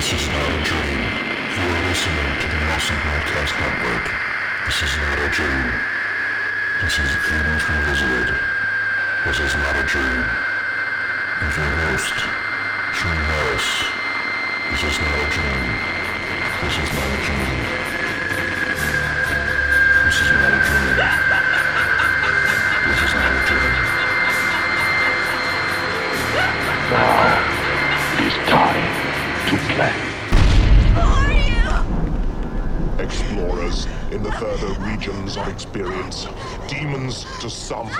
This 0.00 0.16
is 0.16 0.28
not 0.32 0.48
a 0.48 0.62
dream. 0.64 1.00
You 1.60 1.64
are 1.76 1.84
listening 1.92 2.32
to 2.40 2.46
the 2.48 2.60
Nelson 2.72 2.96
Broadcast 3.04 3.52
Network. 3.60 4.08
This 4.64 4.80
is 4.80 4.96
not 4.96 5.18
a 5.20 5.28
dream. 5.28 5.68
This 6.80 6.96
is 7.04 7.10
80s 7.20 7.68
Revisited. 7.68 8.32
This 9.28 9.40
is 9.44 9.52
not 9.60 9.76
a 9.76 9.84
dream. 9.84 10.24
With 11.44 11.52
your 11.52 11.74
host, 11.84 12.16
Trey 12.96 13.12
Harris. 13.12 13.68
This 14.72 14.88
is 14.88 14.96
not 15.04 15.20
a 15.20 15.28
dream. 15.36 15.68
This 16.64 16.76
is 16.80 16.90
not 16.96 17.10
a 17.12 17.20
dream. 17.20 17.60
This 20.00 20.16
is 20.16 20.30
not 20.32 20.48
a 20.48 20.60
dream. 20.64 20.96
This 22.88 23.00
is 23.04 23.12
not 23.20 23.32
a 23.36 23.42
dream. 23.52 23.74
Now 26.88 27.60
is 28.24 28.36
time 28.48 28.89
Explorers 33.10 33.86
in 34.12 34.22
the 34.22 34.30
further 34.32 34.72
regions 34.80 35.36
of 35.36 35.48
experience. 35.48 36.28
Demons 36.68 37.26
to 37.40 37.50
some, 37.50 37.90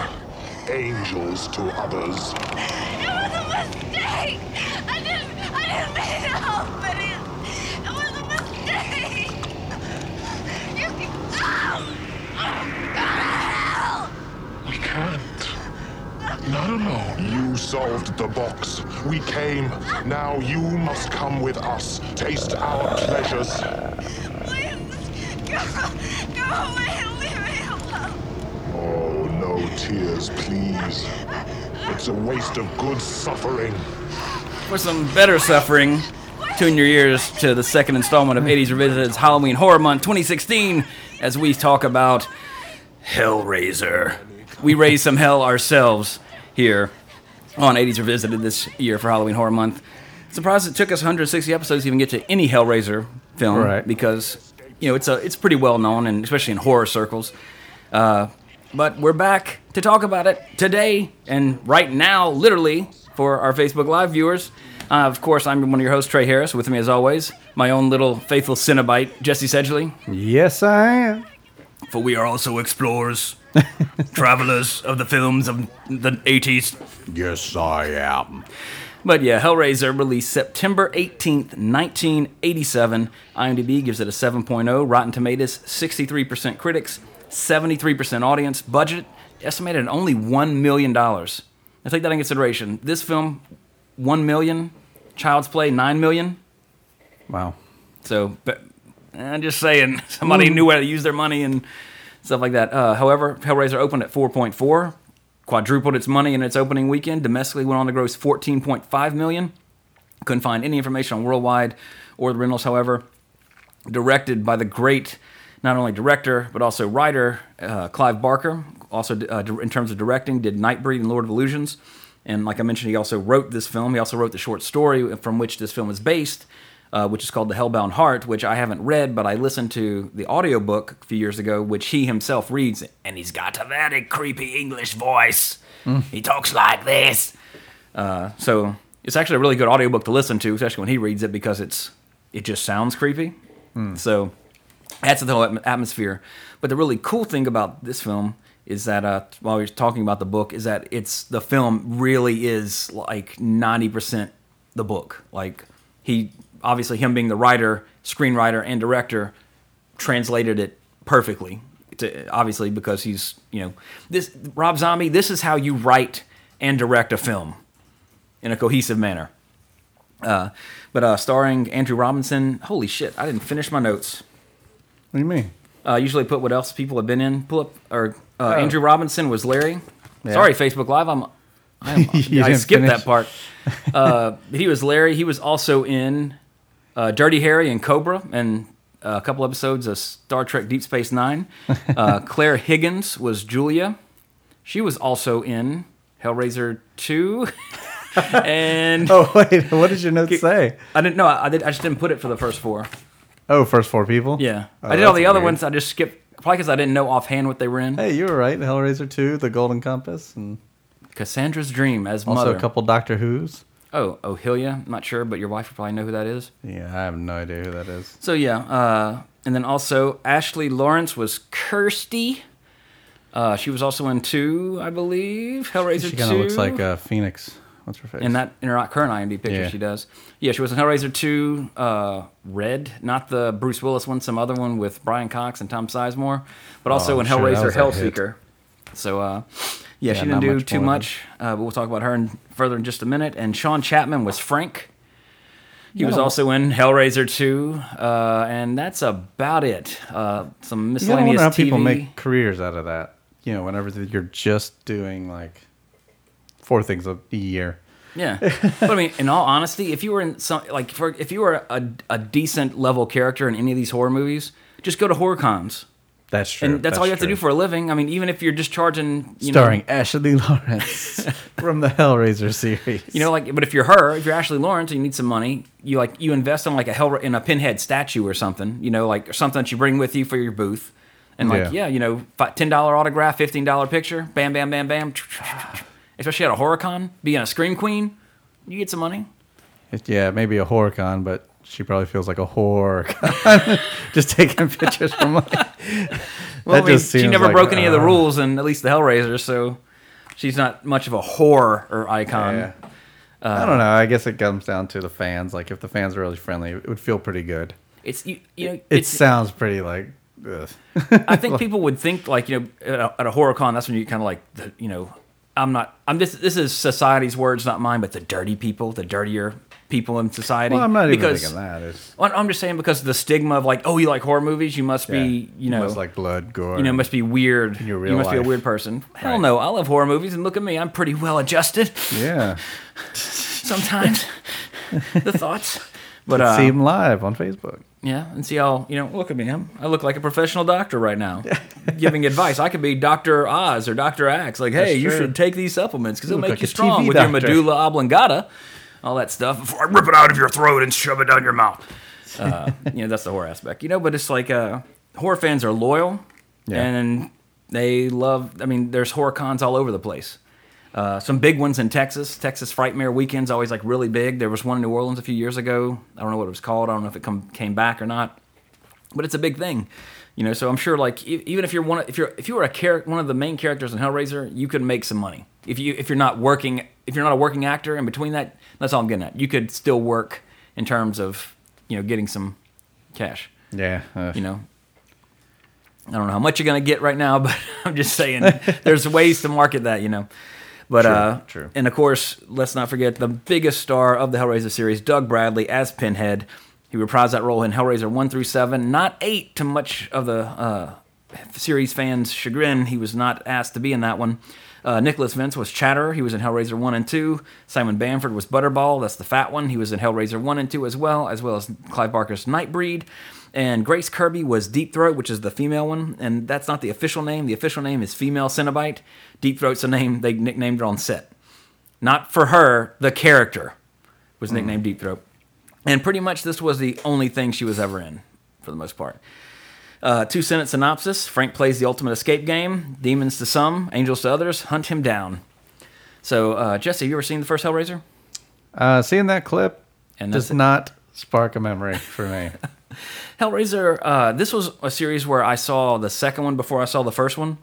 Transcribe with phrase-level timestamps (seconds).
[0.69, 2.33] angels to others.
[2.33, 4.41] It was a mistake!
[4.87, 6.99] I didn't, I didn't mean to help it.
[7.11, 7.21] It,
[7.87, 9.35] it was a mistake!
[10.79, 11.11] You can...
[11.43, 11.83] Oh!
[12.39, 14.11] Oh,
[14.69, 15.41] We can't.
[16.49, 17.19] Not alone.
[17.33, 18.83] You solved the box.
[19.05, 19.69] We came.
[20.07, 22.01] Now you must come with us.
[22.15, 23.51] Taste our pleasures.
[24.45, 24.97] Please,
[25.47, 25.63] go,
[26.35, 28.15] go away and leave me alone.
[28.74, 29.59] Oh, no
[29.91, 31.05] tears, please.
[31.88, 33.73] It's a waste of good suffering.
[34.69, 36.01] For some better suffering,
[36.59, 40.85] tune your ears to the second installment of 80s Revisited's Halloween Horror Month 2016
[41.21, 42.29] as we talk about
[43.05, 44.16] Hellraiser.
[44.63, 46.21] We raised some hell ourselves
[46.55, 46.91] here
[47.59, 49.83] on 80s Revisited this year for Halloween Horror Month.
[50.30, 53.85] Surprised it took us 160 episodes to even get to any Hellraiser film Right.
[53.85, 57.33] because you know it's a it's pretty well known and especially in horror circles.
[57.93, 58.29] Uh,
[58.74, 63.87] but we're back to talk about it today and right now, literally for our Facebook
[63.87, 64.50] Live viewers.
[64.91, 66.54] Uh, of course, I'm one of your hosts, Trey Harris.
[66.54, 69.93] With me, as always, my own little faithful Cenobite, Jesse Sedgley.
[70.09, 71.27] Yes, I am.
[71.91, 73.37] For we are also explorers,
[74.12, 76.77] travelers of the films of the 80s.
[77.16, 78.44] Yes, I am.
[79.05, 83.10] But yeah, Hellraiser released September 18th, 1987.
[83.34, 84.84] IMDb gives it a 7.0.
[84.88, 87.00] Rotten Tomatoes, 63% critics,
[87.31, 88.62] 73% audience.
[88.62, 89.06] Budget
[89.43, 90.93] estimated at only $1 million.
[90.93, 91.27] Now
[91.89, 92.79] take that in consideration.
[92.83, 93.41] This film,
[93.97, 94.73] 1 million.
[95.17, 96.39] Child's Play, 9 million.
[97.29, 97.55] Wow.
[98.05, 98.63] So, but,
[99.15, 101.65] I'm just saying, somebody knew how to use their money and
[102.23, 102.73] stuff like that.
[102.73, 104.95] Uh, however, Hellraiser opened at 4.4,
[105.47, 107.23] quadrupled its money in its opening weekend.
[107.23, 109.53] Domestically, went on to gross 14.5 million.
[110.25, 111.75] Couldn't find any information on worldwide
[112.17, 112.65] or the rentals.
[112.65, 113.05] However,
[113.91, 115.19] directed by the great,
[115.62, 118.65] not only director but also writer uh, Clive Barker.
[118.91, 121.76] Also, uh, in terms of directing, did Nightbreed and Lord of Illusions.
[122.26, 123.94] And like I mentioned, he also wrote this film.
[123.94, 126.44] He also wrote the short story from which this film is based,
[126.93, 130.10] uh, which is called The Hellbound Heart, which I haven't read, but I listened to
[130.12, 134.03] the audiobook a few years ago, which he himself reads, and he's got a very
[134.03, 135.59] creepy English voice.
[136.10, 137.32] He talks like this.
[137.94, 141.22] Uh, so it's actually a really good audiobook to listen to, especially when he reads
[141.22, 141.92] it, because it's
[142.32, 143.34] it just sounds creepy.
[143.97, 144.32] So
[145.03, 146.22] adds to the whole atmosphere.
[146.61, 150.03] But the really cool thing about this film is that uh, while we are talking
[150.03, 154.33] about the book, is that it's the film really is like ninety percent
[154.75, 155.25] the book.
[155.33, 155.65] Like
[156.03, 156.31] he
[156.62, 159.33] obviously him being the writer, screenwriter, and director
[159.99, 161.60] translated it perfectly.
[161.99, 163.72] To, obviously because he's you know
[164.09, 165.09] this Rob Zombie.
[165.09, 166.25] This is how you write
[166.60, 167.55] and direct a film
[168.41, 169.31] in a cohesive manner.
[170.22, 170.50] Uh,
[170.93, 172.60] but uh, starring Andrew Robinson.
[172.65, 173.19] Holy shit!
[173.19, 174.22] I didn't finish my notes.
[175.10, 175.50] What do you mean?
[175.87, 177.44] Uh, usually put what else people have been in.
[177.44, 179.81] Pull up or uh, Andrew Robinson was Larry.
[180.25, 181.09] Sorry, Facebook Live.
[181.09, 181.25] I'm.
[181.82, 182.91] I'm I skipped finish.
[182.91, 183.26] that part.
[183.94, 185.15] Uh, he was Larry.
[185.15, 186.34] He was also in
[186.97, 188.66] uh, Dirty Harry and Cobra and
[189.03, 191.47] uh, a couple episodes of Star Trek Deep Space Nine.
[191.97, 193.98] Uh, Claire Higgins was Julia.
[194.62, 195.84] She was also in
[196.25, 197.48] Hellraiser Two.
[198.32, 200.77] and Oh wait, what did your notes say?
[200.94, 201.27] I didn't know.
[201.27, 201.62] I, I did.
[201.62, 202.87] I just didn't put it for the first four.
[203.50, 204.38] Oh, first four people.
[204.41, 205.44] Yeah, Oh, I did all the other weird.
[205.47, 205.62] ones.
[205.62, 207.97] I just skipped probably because I didn't know offhand what they were in.
[207.97, 208.59] Hey, you were right.
[208.59, 210.59] Hellraiser two, The Golden Compass, and
[211.15, 212.56] Cassandra's Dream as also mother.
[212.56, 213.65] a couple Doctor Who's.
[213.93, 214.84] Oh, Ohilia.
[214.87, 216.53] I'm not sure, but your wife would probably know who that is.
[216.62, 218.16] Yeah, I have no idea who that is.
[218.21, 222.45] So yeah, uh, and then also Ashley Laurence was Kirsty.
[223.34, 225.71] Uh, she was also in two, I believe.
[225.72, 226.16] Hellraiser She two.
[226.16, 227.51] kind of looks like uh, Phoenix.
[227.91, 228.22] What's her face?
[228.22, 229.69] in that in her current IMDb picture, Yeah.
[229.69, 230.07] she does.
[230.39, 234.54] Yeah, she was in Hellraiser two, uh, Red, not the Bruce Willis one, some other
[234.54, 236.42] one with Brian Cox and Tom Sizemore,
[236.84, 237.72] but also Oh, in Hellraiser a.
[237.77, 238.34] Hellseeker.
[238.95, 239.42] So uh,
[239.98, 242.77] yeah, she didn't do much too much, uh, but we'll talk about her in, further
[242.77, 243.34] in just a minute.
[243.37, 244.89] And Sean Chapman was Frank.
[245.92, 249.98] He was also in Hellraiser 2, uh, and that's about it.
[250.09, 251.57] Uh, some You miscellaneous wonder how TV.
[251.65, 253.16] people make careers out of that.
[253.42, 255.63] You know, whenever you're just doing like
[256.62, 257.79] four things a year.
[258.16, 258.38] Yeah,
[258.80, 261.40] but I mean, in all honesty, if you were in some like for if you
[261.40, 264.52] were a, a decent level character in any of these horror movies,
[264.82, 265.86] just go to horror cons,
[266.30, 266.66] That's true.
[266.68, 267.90] and that's, all you have to do for a living.
[267.90, 271.20] I mean, even if you're just charging, you Starring know, Ashley Laurence
[271.56, 273.02] from the Hellraiser series.
[273.14, 275.26] you know, like, but if you're her, if you're Ashley Laurence and you need some
[275.26, 278.78] money, you like you invest in like a hell in a pinhead statue or something,
[278.82, 280.90] you know, like or something that you bring with you for your booth,
[281.38, 281.70] and like Yeah.
[281.70, 285.14] yeah, you know, ten dollar autograph, fifteen dollar picture, bam, bam, bam, bam.
[286.20, 288.17] Especially at a horror con, being a scream queen,
[288.69, 289.26] you get some money.
[290.05, 293.06] yeah, maybe a horror con, but she probably feels like a whore.
[293.06, 293.78] con.
[294.12, 295.52] just taking pictures from like.
[296.64, 298.82] Well, I mean, she never like, broke any of the uh, rules, and at least
[298.82, 299.78] the Hellraiser, so
[300.37, 302.55] she's not much of a whore or icon.
[302.55, 302.73] Yeah.
[303.43, 303.84] I don't know.
[303.84, 305.55] I guess it comes down to the fans.
[305.55, 307.73] Like, if the fans are really friendly, it would feel pretty good.
[308.05, 310.11] It's you, you know, It sounds pretty like.
[311.11, 313.88] I think people would think like you know at a, at a horror con that's
[313.88, 315.12] when you kind of like the, you know
[315.56, 319.05] I'm not I'm this this is society's words not mine but the dirty people the
[319.05, 319.55] dirtier
[319.88, 320.75] people in society.
[320.76, 321.82] Well, I'm not even thinking that.
[321.82, 324.76] It's, I'm just saying because the stigma of like oh you like horror movies?
[324.76, 326.79] You must yeah, be you know must like blood, gore.
[326.79, 327.81] you know must be weird.
[327.81, 329.05] You must be a weird person.
[329.14, 329.41] Hell Right.
[329.41, 329.58] no.
[329.58, 330.79] I love horror movies and look at me.
[330.79, 331.91] I'm pretty well adjusted.
[332.17, 332.56] Yeah.
[333.12, 334.25] sometimes.
[335.14, 335.79] The thoughts.
[336.26, 337.82] But uh, See him live on Facebook.
[338.02, 339.08] Yeah, and see how you know.
[339.12, 339.47] Look at me.
[339.49, 341.43] I'm, I look like a professional doctor right now,
[341.99, 342.58] giving advice.
[342.58, 344.58] I could be Doctor Oz or Doctor Axe.
[344.58, 345.19] Like, hey, That's you true.
[345.19, 347.25] should take these supplements because it'll look make like you a strong TV with your
[347.31, 347.49] doctor.
[347.49, 348.49] medulla oblongata,
[349.05, 349.61] all that stuff.
[349.61, 351.87] Before I rip it out of your throat and shove it down your mouth.
[352.41, 353.82] Uh, you know, that's the horror aspect.
[353.82, 354.81] You know, but it's like uh,
[355.17, 356.25] horror fans are loyal,
[356.67, 356.82] Yeah.
[356.82, 357.31] and
[357.69, 358.62] they love.
[358.62, 360.38] I mean, there's horror cons all over the place.
[360.94, 362.37] Uh, some big ones in Texas.
[362.37, 364.38] Texas Frightmare Weekend's always like really big.
[364.40, 366.00] There was one in New Orleans a few years ago.
[366.16, 366.90] I don't know what it was called.
[366.90, 368.38] I don't know if it come, came back or not.
[369.14, 369.88] But it's a big thing,
[370.37, 370.52] you know.
[370.52, 372.69] So I'm sure, like, e- even if you're one, if you're if you were a
[372.69, 375.46] char- one of the main characters in Hellraiser, you could make some money.
[375.66, 378.56] If you if you're not working, if you're not a working actor in between that,
[378.78, 379.38] that's all I'm getting at.
[379.38, 380.42] You could still work
[380.76, 381.56] in terms of
[381.88, 382.56] you know getting some
[383.14, 384.02] cash Yeah.
[384.14, 384.60] uh, you know
[386.06, 388.44] i don't know how much you're going to get right now but i'm just saying
[388.84, 390.28] there's ways to market that you know
[390.90, 391.70] but True, uh true.
[391.75, 395.69] and of course let's not forget the biggest star of the hellraiser series doug bradley
[395.69, 396.46] as pinhead
[396.90, 400.40] he reprised that role in hellraiser 1 through 7 not 8 to much of the
[400.40, 400.94] uh
[401.52, 404.38] series fans chagrin he was not asked to be in that one
[404.82, 406.14] uh, Nicholas Vince was Chatterer.
[406.14, 407.42] He was in Hellraiser 1 and 2.
[407.66, 409.02] Simon Bamford was Butterball.
[409.02, 409.69] That's the fat one.
[409.69, 413.02] He was in Hellraiser 1 and 2 as well, as well as Clive Barker's Nightbreed.
[413.52, 416.17] And Grace Kirby was Deep Throat, which is the female one.
[416.20, 417.47] And that's not the official name.
[417.47, 418.99] The official name is Female Cenobite.
[419.41, 421.32] Deep Throat's a name they nicknamed her on set.
[422.00, 423.75] Not for her, the character
[424.38, 425.23] was nicknamed Deep Throat.
[425.85, 428.23] And pretty much this was the only thing she was ever in,
[428.62, 429.20] for the most part.
[430.02, 432.97] Uh, two sentence synopsis Frank plays the ultimate escape game.
[433.02, 434.62] Demons to some, angels to others.
[434.64, 435.41] Hunt him down.
[436.23, 438.00] So, uh, Jesse, have you ever seen the first Hellraiser?
[438.73, 439.82] Uh, seeing that clip
[440.19, 440.55] And does it.
[440.55, 442.50] not spark a memory for me.
[443.40, 447.02] Hellraiser, uh, this was a series where I saw the second one before I saw
[447.02, 447.56] the first one.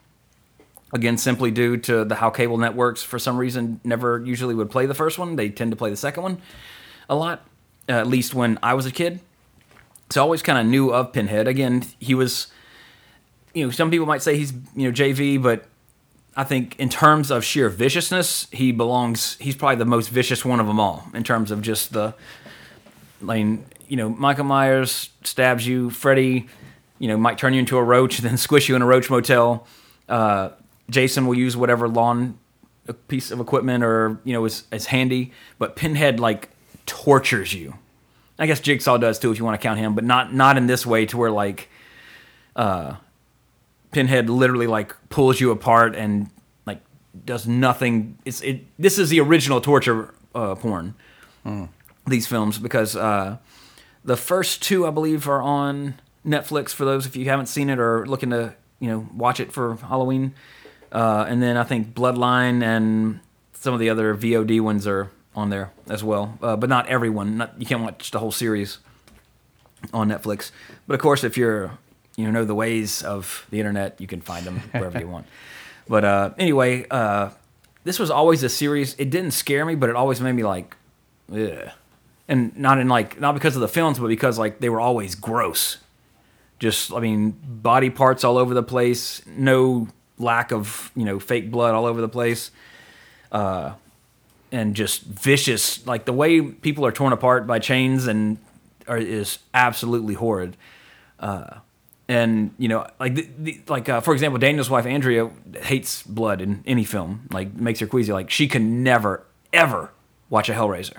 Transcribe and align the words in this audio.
Again, 0.91 1.19
simply 1.19 1.51
due 1.51 1.77
to 1.77 2.03
the 2.03 2.15
how 2.15 2.31
cable 2.31 2.57
networks, 2.57 3.03
for 3.03 3.19
some 3.19 3.37
reason, 3.37 3.79
never 3.83 4.19
usually 4.25 4.55
would 4.55 4.71
play 4.71 4.87
the 4.87 4.95
first 4.95 5.19
one. 5.19 5.35
They 5.35 5.49
tend 5.49 5.69
to 5.71 5.77
play 5.77 5.91
the 5.91 5.95
second 5.95 6.23
one 6.23 6.41
a 7.07 7.15
lot, 7.15 7.45
uh, 7.87 7.91
at 7.91 8.07
least 8.07 8.33
when 8.33 8.57
I 8.63 8.73
was 8.73 8.87
a 8.87 8.91
kid. 8.91 9.19
So 10.09 10.19
I 10.19 10.23
always 10.23 10.41
kind 10.41 10.57
of 10.57 10.65
knew 10.65 10.91
of 10.91 11.13
Pinhead. 11.13 11.47
Again, 11.47 11.83
he 11.99 12.15
was, 12.15 12.47
you 13.53 13.63
know, 13.65 13.71
some 13.71 13.91
people 13.91 14.07
might 14.07 14.23
say 14.23 14.35
he's, 14.35 14.53
you 14.75 14.87
know, 14.87 14.91
JV, 14.91 15.39
but 15.39 15.65
I 16.35 16.43
think 16.43 16.75
in 16.79 16.89
terms 16.89 17.29
of 17.29 17.45
sheer 17.45 17.69
viciousness, 17.69 18.47
he 18.51 18.71
belongs, 18.71 19.37
he's 19.39 19.55
probably 19.55 19.75
the 19.75 19.85
most 19.85 20.09
vicious 20.09 20.43
one 20.43 20.59
of 20.59 20.65
them 20.65 20.79
all 20.79 21.05
in 21.13 21.23
terms 21.23 21.51
of 21.51 21.61
just 21.61 21.93
the, 21.93 22.15
I 23.21 23.43
mean, 23.43 23.65
you 23.87 23.97
know, 23.97 24.09
Michael 24.09 24.45
Myers 24.45 25.09
stabs 25.23 25.65
you. 25.65 25.89
Freddy, 25.89 26.47
you 26.99 27.07
know, 27.07 27.17
might 27.17 27.37
turn 27.37 27.53
you 27.53 27.59
into 27.59 27.77
a 27.77 27.83
roach, 27.83 28.19
and 28.19 28.27
then 28.27 28.37
squish 28.47 28.69
you 28.69 28.75
in 28.75 28.81
a 28.81 28.85
roach 28.85 29.09
motel. 29.09 29.65
Uh, 30.07 30.49
Jason 30.89 31.27
will 31.27 31.37
use 31.37 31.57
whatever 31.57 31.87
lawn 31.87 32.39
piece 33.09 33.31
of 33.31 33.39
equipment 33.41 33.83
or 33.83 34.19
you 34.23 34.33
know 34.33 34.45
is, 34.45 34.63
is 34.71 34.87
handy, 34.87 35.31
but 35.59 35.75
Pinhead 35.75 36.19
like 36.19 36.49
tortures 36.85 37.53
you. 37.53 37.75
I 38.39 38.45
guess 38.45 38.59
Jigsaw 38.59 38.97
does 38.97 39.19
too 39.19 39.31
if 39.31 39.39
you 39.39 39.45
want 39.45 39.59
to 39.59 39.65
count 39.65 39.79
him, 39.79 39.95
but 39.95 40.03
not 40.03 40.33
not 40.33 40.57
in 40.57 40.67
this 40.67 40.85
way 40.85 41.05
to 41.07 41.17
where 41.17 41.31
like 41.31 41.69
uh, 42.55 42.95
Pinhead 43.91 44.29
literally 44.29 44.67
like 44.67 44.95
pulls 45.09 45.41
you 45.41 45.51
apart 45.51 45.95
and 45.95 46.29
like 46.65 46.81
does 47.25 47.47
nothing. 47.47 48.17
It's 48.25 48.41
it. 48.41 48.65
This 48.79 48.97
is 48.99 49.09
the 49.09 49.19
original 49.19 49.59
torture 49.59 50.13
uh, 50.33 50.55
porn 50.55 50.95
these 52.07 52.27
films 52.27 52.57
because 52.57 52.95
uh, 52.95 53.37
the 54.07 54.17
first 54.17 54.63
two 54.63 54.87
I 54.87 54.89
believe 54.89 55.27
are 55.27 55.41
on 55.41 55.95
Netflix 56.25 56.69
for 56.69 56.85
those 56.85 57.05
if 57.05 57.15
you 57.15 57.25
haven't 57.25 57.47
seen 57.47 57.69
it 57.69 57.77
or 57.77 58.05
looking 58.05 58.29
to 58.31 58.55
you 58.79 58.89
know 58.89 59.07
watch 59.13 59.39
it 59.39 59.51
for 59.51 59.75
Halloween. 59.75 60.33
Uh, 60.91 61.25
and 61.27 61.43
then 61.43 61.57
I 61.57 61.63
think 61.63 61.93
Bloodline 61.93 62.63
and 62.63 63.19
some 63.53 63.73
of 63.73 63.81
the 63.81 63.89
other 63.89 64.15
VOD 64.15 64.61
ones 64.61 64.87
are 64.87 65.11
on 65.35 65.49
there 65.49 65.71
as 65.89 66.03
well, 66.03 66.39
uh, 66.41 66.55
but 66.55 66.69
not 66.69 66.87
everyone. 66.87 67.37
Not 67.37 67.59
you 67.59 67.65
can't 67.65 67.83
watch 67.83 68.11
the 68.11 68.19
whole 68.19 68.31
series 68.31 68.79
on 69.93 70.07
Netflix. 70.07 70.51
But 70.87 70.95
of 70.95 71.01
course, 71.01 71.25
if 71.25 71.35
you're 71.35 71.77
you 72.15 72.31
know 72.31 72.45
the 72.45 72.55
ways 72.55 73.03
of 73.03 73.45
the 73.49 73.59
internet, 73.59 73.99
you 73.99 74.07
can 74.07 74.21
find 74.21 74.45
them 74.45 74.61
wherever 74.71 74.99
you 74.99 75.07
want. 75.15 75.27
But 75.89 76.05
uh, 76.05 76.29
anyway, 76.39 76.85
uh, 76.89 77.31
this 77.83 77.99
was 77.99 78.09
always 78.09 78.41
a 78.43 78.49
series. 78.49 78.95
It 78.97 79.09
didn't 79.09 79.31
scare 79.31 79.65
me, 79.65 79.75
but 79.75 79.89
it 79.89 79.97
always 79.97 80.21
made 80.21 80.33
me 80.33 80.43
like, 80.43 80.77
ugh. 81.31 81.71
And 82.27 82.55
not 82.57 82.79
in 82.79 82.87
like 82.87 83.19
not 83.19 83.33
because 83.33 83.55
of 83.55 83.61
the 83.61 83.67
films, 83.67 83.99
but 83.99 84.07
because 84.07 84.37
like 84.37 84.59
they 84.59 84.69
were 84.69 84.79
always 84.79 85.15
gross. 85.15 85.77
Just 86.59 86.91
I 86.91 86.99
mean, 86.99 87.37
body 87.43 87.89
parts 87.89 88.23
all 88.23 88.37
over 88.37 88.53
the 88.53 88.63
place. 88.63 89.21
No 89.25 89.87
lack 90.17 90.51
of 90.51 90.91
you 90.95 91.05
know 91.05 91.19
fake 91.19 91.51
blood 91.51 91.75
all 91.75 91.85
over 91.85 92.01
the 92.01 92.09
place. 92.09 92.51
Uh, 93.31 93.73
and 94.51 94.75
just 94.75 95.03
vicious. 95.03 95.85
Like 95.85 96.05
the 96.05 96.13
way 96.13 96.41
people 96.41 96.85
are 96.85 96.91
torn 96.91 97.13
apart 97.13 97.45
by 97.47 97.59
chains 97.59 98.07
and 98.07 98.37
are, 98.87 98.97
is 98.97 99.39
absolutely 99.53 100.13
horrid. 100.13 100.55
Uh, 101.19 101.59
and 102.07 102.53
you 102.57 102.69
know, 102.69 102.87
like 102.99 103.15
the, 103.15 103.27
the, 103.37 103.61
like 103.67 103.89
uh, 103.89 104.01
for 104.01 104.13
example, 104.13 104.39
Daniel's 104.39 104.69
wife 104.69 104.85
Andrea 104.85 105.29
hates 105.61 106.03
blood 106.03 106.41
in 106.41 106.63
any 106.65 106.85
film. 106.85 107.27
Like 107.31 107.53
makes 107.53 107.79
her 107.79 107.87
queasy. 107.87 108.13
Like 108.13 108.29
she 108.29 108.47
can 108.47 108.83
never, 108.83 109.23
ever, 109.51 109.91
watch 110.29 110.49
a 110.49 110.53
Hellraiser. 110.53 110.97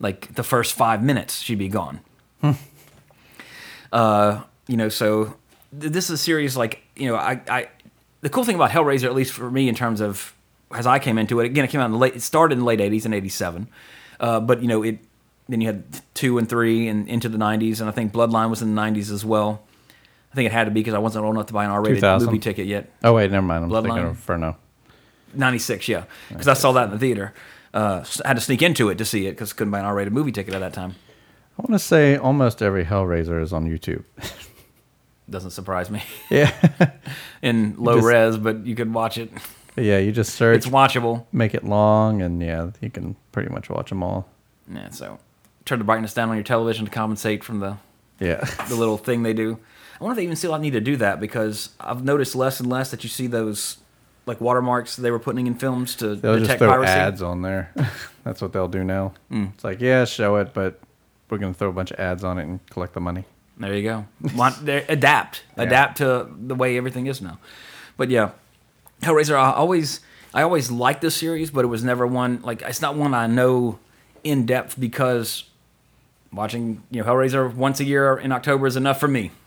Like 0.00 0.34
the 0.34 0.42
first 0.44 0.74
five 0.74 1.02
minutes, 1.02 1.40
she'd 1.40 1.58
be 1.58 1.68
gone. 1.68 2.00
uh, 3.92 4.42
you 4.66 4.76
know, 4.76 4.88
so 4.88 5.36
th- 5.78 5.92
this 5.92 6.04
is 6.04 6.10
a 6.10 6.18
series 6.18 6.56
like 6.56 6.82
you 6.96 7.08
know, 7.08 7.16
I, 7.16 7.40
I 7.48 7.68
the 8.20 8.28
cool 8.28 8.44
thing 8.44 8.54
about 8.54 8.70
Hellraiser, 8.70 9.04
at 9.04 9.14
least 9.14 9.32
for 9.32 9.50
me, 9.50 9.68
in 9.68 9.74
terms 9.74 10.00
of 10.00 10.34
as 10.72 10.86
I 10.86 10.98
came 10.98 11.18
into 11.18 11.40
it, 11.40 11.46
again, 11.46 11.64
it 11.64 11.68
came 11.68 11.80
out 11.80 11.86
in 11.86 11.92
the 11.92 11.98
late, 11.98 12.14
it 12.14 12.22
started 12.22 12.54
in 12.54 12.60
the 12.60 12.64
late 12.64 12.80
'80s 12.80 13.04
and 13.04 13.14
'87, 13.14 13.68
uh, 14.20 14.40
but 14.40 14.60
you 14.62 14.68
know, 14.68 14.82
it 14.82 14.98
then 15.48 15.60
you 15.60 15.66
had 15.66 15.84
two 16.14 16.38
and 16.38 16.48
three 16.48 16.88
and 16.88 17.08
into 17.08 17.28
the 17.28 17.38
'90s, 17.38 17.80
and 17.80 17.88
I 17.88 17.92
think 17.92 18.12
Bloodline 18.12 18.50
was 18.50 18.62
in 18.62 18.74
the 18.74 18.80
'90s 18.80 19.10
as 19.10 19.24
well. 19.24 19.62
I 20.30 20.34
think 20.34 20.46
it 20.46 20.52
had 20.52 20.64
to 20.64 20.70
be 20.70 20.80
because 20.80 20.94
I 20.94 20.98
wasn't 20.98 21.24
old 21.24 21.34
enough 21.34 21.46
to 21.46 21.54
buy 21.54 21.64
an 21.64 21.70
R-rated 21.70 22.00
2000. 22.00 22.26
movie 22.26 22.38
ticket 22.38 22.66
yet. 22.66 22.90
Oh 23.02 23.14
wait, 23.14 23.30
never 23.30 23.46
mind. 23.46 23.64
I'm 23.64 23.70
thinking 23.70 23.90
Bloodline? 23.92 24.02
of 24.02 24.08
Inferno. 24.10 24.56
96, 25.34 25.88
yeah. 25.88 26.04
Because 26.28 26.48
I 26.48 26.54
saw 26.54 26.72
that 26.72 26.84
in 26.84 26.90
the 26.90 26.98
theater. 26.98 27.34
Uh, 27.74 28.04
had 28.24 28.34
to 28.34 28.40
sneak 28.40 28.62
into 28.62 28.88
it 28.88 28.98
to 28.98 29.04
see 29.04 29.26
it 29.26 29.32
because 29.32 29.52
couldn't 29.52 29.70
buy 29.70 29.78
an 29.80 29.84
R-rated 29.84 30.12
movie 30.12 30.32
ticket 30.32 30.54
at 30.54 30.60
that 30.60 30.72
time. 30.72 30.94
I 31.58 31.62
want 31.62 31.72
to 31.72 31.78
say 31.78 32.16
almost 32.16 32.62
every 32.62 32.84
Hellraiser 32.84 33.42
is 33.42 33.52
on 33.52 33.68
YouTube. 33.68 34.04
Doesn't 35.30 35.50
surprise 35.50 35.90
me. 35.90 36.02
yeah, 36.30 36.52
In 37.42 37.74
low 37.76 37.96
Just- 37.96 38.06
res, 38.06 38.36
but 38.38 38.64
you 38.66 38.74
could 38.74 38.92
watch 38.94 39.18
it. 39.18 39.30
yeah. 39.76 39.98
You 39.98 40.10
just 40.12 40.34
search, 40.34 40.56
It's 40.58 40.66
watchable. 40.66 41.26
make 41.32 41.54
it 41.54 41.64
long, 41.64 42.22
and 42.22 42.40
yeah, 42.42 42.70
you 42.80 42.88
can 42.90 43.16
pretty 43.32 43.50
much 43.50 43.68
watch 43.68 43.90
them 43.90 44.02
all. 44.02 44.28
Yeah, 44.72 44.88
so 44.90 45.18
turn 45.66 45.78
the 45.78 45.84
brightness 45.84 46.14
down 46.14 46.30
on 46.30 46.36
your 46.36 46.44
television 46.44 46.86
to 46.86 46.90
compensate 46.90 47.44
from 47.44 47.60
the, 47.60 47.76
Yeah, 48.20 48.42
the 48.68 48.74
little 48.74 48.96
thing 48.96 49.22
they 49.22 49.34
do. 49.34 49.58
I 50.00 50.04
wonder 50.04 50.12
if 50.12 50.16
they 50.16 50.24
even 50.24 50.36
still 50.36 50.56
need 50.58 50.70
to 50.70 50.80
do 50.80 50.96
that 50.96 51.20
because 51.20 51.70
I've 51.80 52.04
noticed 52.04 52.34
less 52.34 52.60
and 52.60 52.70
less 52.70 52.90
that 52.92 53.02
you 53.02 53.10
see 53.10 53.26
those 53.26 53.78
like 54.28 54.40
watermarks 54.40 54.96
they 54.96 55.10
were 55.10 55.18
putting 55.18 55.46
in 55.46 55.54
films 55.54 55.96
to 55.96 56.14
they'll 56.14 56.34
just 56.34 56.42
detect 56.42 56.58
throw 56.60 56.68
piracy. 56.68 56.92
ads 56.92 57.22
on 57.22 57.42
there. 57.42 57.72
That's 58.24 58.40
what 58.40 58.52
they'll 58.52 58.68
do 58.68 58.84
now. 58.84 59.14
Mm. 59.32 59.54
It's 59.54 59.64
like, 59.64 59.80
yeah, 59.80 60.04
show 60.04 60.36
it, 60.36 60.54
but 60.54 60.78
we're 61.30 61.38
gonna 61.38 61.54
throw 61.54 61.68
a 61.70 61.72
bunch 61.72 61.90
of 61.90 61.98
ads 61.98 62.22
on 62.22 62.38
it 62.38 62.42
and 62.44 62.64
collect 62.70 62.94
the 62.94 63.00
money. 63.00 63.24
There 63.56 63.74
you 63.74 63.82
go. 63.82 64.06
Want, 64.36 64.68
adapt, 64.68 65.42
Yeah. 65.56 65.64
adapt 65.64 65.98
to 65.98 66.28
the 66.38 66.54
way 66.54 66.76
everything 66.76 67.06
is 67.08 67.20
now. 67.20 67.38
But 67.96 68.10
yeah, 68.10 68.30
Hellraiser. 69.02 69.34
I 69.34 69.52
always, 69.52 70.00
I 70.32 70.42
always 70.42 70.70
liked 70.70 71.00
this 71.00 71.16
series, 71.16 71.50
but 71.50 71.64
it 71.64 71.68
was 71.68 71.82
never 71.82 72.06
one 72.06 72.40
like 72.42 72.62
it's 72.62 72.80
not 72.80 72.94
one 72.96 73.14
I 73.14 73.26
know 73.26 73.78
in 74.22 74.46
depth 74.46 74.78
because 74.78 75.44
watching 76.32 76.82
you 76.90 77.02
know 77.02 77.08
Hellraiser 77.08 77.52
once 77.54 77.80
a 77.80 77.84
year 77.84 78.16
in 78.16 78.30
October 78.32 78.66
is 78.66 78.76
enough 78.76 79.00
for 79.00 79.08
me. 79.08 79.30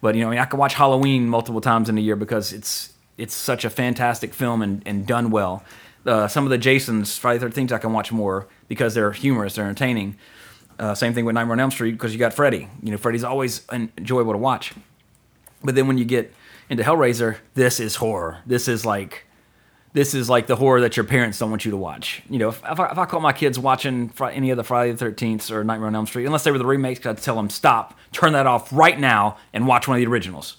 But 0.00 0.16
you 0.16 0.22
know, 0.22 0.26
I, 0.26 0.30
mean, 0.32 0.40
I 0.40 0.46
can 0.46 0.58
watch 0.58 0.74
Halloween 0.74 1.28
multiple 1.28 1.60
times 1.60 1.88
in 1.88 1.96
a 1.96 2.00
year 2.00 2.16
because 2.16 2.52
it's 2.52 2.91
it's 3.22 3.34
such 3.34 3.64
a 3.64 3.70
fantastic 3.70 4.34
film 4.34 4.62
and, 4.62 4.82
and 4.84 5.06
done 5.06 5.30
well. 5.30 5.62
Uh, 6.04 6.26
some 6.26 6.42
of 6.44 6.50
the 6.50 6.58
Jasons, 6.58 7.16
Friday 7.16 7.38
the 7.38 7.46
Thirteenth, 7.46 7.70
I 7.70 7.78
can 7.78 7.92
watch 7.92 8.10
more 8.10 8.48
because 8.66 8.94
they're 8.94 9.12
humorous, 9.12 9.54
they're 9.54 9.64
entertaining. 9.64 10.16
Uh, 10.78 10.94
same 10.94 11.14
thing 11.14 11.24
with 11.24 11.34
Nightmare 11.34 11.52
on 11.52 11.60
Elm 11.60 11.70
Street 11.70 11.92
because 11.92 12.12
you 12.12 12.18
got 12.18 12.34
Freddy. 12.34 12.68
You 12.82 12.90
know, 12.90 12.96
Freddy's 12.96 13.22
always 13.22 13.64
en- 13.70 13.92
enjoyable 13.96 14.32
to 14.32 14.38
watch. 14.38 14.72
But 15.62 15.76
then 15.76 15.86
when 15.86 15.98
you 15.98 16.04
get 16.04 16.34
into 16.68 16.82
Hellraiser, 16.82 17.36
this 17.54 17.78
is 17.78 17.96
horror. 17.96 18.38
This 18.44 18.66
is 18.66 18.84
like 18.84 19.26
this 19.92 20.14
is 20.14 20.28
like 20.28 20.48
the 20.48 20.56
horror 20.56 20.80
that 20.80 20.96
your 20.96 21.04
parents 21.04 21.38
don't 21.38 21.50
want 21.50 21.64
you 21.64 21.70
to 21.70 21.76
watch. 21.76 22.22
You 22.28 22.38
know, 22.40 22.48
if, 22.48 22.60
if, 22.68 22.80
I, 22.80 22.90
if 22.90 22.98
I 22.98 23.04
caught 23.04 23.22
my 23.22 23.32
kids 23.32 23.56
watching 23.58 24.08
fri- 24.08 24.34
any 24.34 24.50
of 24.50 24.56
the 24.56 24.64
Friday 24.64 24.90
the 24.90 24.98
Thirteenth 24.98 25.48
or 25.52 25.62
Nightmare 25.62 25.86
on 25.86 25.94
Elm 25.94 26.06
Street, 26.06 26.24
unless 26.24 26.42
they 26.42 26.50
were 26.50 26.58
the 26.58 26.66
remakes, 26.66 27.06
I'd 27.06 27.18
tell 27.18 27.36
them 27.36 27.50
stop, 27.50 27.96
turn 28.10 28.32
that 28.32 28.48
off 28.48 28.72
right 28.72 28.98
now, 28.98 29.36
and 29.52 29.68
watch 29.68 29.86
one 29.86 29.98
of 29.98 30.00
the 30.04 30.10
originals. 30.10 30.56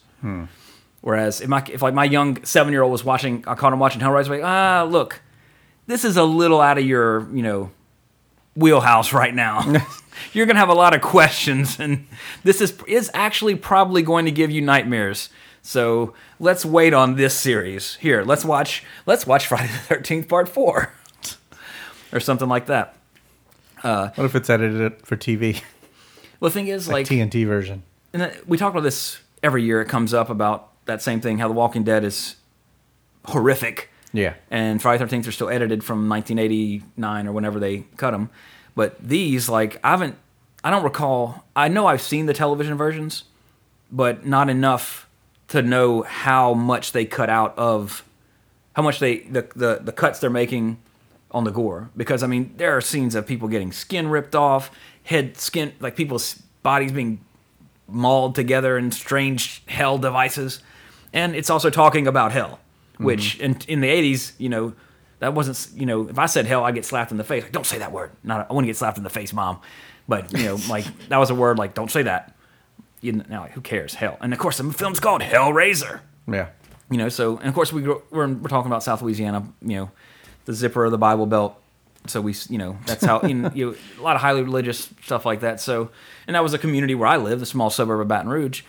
Whereas 1.04 1.42
if 1.42 1.50
my 1.50 1.62
if 1.70 1.82
like 1.82 1.94
my 1.94 2.06
young 2.06 2.42
seven 2.46 2.72
year 2.72 2.82
old 2.82 2.92
was 2.94 3.04
watching, 3.04 3.44
I 3.46 3.56
caught 3.56 3.74
him 3.74 3.80
watching 3.80 4.00
Hellraiser, 4.00 4.30
like 4.30 4.42
ah 4.42 4.88
look, 4.90 5.22
this 5.86 6.06
is 6.06 6.16
a 6.16 6.24
little 6.24 6.62
out 6.62 6.78
of 6.78 6.86
your 6.86 7.30
you 7.36 7.44
know 7.44 7.72
wheelhouse 8.56 9.12
right 9.12 9.36
now. 9.36 9.82
You're 10.34 10.46
gonna 10.46 10.60
have 10.60 10.70
a 10.70 10.74
lot 10.74 10.96
of 10.96 11.02
questions, 11.02 11.78
and 11.78 12.08
this 12.46 12.62
is 12.62 12.74
is 12.88 13.12
actually 13.14 13.56
probably 13.56 14.02
going 14.02 14.24
to 14.24 14.32
give 14.32 14.50
you 14.50 14.62
nightmares. 14.62 15.28
So 15.62 16.14
let's 16.40 16.64
wait 16.64 16.94
on 16.94 17.16
this 17.16 17.34
series. 17.34 17.96
Here, 17.96 18.24
let's 18.24 18.46
watch 18.46 18.82
let's 19.06 19.28
watch 19.28 19.46
Friday 19.48 19.68
the 19.74 19.80
Thirteenth 19.80 20.30
Part 20.30 20.48
Four, 20.48 20.94
or 22.14 22.22
something 22.22 22.48
like 22.48 22.68
that. 22.68 22.96
Uh, 23.84 24.12
what 24.16 24.24
if 24.24 24.36
it's 24.36 24.50
edited 24.50 25.06
for 25.06 25.18
TV, 25.18 25.62
Well, 26.40 26.50
the 26.50 26.54
thing 26.54 26.68
is, 26.70 26.88
like 26.88 27.10
like, 27.10 27.32
TNT 27.32 27.46
version? 27.46 27.84
and 28.14 28.22
uh, 28.22 28.30
we 28.48 28.58
talk 28.58 28.72
about 28.72 28.84
this 28.84 29.20
every 29.42 29.64
year. 29.64 29.82
It 29.82 29.90
comes 29.90 30.14
up 30.14 30.30
about 30.30 30.70
that 30.86 31.02
same 31.02 31.22
thing. 31.22 31.38
How 31.40 31.48
The 31.48 31.54
Walking 31.54 31.84
Dead 31.84 32.04
is 32.04 32.36
horrific. 33.26 33.90
Yeah, 34.12 34.36
and 34.52 34.82
Friday 34.82 35.00
the 35.00 35.06
Thirteenth 35.06 35.28
are 35.28 35.32
still 35.32 35.50
edited 35.50 35.84
from 35.84 36.08
1989 36.08 37.28
or 37.28 37.32
whenever 37.32 37.60
they 37.60 37.80
cut 37.98 38.12
them. 38.12 38.30
But 38.76 38.98
these, 39.00 39.50
like, 39.50 39.80
I 39.84 39.92
haven't, 39.92 40.16
I 40.64 40.70
don't 40.70 40.84
recall. 40.84 41.44
I 41.56 41.68
know 41.68 41.88
I've 41.88 42.02
seen 42.02 42.26
the 42.26 42.34
television 42.34 42.76
versions, 42.76 43.24
but 43.92 44.26
not 44.26 44.50
enough 44.50 45.08
to 45.50 45.62
know 45.62 46.04
how 46.04 46.54
much 46.54 46.92
they 46.92 47.06
cut 47.06 47.30
out 47.30 47.58
of, 47.58 48.04
how 48.74 48.84
much 48.84 49.00
they 49.00 49.20
the 49.20 49.48
the, 49.56 49.80
the 49.84 49.92
cuts 49.92 50.20
they're 50.20 50.30
making 50.30 50.80
on 51.32 51.44
the 51.44 51.52
gore. 51.52 51.90
Because 51.98 52.24
I 52.24 52.28
mean, 52.28 52.54
there 52.58 52.76
are 52.76 52.82
scenes 52.82 53.16
of 53.16 53.26
people 53.26 53.48
getting 53.48 53.72
skin 53.72 54.08
ripped 54.08 54.36
off, 54.36 54.72
head 55.04 55.38
skin, 55.38 55.74
like 55.80 55.96
people's 55.96 56.42
bodies 56.62 56.92
being 56.92 57.20
mauled 57.88 58.36
together 58.36 58.78
in 58.78 58.92
strange 58.92 59.64
hell 59.68 59.98
devices. 59.98 60.62
And 61.12 61.36
it's 61.36 61.50
also 61.50 61.70
talking 61.70 62.08
about 62.08 62.32
hell, 62.32 62.60
mm-hmm. 62.94 63.06
which 63.06 63.40
in, 63.40 63.58
in 63.68 63.82
the 63.82 63.88
80s, 63.88 64.34
you 64.38 64.50
know, 64.50 64.74
that 65.20 65.34
wasn't, 65.34 65.80
you 65.80 65.86
know, 65.86 66.10
if 66.10 66.20
I 66.20 66.26
said 66.26 66.46
hell, 66.46 66.64
I 66.64 66.72
get 66.72 66.86
slapped 66.86 67.12
in 67.12 67.18
the 67.18 67.24
face. 67.24 67.44
Like, 67.44 67.52
don't 67.52 67.66
say 67.66 67.78
that 67.78 67.92
word. 67.92 68.12
Not, 68.24 68.50
I 68.50 68.54
want 68.54 68.66
to 68.66 68.68
get 68.68 68.78
slapped 68.78 68.98
in 68.98 69.04
the 69.04 69.10
face, 69.10 69.32
mom. 69.32 69.62
But, 70.08 70.34
you 70.34 70.44
know, 70.44 70.60
like, 70.68 70.86
that 71.10 71.18
was 71.18 71.30
a 71.30 71.36
word 71.36 71.58
like, 71.58 71.74
don't 71.74 71.92
say 71.92 72.04
that. 72.04 72.36
You 73.00 73.14
know, 73.14 73.42
like, 73.42 73.52
who 73.52 73.62
cares? 73.62 73.96
Hell. 73.96 74.18
And 74.22 74.34
of 74.34 74.40
course, 74.40 74.58
the 74.58 74.72
film's 74.74 75.00
called 75.00 75.22
Hellraiser. 75.22 76.02
yeah. 76.28 76.50
You 76.92 76.98
know, 76.98 77.10
so, 77.10 77.38
and 77.38 77.48
of 77.48 77.56
course, 77.56 77.74
we, 77.74 77.82
we're, 77.82 78.02
we're 78.12 78.50
talking 78.50 78.70
about 78.70 78.84
South 78.84 79.02
Louisiana, 79.02 79.48
you 79.62 79.78
know, 79.78 79.92
the 80.46 80.54
zipper 80.54 80.86
of 80.86 80.92
the 80.92 80.98
Bible 80.98 81.26
Belt. 81.26 81.60
So 82.08 82.20
we, 82.22 82.36
you 82.50 82.58
know, 82.58 82.78
that's 82.86 83.06
how, 83.06 83.22
you 83.22 83.34
know, 83.34 83.52
you 83.54 83.66
know, 83.72 83.76
a 84.00 84.02
lot 84.02 84.16
of 84.16 84.22
highly 84.22 84.42
religious 84.44 84.90
stuff 85.04 85.26
like 85.26 85.40
that. 85.40 85.60
So, 85.62 85.90
and 86.28 86.36
that 86.36 86.44
was 86.44 86.54
a 86.54 86.58
community 86.58 86.96
where 86.96 87.08
I 87.08 87.18
lived, 87.18 87.42
a 87.42 87.46
small 87.46 87.70
suburb 87.70 88.02
of 88.02 88.08
Baton 88.08 88.30
Rouge. 88.30 88.64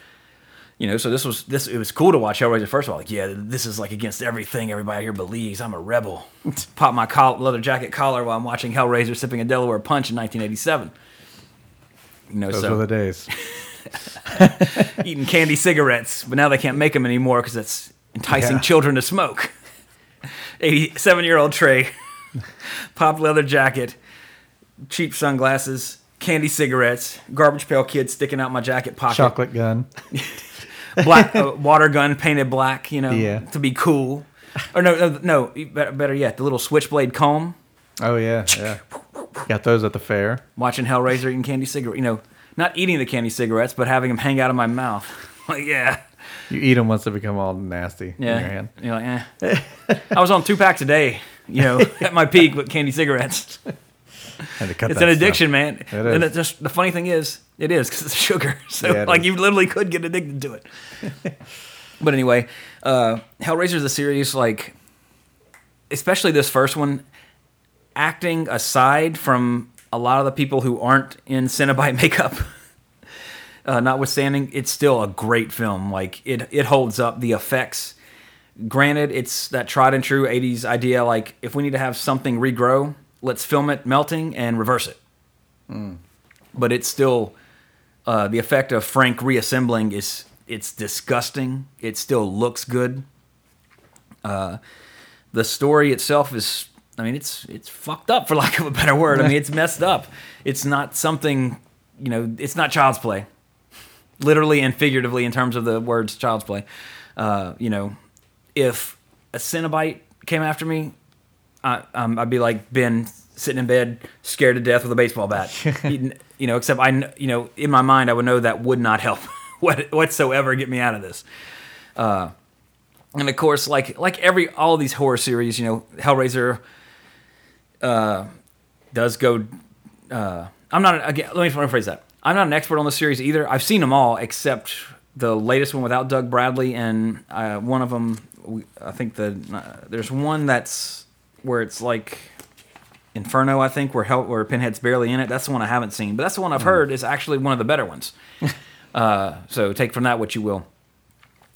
You 0.79 0.89
know, 0.89 0.97
so 0.97 1.09
this 1.09 1.25
was 1.25 1.45
this. 1.45 1.69
It 1.69 1.79
was 1.79 1.93
cool 1.93 2.11
to 2.11 2.19
watch 2.19 2.41
Hellraiser. 2.41 2.67
First 2.67 2.89
of 2.89 2.93
all, 2.93 2.99
like, 2.99 3.11
yeah, 3.11 3.33
this 3.35 3.65
is 3.65 3.79
like 3.79 3.93
against 3.93 4.23
everything 4.23 4.73
everybody 4.73 5.03
here 5.05 5.13
believes. 5.13 5.61
I'm 5.61 5.73
a 5.73 5.79
rebel. 5.79 6.27
Pop 6.77 6.95
my 6.95 7.07
coll- 7.07 7.39
leather 7.39 7.61
jacket 7.61 7.93
collar 7.93 8.25
while 8.25 8.37
I'm 8.37 8.43
watching 8.45 8.73
Hellraiser, 8.73 9.17
sipping 9.17 9.41
a 9.41 9.45
Delaware 9.45 9.79
Punch 9.79 10.11
in 10.11 10.17
1987. 10.17 10.91
You 12.31 12.37
know, 12.41 12.51
Those 12.51 12.61
so 12.63 12.71
were 12.71 12.77
the 12.79 12.87
days. 12.89 13.29
eating 15.05 15.27
candy 15.27 15.55
cigarettes, 15.57 16.25
but 16.25 16.37
now 16.37 16.49
they 16.49 16.59
can't 16.59 16.77
make 16.79 16.93
them 16.93 17.07
anymore 17.07 17.41
because 17.41 17.57
it's 17.57 17.93
enticing 18.15 18.57
Yeah. 18.57 18.63
children 18.63 18.95
to 18.97 19.03
smoke. 19.03 19.53
87 20.61 21.25
year 21.25 21.37
old 21.37 21.53
Trey, 21.53 21.91
pop 22.95 23.21
leather 23.21 23.43
jacket, 23.43 23.97
cheap 24.89 25.15
sunglasses, 25.15 25.99
candy 26.19 26.49
cigarettes, 26.49 27.19
garbage 27.33 27.69
pail 27.69 27.85
kid 27.85 28.11
sticking 28.11 28.41
out 28.41 28.51
my 28.53 28.61
jacket 28.61 28.97
pocket, 28.97 29.17
Chocolate 29.17 29.53
gun. 29.53 29.87
black 31.05 31.35
uh, 31.35 31.53
water 31.59 31.89
gun 31.89 32.15
painted 32.17 32.51
black, 32.51 32.93
you 32.93 33.01
know, 33.01 33.11
Yeah. 33.11 33.41
to 33.51 33.59
be 33.59 33.73
cool. 33.73 34.25
Or 34.75 34.83
no, 34.83 34.95
no, 34.95 35.19
no, 35.53 35.91
better, 35.91 36.15
yet, 36.15 36.37
the 36.37 36.45
little 36.45 36.59
switchblade 36.61 37.13
comb, 37.15 37.55
Oh 38.03 38.17
yeah, 38.17 38.45
yeah. 38.57 38.79
Got 39.49 39.63
those 39.65 39.85
at 39.85 39.93
the 39.93 39.99
fair. 40.01 40.41
watching 40.57 40.85
Hellraiser 40.85 41.27
eating 41.27 41.43
candy 41.45 41.67
cigarette, 41.67 41.97
you 41.97 42.03
know, 42.03 42.21
not 42.57 42.77
eating 42.77 42.99
the 42.99 43.07
candy 43.07 43.31
cigarettes, 43.31 43.73
but 43.75 43.87
having 43.89 44.09
them 44.09 44.19
hang 44.19 44.41
out 44.41 44.51
of 44.51 44.57
my 44.57 44.67
mouth. 44.67 45.07
like, 45.49 45.65
yeah. 45.65 46.01
You 46.51 46.61
eat 46.61 46.75
them 46.75 46.89
once 46.89 47.05
they 47.05 47.11
become 47.11 47.37
all 47.37 47.55
nasty 47.55 48.15
Yeah. 48.19 48.37
in 48.37 48.41
your 48.41 48.51
hand. 48.51 48.69
You're 48.83 48.95
like, 48.95 49.27
eh. 49.43 49.95
I 50.17 50.21
was 50.21 50.31
on 50.31 50.43
two 50.45 50.57
packs 50.57 50.81
a 50.83 50.85
day, 50.85 51.21
you 51.49 51.63
know, 51.63 51.81
at 52.01 52.13
my 52.15 52.25
peak 52.27 52.55
with 52.55 52.69
candy 52.69 52.91
cigarettes. 52.93 53.59
Had 54.59 54.69
to 54.69 54.75
cut 54.75 54.91
It's 54.91 55.01
an 55.01 55.07
stuff. 55.09 55.17
addiction, 55.17 55.51
man. 55.51 55.77
It 55.91 55.93
And 55.93 56.35
just 56.35 56.63
the 56.63 56.69
funny 56.69 56.91
thing 56.91 57.07
is, 57.07 57.39
it 57.59 57.71
is 57.71 57.89
because 57.89 58.03
it's 58.07 58.15
sugar. 58.31 58.59
So 58.69 58.93
Yeah, 58.93 59.03
it 59.03 59.09
like 59.09 59.21
is. 59.21 59.27
you 59.27 59.37
literally 59.37 59.67
could 59.67 59.91
get 59.91 60.05
addicted 60.05 60.43
to 60.43 60.55
it. 60.55 60.67
but 62.01 62.15
anyway, 62.15 62.49
uh, 62.83 63.19
Hellraiser 63.41 63.75
is 63.75 63.85
a 63.85 63.89
series 63.89 64.35
like, 64.35 64.75
especially 65.91 66.33
this 66.33 66.51
first 66.51 66.77
one. 66.77 67.05
Acting 67.97 68.49
aside 68.49 69.17
from 69.17 69.71
a 69.93 69.99
lot 69.99 70.19
of 70.19 70.25
the 70.25 70.33
people 70.33 70.63
who 70.63 70.81
aren't 70.81 71.17
in 71.27 71.45
Cenobite 71.47 71.95
makeup, 72.03 72.35
uh, 73.65 73.79
notwithstanding, 73.79 74.51
it's 74.53 74.73
still 74.73 75.01
a 75.01 75.07
great 75.07 75.53
film. 75.53 75.93
Like 75.93 76.21
it, 76.25 76.49
it 76.51 76.67
holds 76.67 76.99
up. 76.99 77.21
The 77.21 77.31
effects, 77.31 77.94
granted, 78.69 79.11
it's 79.11 79.49
that 79.49 79.69
tried 79.69 79.95
and 79.95 80.03
true 80.05 80.27
'80s 80.27 80.65
idea. 80.65 81.05
Like 81.05 81.35
if 81.43 81.55
we 81.55 81.63
need 81.63 81.73
to 81.73 81.79
have 81.79 81.97
something 81.97 82.39
regrow, 82.39 82.95
let's 83.23 83.45
film 83.45 83.71
it 83.71 83.87
melting 83.87 84.37
and 84.37 84.59
reverse 84.59 84.87
it. 84.87 85.01
But 86.53 86.73
it's 86.73 86.89
still 86.89 87.35
uh, 88.07 88.29
the 88.29 88.39
effect 88.39 88.73
of 88.73 88.85
Frank 88.85 89.23
reassembling 89.23 89.93
is 89.93 90.25
it's 90.47 90.73
disgusting. 90.73 91.67
It 91.81 91.97
still 91.97 92.31
looks 92.33 92.65
good. 92.65 93.03
Uh, 94.23 94.59
the 95.33 95.45
story 95.45 95.93
itself 95.93 96.35
is 96.35 96.69
I 96.99 97.03
mean, 97.03 97.15
it's 97.15 97.45
it's 97.47 97.69
fucked 97.69 98.11
up 98.11 98.29
for 98.29 98.35
lack 98.43 98.59
of 98.61 98.67
a 98.67 98.71
better 98.71 98.95
word. 98.95 99.21
I 99.21 99.29
mean, 99.29 99.37
it's 99.37 99.51
messed 99.51 99.83
up. 99.83 100.07
It's 100.45 100.65
not 100.65 100.95
something, 100.95 101.59
you 102.01 102.11
know, 102.11 102.35
it's 102.39 102.57
not 102.57 102.71
child's 102.71 102.99
play, 102.99 103.27
literally 104.21 104.61
and 104.61 104.75
figuratively 104.75 105.25
in 105.25 105.33
terms 105.33 105.57
of 105.57 105.65
the 105.65 105.81
words 105.81 106.17
child's 106.17 106.45
play. 106.45 106.65
Uh, 107.17 107.55
you 107.59 107.71
know, 107.71 107.97
if 108.55 108.99
a 109.33 109.39
Cenobite 109.39 110.01
came 110.27 110.43
after 110.43 110.65
me, 110.65 110.93
I, 111.63 111.83
um, 111.95 112.19
I'd 112.19 112.31
be 112.31 112.39
like 112.39 112.73
Ben 112.73 113.07
sitting 113.37 113.59
in 113.59 113.67
bed, 113.67 113.99
scared 114.23 114.57
to 114.57 114.61
death 114.63 114.83
with 114.83 114.93
a 114.93 114.97
baseball 114.97 115.27
bat. 115.27 115.53
you 116.39 116.47
know, 116.47 116.57
except 116.57 116.81
I, 116.81 117.13
you 117.17 117.27
know, 117.27 117.51
in 117.57 117.71
my 117.71 117.83
mind, 117.83 118.11
I 118.11 118.13
would 118.13 118.25
know 118.25 118.41
that 118.41 118.61
would 118.63 118.79
not 118.79 119.01
help 119.01 119.19
what- 119.61 119.91
whatsoever 119.93 120.55
get 120.55 120.69
me 120.69 120.79
out 120.79 120.95
of 120.95 121.03
this. 121.03 121.25
Uh, 121.97 122.31
and 123.15 123.29
of 123.29 123.37
course, 123.37 123.69
like 123.69 123.97
like 123.99 124.19
every 124.19 124.49
all 124.51 124.75
of 124.75 124.81
these 124.81 124.95
horror 124.95 125.17
series, 125.17 125.59
you 125.59 125.65
know, 125.65 125.85
Hellraiser 125.97 126.59
uh, 127.81 128.27
does 128.93 129.17
go. 129.17 129.47
Uh, 130.11 130.49
I'm 130.73 130.83
not 130.83 131.09
again. 131.09 131.31
Let 131.33 131.55
me 131.55 131.63
rephrase 131.63 131.85
that. 131.85 132.03
I'm 132.25 132.35
not 132.35 132.47
an 132.49 132.53
expert 132.53 132.79
on 132.79 132.85
the 132.85 132.93
series 132.93 133.21
either. 133.23 133.49
I've 133.49 133.63
seen 133.63 133.81
them 133.81 133.93
all 133.93 134.17
except 134.17 134.75
the 135.17 135.35
latest 135.37 135.75
one 135.75 135.83
without 135.83 136.09
Doug 136.09 136.31
Bradley, 136.31 136.75
and 136.75 137.25
uh, 137.31 137.59
one 137.59 137.83
of 137.83 137.91
them. 137.91 138.19
we- 138.45 138.65
I 138.81 138.93
think 138.93 139.15
the 139.15 139.37
uh, 139.53 139.87
there's 139.89 140.11
one 140.11 140.47
that's 140.47 141.07
where 141.43 141.63
it's 141.63 141.81
like 141.81 142.19
Inferno. 143.15 143.61
I 143.61 143.69
think 143.69 143.95
where 143.95 144.05
Hell, 144.05 144.25
where 144.25 144.45
Pinhead's 144.45 144.79
barely 144.79 145.11
in 145.13 145.21
it. 145.21 145.29
That's 145.29 145.47
the 145.47 145.53
one 145.53 145.63
I 145.63 145.67
haven't 145.67 145.93
seen, 145.93 146.17
but 146.17 146.23
that's 146.25 146.35
the 146.35 146.41
one 146.41 146.53
I've 146.53 146.63
heard 146.63 146.91
is 146.91 147.05
actually 147.05 147.39
one 147.39 147.53
of 147.53 147.59
the 147.59 147.65
better 147.65 147.85
ones. 147.85 148.13
uh, 148.95 149.37
so 149.49 149.73
take 149.73 149.93
from 149.93 150.05
that 150.05 150.19
what 150.19 150.35
you 150.35 150.43
will. 150.43 150.67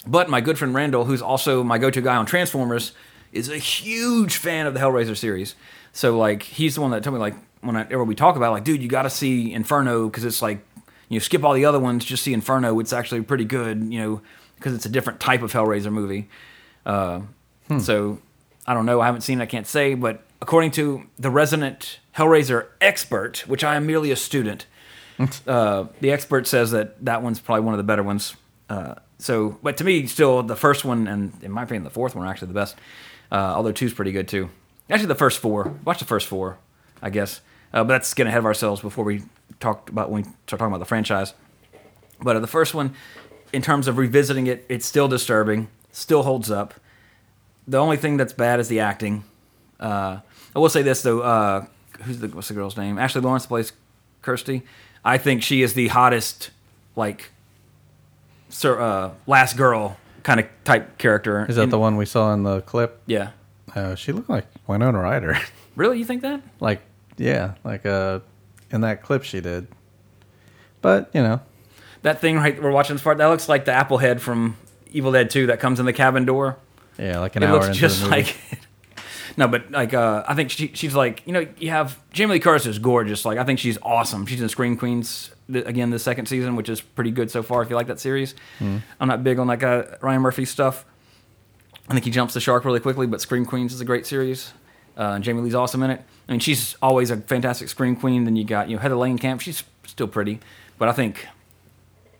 But 0.06 0.30
my 0.30 0.40
good 0.40 0.56
friend 0.58 0.74
Randall, 0.74 1.04
who's 1.04 1.20
also 1.20 1.62
my 1.64 1.76
go-to 1.78 2.00
guy 2.00 2.16
on 2.16 2.24
Transformers, 2.26 2.92
is 3.32 3.48
a 3.48 3.58
huge 3.58 4.36
fan 4.36 4.66
of 4.66 4.72
the 4.74 4.80
Hellraiser 4.80 5.16
series. 5.16 5.54
So 5.92 6.16
like, 6.16 6.42
he's 6.44 6.76
the 6.76 6.80
one 6.80 6.92
that 6.92 7.02
told 7.02 7.14
me 7.14 7.20
like 7.20 7.34
when 7.60 7.74
whenever 7.74 8.04
we 8.04 8.14
talk 8.14 8.36
about 8.36 8.48
it, 8.48 8.52
like, 8.52 8.64
dude, 8.64 8.80
you 8.82 8.88
got 8.88 9.02
to 9.02 9.10
see 9.10 9.52
Inferno 9.52 10.08
because 10.08 10.24
it's 10.24 10.40
like 10.40 10.60
you 11.08 11.18
know, 11.18 11.22
skip 11.22 11.44
all 11.44 11.54
the 11.54 11.64
other 11.64 11.78
ones, 11.80 12.04
just 12.04 12.22
see 12.22 12.32
Inferno. 12.34 12.78
It's 12.80 12.92
actually 12.92 13.22
pretty 13.22 13.44
good, 13.44 13.92
you 13.92 14.00
know, 14.00 14.22
because 14.56 14.74
it's 14.74 14.86
a 14.86 14.88
different 14.90 15.20
type 15.20 15.42
of 15.42 15.52
Hellraiser 15.52 15.92
movie. 15.92 16.28
Uh, 16.86 17.20
So 17.80 18.18
I 18.66 18.74
don't 18.74 18.86
know. 18.86 19.00
I 19.00 19.06
haven't 19.06 19.20
seen 19.22 19.40
it. 19.40 19.42
I 19.44 19.46
can't 19.46 19.66
say. 19.66 19.94
But 19.94 20.22
according 20.40 20.70
to 20.72 21.04
the 21.18 21.30
resident 21.30 22.00
Hellraiser 22.16 22.66
expert, 22.80 23.44
which 23.46 23.62
I 23.62 23.76
am 23.76 23.86
merely 23.86 24.10
a 24.10 24.16
student, 24.16 24.66
uh, 25.46 25.84
the 26.00 26.10
expert 26.12 26.46
says 26.46 26.70
that 26.70 27.04
that 27.04 27.22
one's 27.22 27.40
probably 27.40 27.64
one 27.64 27.74
of 27.74 27.78
the 27.78 27.84
better 27.84 28.02
ones. 28.02 28.36
Uh, 28.70 28.94
so, 29.18 29.58
but 29.62 29.76
to 29.78 29.84
me, 29.84 30.06
still 30.06 30.42
the 30.42 30.56
first 30.56 30.84
one, 30.84 31.08
and 31.08 31.32
in 31.42 31.50
my 31.50 31.62
opinion, 31.64 31.84
the 31.84 31.90
fourth 31.90 32.14
one 32.14 32.26
are 32.26 32.30
actually 32.30 32.48
the 32.48 32.54
best. 32.54 32.76
Uh, 33.30 33.34
although 33.56 33.72
two's 33.72 33.92
pretty 33.92 34.12
good 34.12 34.28
too. 34.28 34.48
Actually, 34.88 35.08
the 35.08 35.14
first 35.14 35.38
four. 35.40 35.74
Watch 35.84 35.98
the 35.98 36.04
first 36.04 36.26
four, 36.26 36.58
I 37.02 37.10
guess. 37.10 37.40
Uh, 37.72 37.84
but 37.84 37.88
that's 37.88 38.14
getting 38.14 38.28
ahead 38.28 38.38
of 38.40 38.46
ourselves 38.46 38.80
before 38.80 39.04
we 39.04 39.22
talked 39.60 39.88
about 39.88 40.10
when 40.10 40.22
we 40.22 40.28
start 40.46 40.58
talking 40.60 40.66
about 40.68 40.78
the 40.78 40.84
franchise. 40.84 41.34
But 42.20 42.36
uh, 42.36 42.40
the 42.40 42.46
first 42.46 42.74
one, 42.74 42.94
in 43.52 43.62
terms 43.62 43.86
of 43.88 43.98
revisiting 43.98 44.46
it, 44.46 44.64
it's 44.68 44.86
still 44.86 45.08
disturbing. 45.08 45.68
Still 45.92 46.22
holds 46.22 46.50
up. 46.50 46.74
The 47.66 47.78
only 47.78 47.96
thing 47.96 48.16
that's 48.16 48.32
bad 48.32 48.60
is 48.60 48.68
the 48.68 48.80
acting. 48.80 49.24
Uh, 49.78 50.18
I 50.54 50.58
will 50.58 50.68
say 50.70 50.82
this 50.82 51.02
though. 51.02 51.20
Uh, 51.20 51.66
who's 52.02 52.18
the 52.20 52.28
what's 52.28 52.48
the 52.48 52.54
girl's 52.54 52.76
name? 52.76 52.98
Ashley 52.98 53.20
Laurence 53.20 53.46
plays 53.46 53.72
Kirsty. 54.22 54.62
I 55.04 55.18
think 55.18 55.42
she 55.42 55.62
is 55.62 55.74
the 55.74 55.88
hottest, 55.88 56.50
like, 56.96 57.30
sir, 58.48 58.80
uh, 58.80 59.10
last 59.26 59.56
girl 59.56 59.96
kind 60.22 60.40
of 60.40 60.46
type 60.64 60.98
character. 60.98 61.46
Is 61.48 61.56
that 61.56 61.64
in- 61.64 61.70
the 61.70 61.78
one 61.78 61.96
we 61.96 62.06
saw 62.06 62.32
in 62.34 62.42
the 62.42 62.60
clip? 62.62 63.00
Yeah. 63.06 63.30
Uh, 63.74 63.94
she 63.94 64.12
looked 64.12 64.28
like 64.30 64.46
Winona 64.66 64.98
Ryder. 65.00 65.38
Really, 65.76 66.00
you 66.00 66.04
think 66.04 66.22
that? 66.22 66.40
like, 66.58 66.80
yeah, 67.18 67.54
like 67.64 67.84
uh, 67.84 68.20
in 68.70 68.80
that 68.80 69.02
clip 69.02 69.22
she 69.24 69.40
did. 69.40 69.66
But 70.80 71.10
you 71.12 71.22
know, 71.22 71.40
That 72.02 72.20
thing 72.20 72.36
right 72.36 72.60
we're 72.62 72.70
watching 72.70 72.94
this 72.96 73.02
part 73.02 73.18
that 73.18 73.26
looks 73.26 73.48
like 73.48 73.64
the 73.64 73.72
apple 73.72 73.98
head 73.98 74.22
from 74.22 74.56
Evil 74.90 75.12
Dead 75.12 75.28
2 75.28 75.48
that 75.48 75.60
comes 75.60 75.80
in 75.80 75.86
the 75.86 75.92
cabin 75.92 76.24
door. 76.24 76.56
yeah, 76.98 77.18
like 77.18 77.36
an 77.36 77.42
it 77.42 77.46
hour 77.46 77.54
looks 77.54 77.66
into 77.68 77.78
just 77.80 78.06
like 78.06 78.36
no 79.36 79.46
but 79.46 79.70
like 79.70 79.94
uh 79.94 80.24
i 80.26 80.34
think 80.34 80.50
she, 80.50 80.70
she's 80.74 80.94
like 80.94 81.22
you 81.26 81.32
know 81.32 81.46
you 81.58 81.70
have 81.70 81.98
jamie 82.12 82.32
lee 82.32 82.40
curtis 82.40 82.66
is 82.66 82.78
gorgeous 82.80 83.24
like 83.24 83.38
i 83.38 83.44
think 83.44 83.58
she's 83.58 83.78
awesome. 83.82 84.24
She's 84.26 84.40
in 84.40 84.48
scream 84.48 84.76
queens 84.76 85.30
th- 85.52 85.64
again 85.66 85.90
the 85.90 85.98
second 85.98 86.26
season 86.26 86.56
which 86.56 86.68
is 86.68 86.80
pretty 86.80 87.10
good 87.12 87.30
so 87.30 87.42
far 87.42 87.62
if 87.62 87.70
you 87.70 87.76
like 87.76 87.86
that 87.88 88.00
series. 88.00 88.34
Hmm. 88.58 88.78
i'm 88.98 89.06
not 89.08 89.22
big 89.22 89.38
on 89.38 89.46
like 89.46 89.62
uh, 89.62 89.84
ryan 90.00 90.22
murphy 90.22 90.44
stuff. 90.44 90.84
I 91.88 91.92
think 91.92 92.04
he 92.04 92.10
jumps 92.10 92.34
the 92.34 92.40
shark 92.40 92.64
really 92.64 92.80
quickly 92.80 93.06
but 93.06 93.20
scream 93.20 93.44
queens 93.44 93.72
is 93.72 93.80
a 93.80 93.84
great 93.84 94.06
series 94.06 94.52
uh, 94.98 95.18
jamie 95.20 95.40
lee's 95.40 95.54
awesome 95.54 95.82
in 95.82 95.90
it 95.90 96.02
i 96.28 96.32
mean 96.32 96.40
she's 96.40 96.76
always 96.82 97.10
a 97.10 97.16
fantastic 97.16 97.68
screen 97.68 97.96
queen 97.96 98.24
then 98.24 98.36
you 98.36 98.44
got 98.44 98.68
you 98.68 98.76
know 98.76 98.82
heather 98.82 98.94
langenkamp 98.96 99.40
she's 99.40 99.64
still 99.86 100.08
pretty 100.08 100.38
but 100.78 100.88
i 100.88 100.92
think 100.92 101.26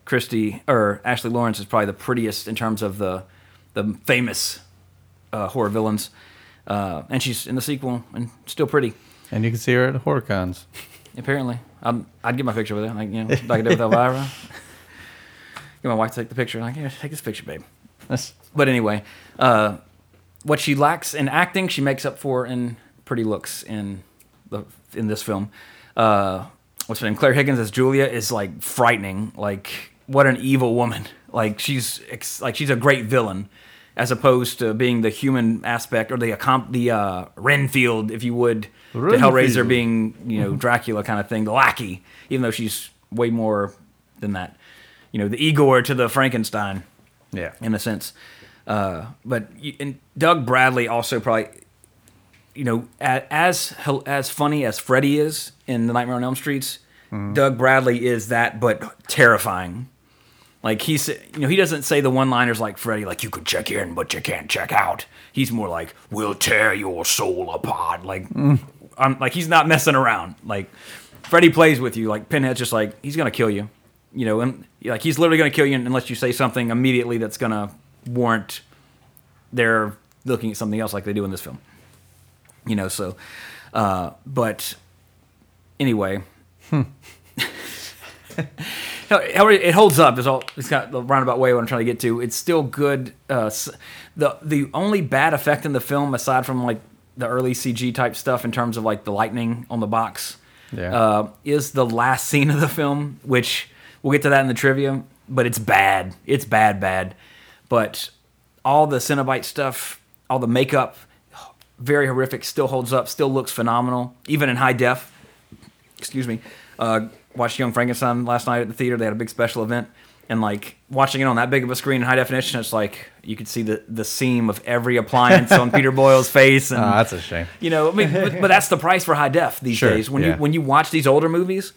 Christy 0.04 0.62
or 0.66 1.02
Ashley 1.04 1.28
Laurence 1.28 1.58
is 1.60 1.66
probably 1.66 1.84
the 1.84 1.92
prettiest 1.92 2.48
in 2.48 2.54
terms 2.54 2.80
of 2.80 2.96
the 2.96 3.24
the 3.74 3.94
famous 4.06 4.60
uh, 5.34 5.48
horror 5.48 5.68
villains, 5.68 6.08
uh, 6.66 7.02
and 7.10 7.22
she's 7.22 7.46
in 7.46 7.54
the 7.56 7.60
sequel 7.60 8.02
and 8.14 8.30
still 8.46 8.66
pretty. 8.66 8.94
and 9.30 9.44
you 9.44 9.50
can 9.50 9.58
see 9.58 9.74
her 9.74 9.84
at 9.84 9.96
horror 9.96 10.22
cons. 10.22 10.64
Apparently, 11.18 11.58
I'd, 11.82 12.06
I'd 12.24 12.36
get 12.38 12.46
my 12.46 12.54
picture 12.54 12.74
with 12.74 12.86
her, 12.88 12.94
like 12.94 13.10
you 13.12 13.24
know, 13.24 13.34
like 13.48 13.60
I 13.60 13.62
did 13.62 13.66
with 13.68 13.80
Elvira. 13.82 14.26
Get 15.82 15.88
my 15.90 15.94
wife 15.94 16.12
to 16.12 16.20
take 16.22 16.30
the 16.30 16.34
picture, 16.34 16.58
like 16.60 16.76
yeah, 16.76 16.88
take 16.88 17.10
this 17.10 17.20
picture, 17.20 17.44
babe. 17.44 17.62
That's- 18.08 18.32
But 18.56 18.68
anyway, 18.68 19.02
uh, 19.38 19.76
what 20.42 20.60
she 20.60 20.74
lacks 20.74 21.14
in 21.14 21.28
acting, 21.28 21.68
she 21.68 21.80
makes 21.80 22.04
up 22.04 22.18
for 22.18 22.46
in 22.46 22.76
pretty 23.04 23.24
looks 23.24 23.62
in 23.62 24.02
the 24.50 24.64
in 24.94 25.08
this 25.08 25.22
film. 25.22 25.50
Uh, 25.96 26.46
what's 26.86 27.00
her 27.00 27.06
name? 27.06 27.16
Claire 27.16 27.32
Higgins 27.32 27.58
as 27.58 27.70
Julia 27.70 28.04
is 28.04 28.30
like 28.30 28.62
frightening. 28.62 29.32
Like 29.36 29.92
what 30.06 30.26
an 30.26 30.36
evil 30.38 30.74
woman. 30.74 31.06
Like 31.30 31.58
she's 31.60 32.00
ex- 32.08 32.40
like 32.40 32.56
she's 32.56 32.70
a 32.70 32.74
great 32.74 33.04
villain, 33.04 33.50
as 33.98 34.10
opposed 34.10 34.60
to 34.60 34.72
being 34.72 35.02
the 35.02 35.10
human 35.10 35.62
aspect 35.62 36.10
or 36.10 36.16
the 36.16 36.34
the 36.70 36.90
uh, 36.90 37.26
Renfield, 37.36 38.10
if 38.10 38.24
you 38.24 38.34
would, 38.34 38.62
to 38.94 38.98
Hellraiser 38.98 39.32
Renfield. 39.32 39.68
being 39.68 40.14
you 40.26 40.40
know 40.40 40.56
Dracula 40.56 41.04
kind 41.04 41.20
of 41.20 41.28
thing, 41.28 41.44
the 41.44 41.52
lackey. 41.52 42.02
Even 42.30 42.40
though 42.40 42.50
she's 42.50 42.88
way 43.12 43.28
more 43.28 43.74
than 44.20 44.32
that. 44.32 44.56
You 45.12 45.18
know, 45.18 45.28
the 45.28 45.36
Igor 45.36 45.82
to 45.82 45.94
the 45.94 46.08
Frankenstein 46.08 46.84
yeah, 47.32 47.52
in 47.60 47.74
a 47.74 47.78
sense. 47.78 48.12
Uh, 48.68 49.06
but 49.24 49.48
you, 49.58 49.74
and 49.80 49.98
Doug 50.16 50.44
Bradley 50.44 50.86
also 50.86 51.18
probably, 51.20 51.48
you 52.54 52.64
know, 52.64 52.86
as 53.00 53.74
as 54.06 54.28
funny 54.30 54.66
as 54.66 54.78
Freddy 54.78 55.18
is 55.18 55.52
in 55.66 55.86
The 55.86 55.94
Nightmare 55.94 56.16
on 56.16 56.22
Elm 56.22 56.36
Streets, 56.36 56.78
Doug 57.32 57.56
Bradley 57.56 58.04
is 58.06 58.28
that, 58.28 58.60
but 58.60 59.08
terrifying. 59.08 59.88
Like 60.62 60.82
he's, 60.82 61.08
you 61.08 61.38
know, 61.38 61.48
he 61.48 61.56
doesn't 61.56 61.84
say 61.84 62.02
the 62.02 62.10
one-liners 62.10 62.60
like 62.60 62.76
Freddy, 62.76 63.06
like 63.06 63.22
you 63.22 63.30
could 63.30 63.46
check 63.46 63.70
in, 63.70 63.94
but 63.94 64.12
you 64.12 64.20
can't 64.20 64.50
check 64.50 64.70
out. 64.70 65.06
He's 65.32 65.50
more 65.50 65.68
like, 65.68 65.94
"We'll 66.10 66.34
tear 66.34 66.74
your 66.74 67.06
soul 67.06 67.50
apart." 67.52 68.04
Like, 68.04 68.26
I'm 68.34 69.18
like 69.18 69.32
he's 69.32 69.48
not 69.48 69.66
messing 69.66 69.94
around. 69.94 70.34
Like 70.44 70.68
Freddy 71.22 71.48
plays 71.48 71.80
with 71.80 71.96
you. 71.96 72.08
Like 72.08 72.28
Pinhead's 72.28 72.58
just 72.58 72.72
like 72.72 73.02
he's 73.02 73.16
gonna 73.16 73.30
kill 73.30 73.48
you, 73.48 73.70
you 74.12 74.26
know, 74.26 74.40
and 74.40 74.66
like 74.84 75.00
he's 75.00 75.18
literally 75.18 75.38
gonna 75.38 75.50
kill 75.50 75.64
you 75.64 75.76
unless 75.76 76.10
you 76.10 76.16
say 76.16 76.32
something 76.32 76.70
immediately 76.70 77.16
that's 77.16 77.38
gonna 77.38 77.70
warrant 78.08 78.60
their 79.52 79.96
looking 80.24 80.50
at 80.50 80.56
something 80.56 80.78
else 80.80 80.92
like 80.92 81.04
they 81.04 81.12
do 81.12 81.24
in 81.24 81.30
this 81.30 81.40
film. 81.40 81.58
You 82.66 82.76
know, 82.76 82.88
so, 82.88 83.16
uh, 83.72 84.10
but 84.26 84.74
anyway. 85.80 86.22
However, 89.08 89.50
it 89.50 89.74
holds 89.74 89.98
up. 89.98 90.18
Is 90.18 90.26
all. 90.26 90.44
It's 90.56 90.68
got 90.68 90.90
the 90.92 91.02
roundabout 91.02 91.38
way 91.38 91.52
what 91.52 91.60
I'm 91.60 91.66
trying 91.66 91.80
to 91.80 91.84
get 91.84 91.98
to. 92.00 92.20
It's 92.20 92.36
still 92.36 92.62
good. 92.62 93.14
Uh, 93.28 93.50
the 94.16 94.36
the 94.42 94.68
only 94.74 95.00
bad 95.00 95.34
effect 95.34 95.64
in 95.66 95.72
the 95.72 95.80
film, 95.80 96.14
aside 96.14 96.44
from 96.46 96.62
like 96.64 96.80
the 97.16 97.26
early 97.26 97.52
CG 97.52 97.94
type 97.94 98.14
stuff 98.14 98.44
in 98.44 98.52
terms 98.52 98.76
of 98.76 98.84
like 98.84 99.04
the 99.04 99.10
lightning 99.12 99.66
on 99.70 99.80
the 99.80 99.86
box, 99.88 100.36
Yeah. 100.72 100.94
uh, 100.94 101.30
is 101.44 101.72
the 101.72 101.84
last 101.86 102.28
scene 102.28 102.50
of 102.50 102.60
the 102.60 102.68
film, 102.68 103.18
which 103.24 103.70
we'll 104.02 104.12
get 104.12 104.22
to 104.22 104.28
that 104.28 104.40
in 104.42 104.46
the 104.48 104.54
trivia. 104.54 105.02
But 105.28 105.46
it's 105.46 105.58
bad. 105.58 106.14
It's 106.26 106.44
bad, 106.44 106.78
bad. 106.80 107.14
But 107.68 108.10
all 108.64 108.86
the 108.86 108.98
Cenobite 108.98 109.44
stuff, 109.44 110.00
all 110.30 110.38
the 110.38 110.46
makeup, 110.46 110.96
very 111.78 112.06
horrific. 112.06 112.44
Still 112.44 112.68
holds 112.68 112.92
up. 112.92 113.08
Still 113.08 113.32
looks 113.32 113.52
phenomenal, 113.52 114.14
even 114.26 114.48
in 114.48 114.56
high 114.56 114.72
def 114.72 115.12
excuse 115.98 116.28
me, 116.28 116.40
uh, 116.78 117.08
watched 117.34 117.58
Young 117.58 117.72
Frankenstein 117.72 118.24
last 118.24 118.46
night 118.46 118.60
at 118.60 118.68
the 118.68 118.74
theater. 118.74 118.96
They 118.96 119.04
had 119.04 119.12
a 119.12 119.16
big 119.16 119.28
special 119.28 119.62
event, 119.62 119.88
and 120.28 120.40
like 120.40 120.76
watching 120.88 121.20
it 121.20 121.24
on 121.24 121.36
that 121.36 121.50
big 121.50 121.64
of 121.64 121.70
a 121.70 121.76
screen 121.76 122.00
in 122.02 122.06
high 122.06 122.16
definition, 122.16 122.60
it's 122.60 122.72
like 122.72 123.10
you 123.22 123.36
could 123.36 123.48
see 123.48 123.62
the 123.62 123.82
the 123.88 124.04
seam 124.04 124.48
of 124.48 124.62
every 124.64 124.96
appliance 124.96 125.52
on 125.52 125.70
Peter 125.72 125.90
Boyle's 125.90 126.30
face, 126.30 126.70
and 126.70 126.80
oh, 126.80 126.90
that's 126.90 127.12
a 127.12 127.20
shame. 127.20 127.46
you 127.60 127.70
know, 127.70 127.90
I 127.90 127.94
mean, 127.94 128.12
but, 128.12 128.40
but 128.40 128.48
that's 128.48 128.68
the 128.68 128.76
price 128.76 129.04
for 129.04 129.14
high 129.14 129.28
def 129.28 129.60
these 129.60 129.76
Sure, 129.78 129.90
days. 129.90 130.08
When 130.10 130.22
yeah. 130.22 130.34
you 130.34 130.40
when 130.40 130.52
you 130.52 130.60
watch 130.62 130.90
these 130.90 131.06
older 131.06 131.28
movies, 131.28 131.72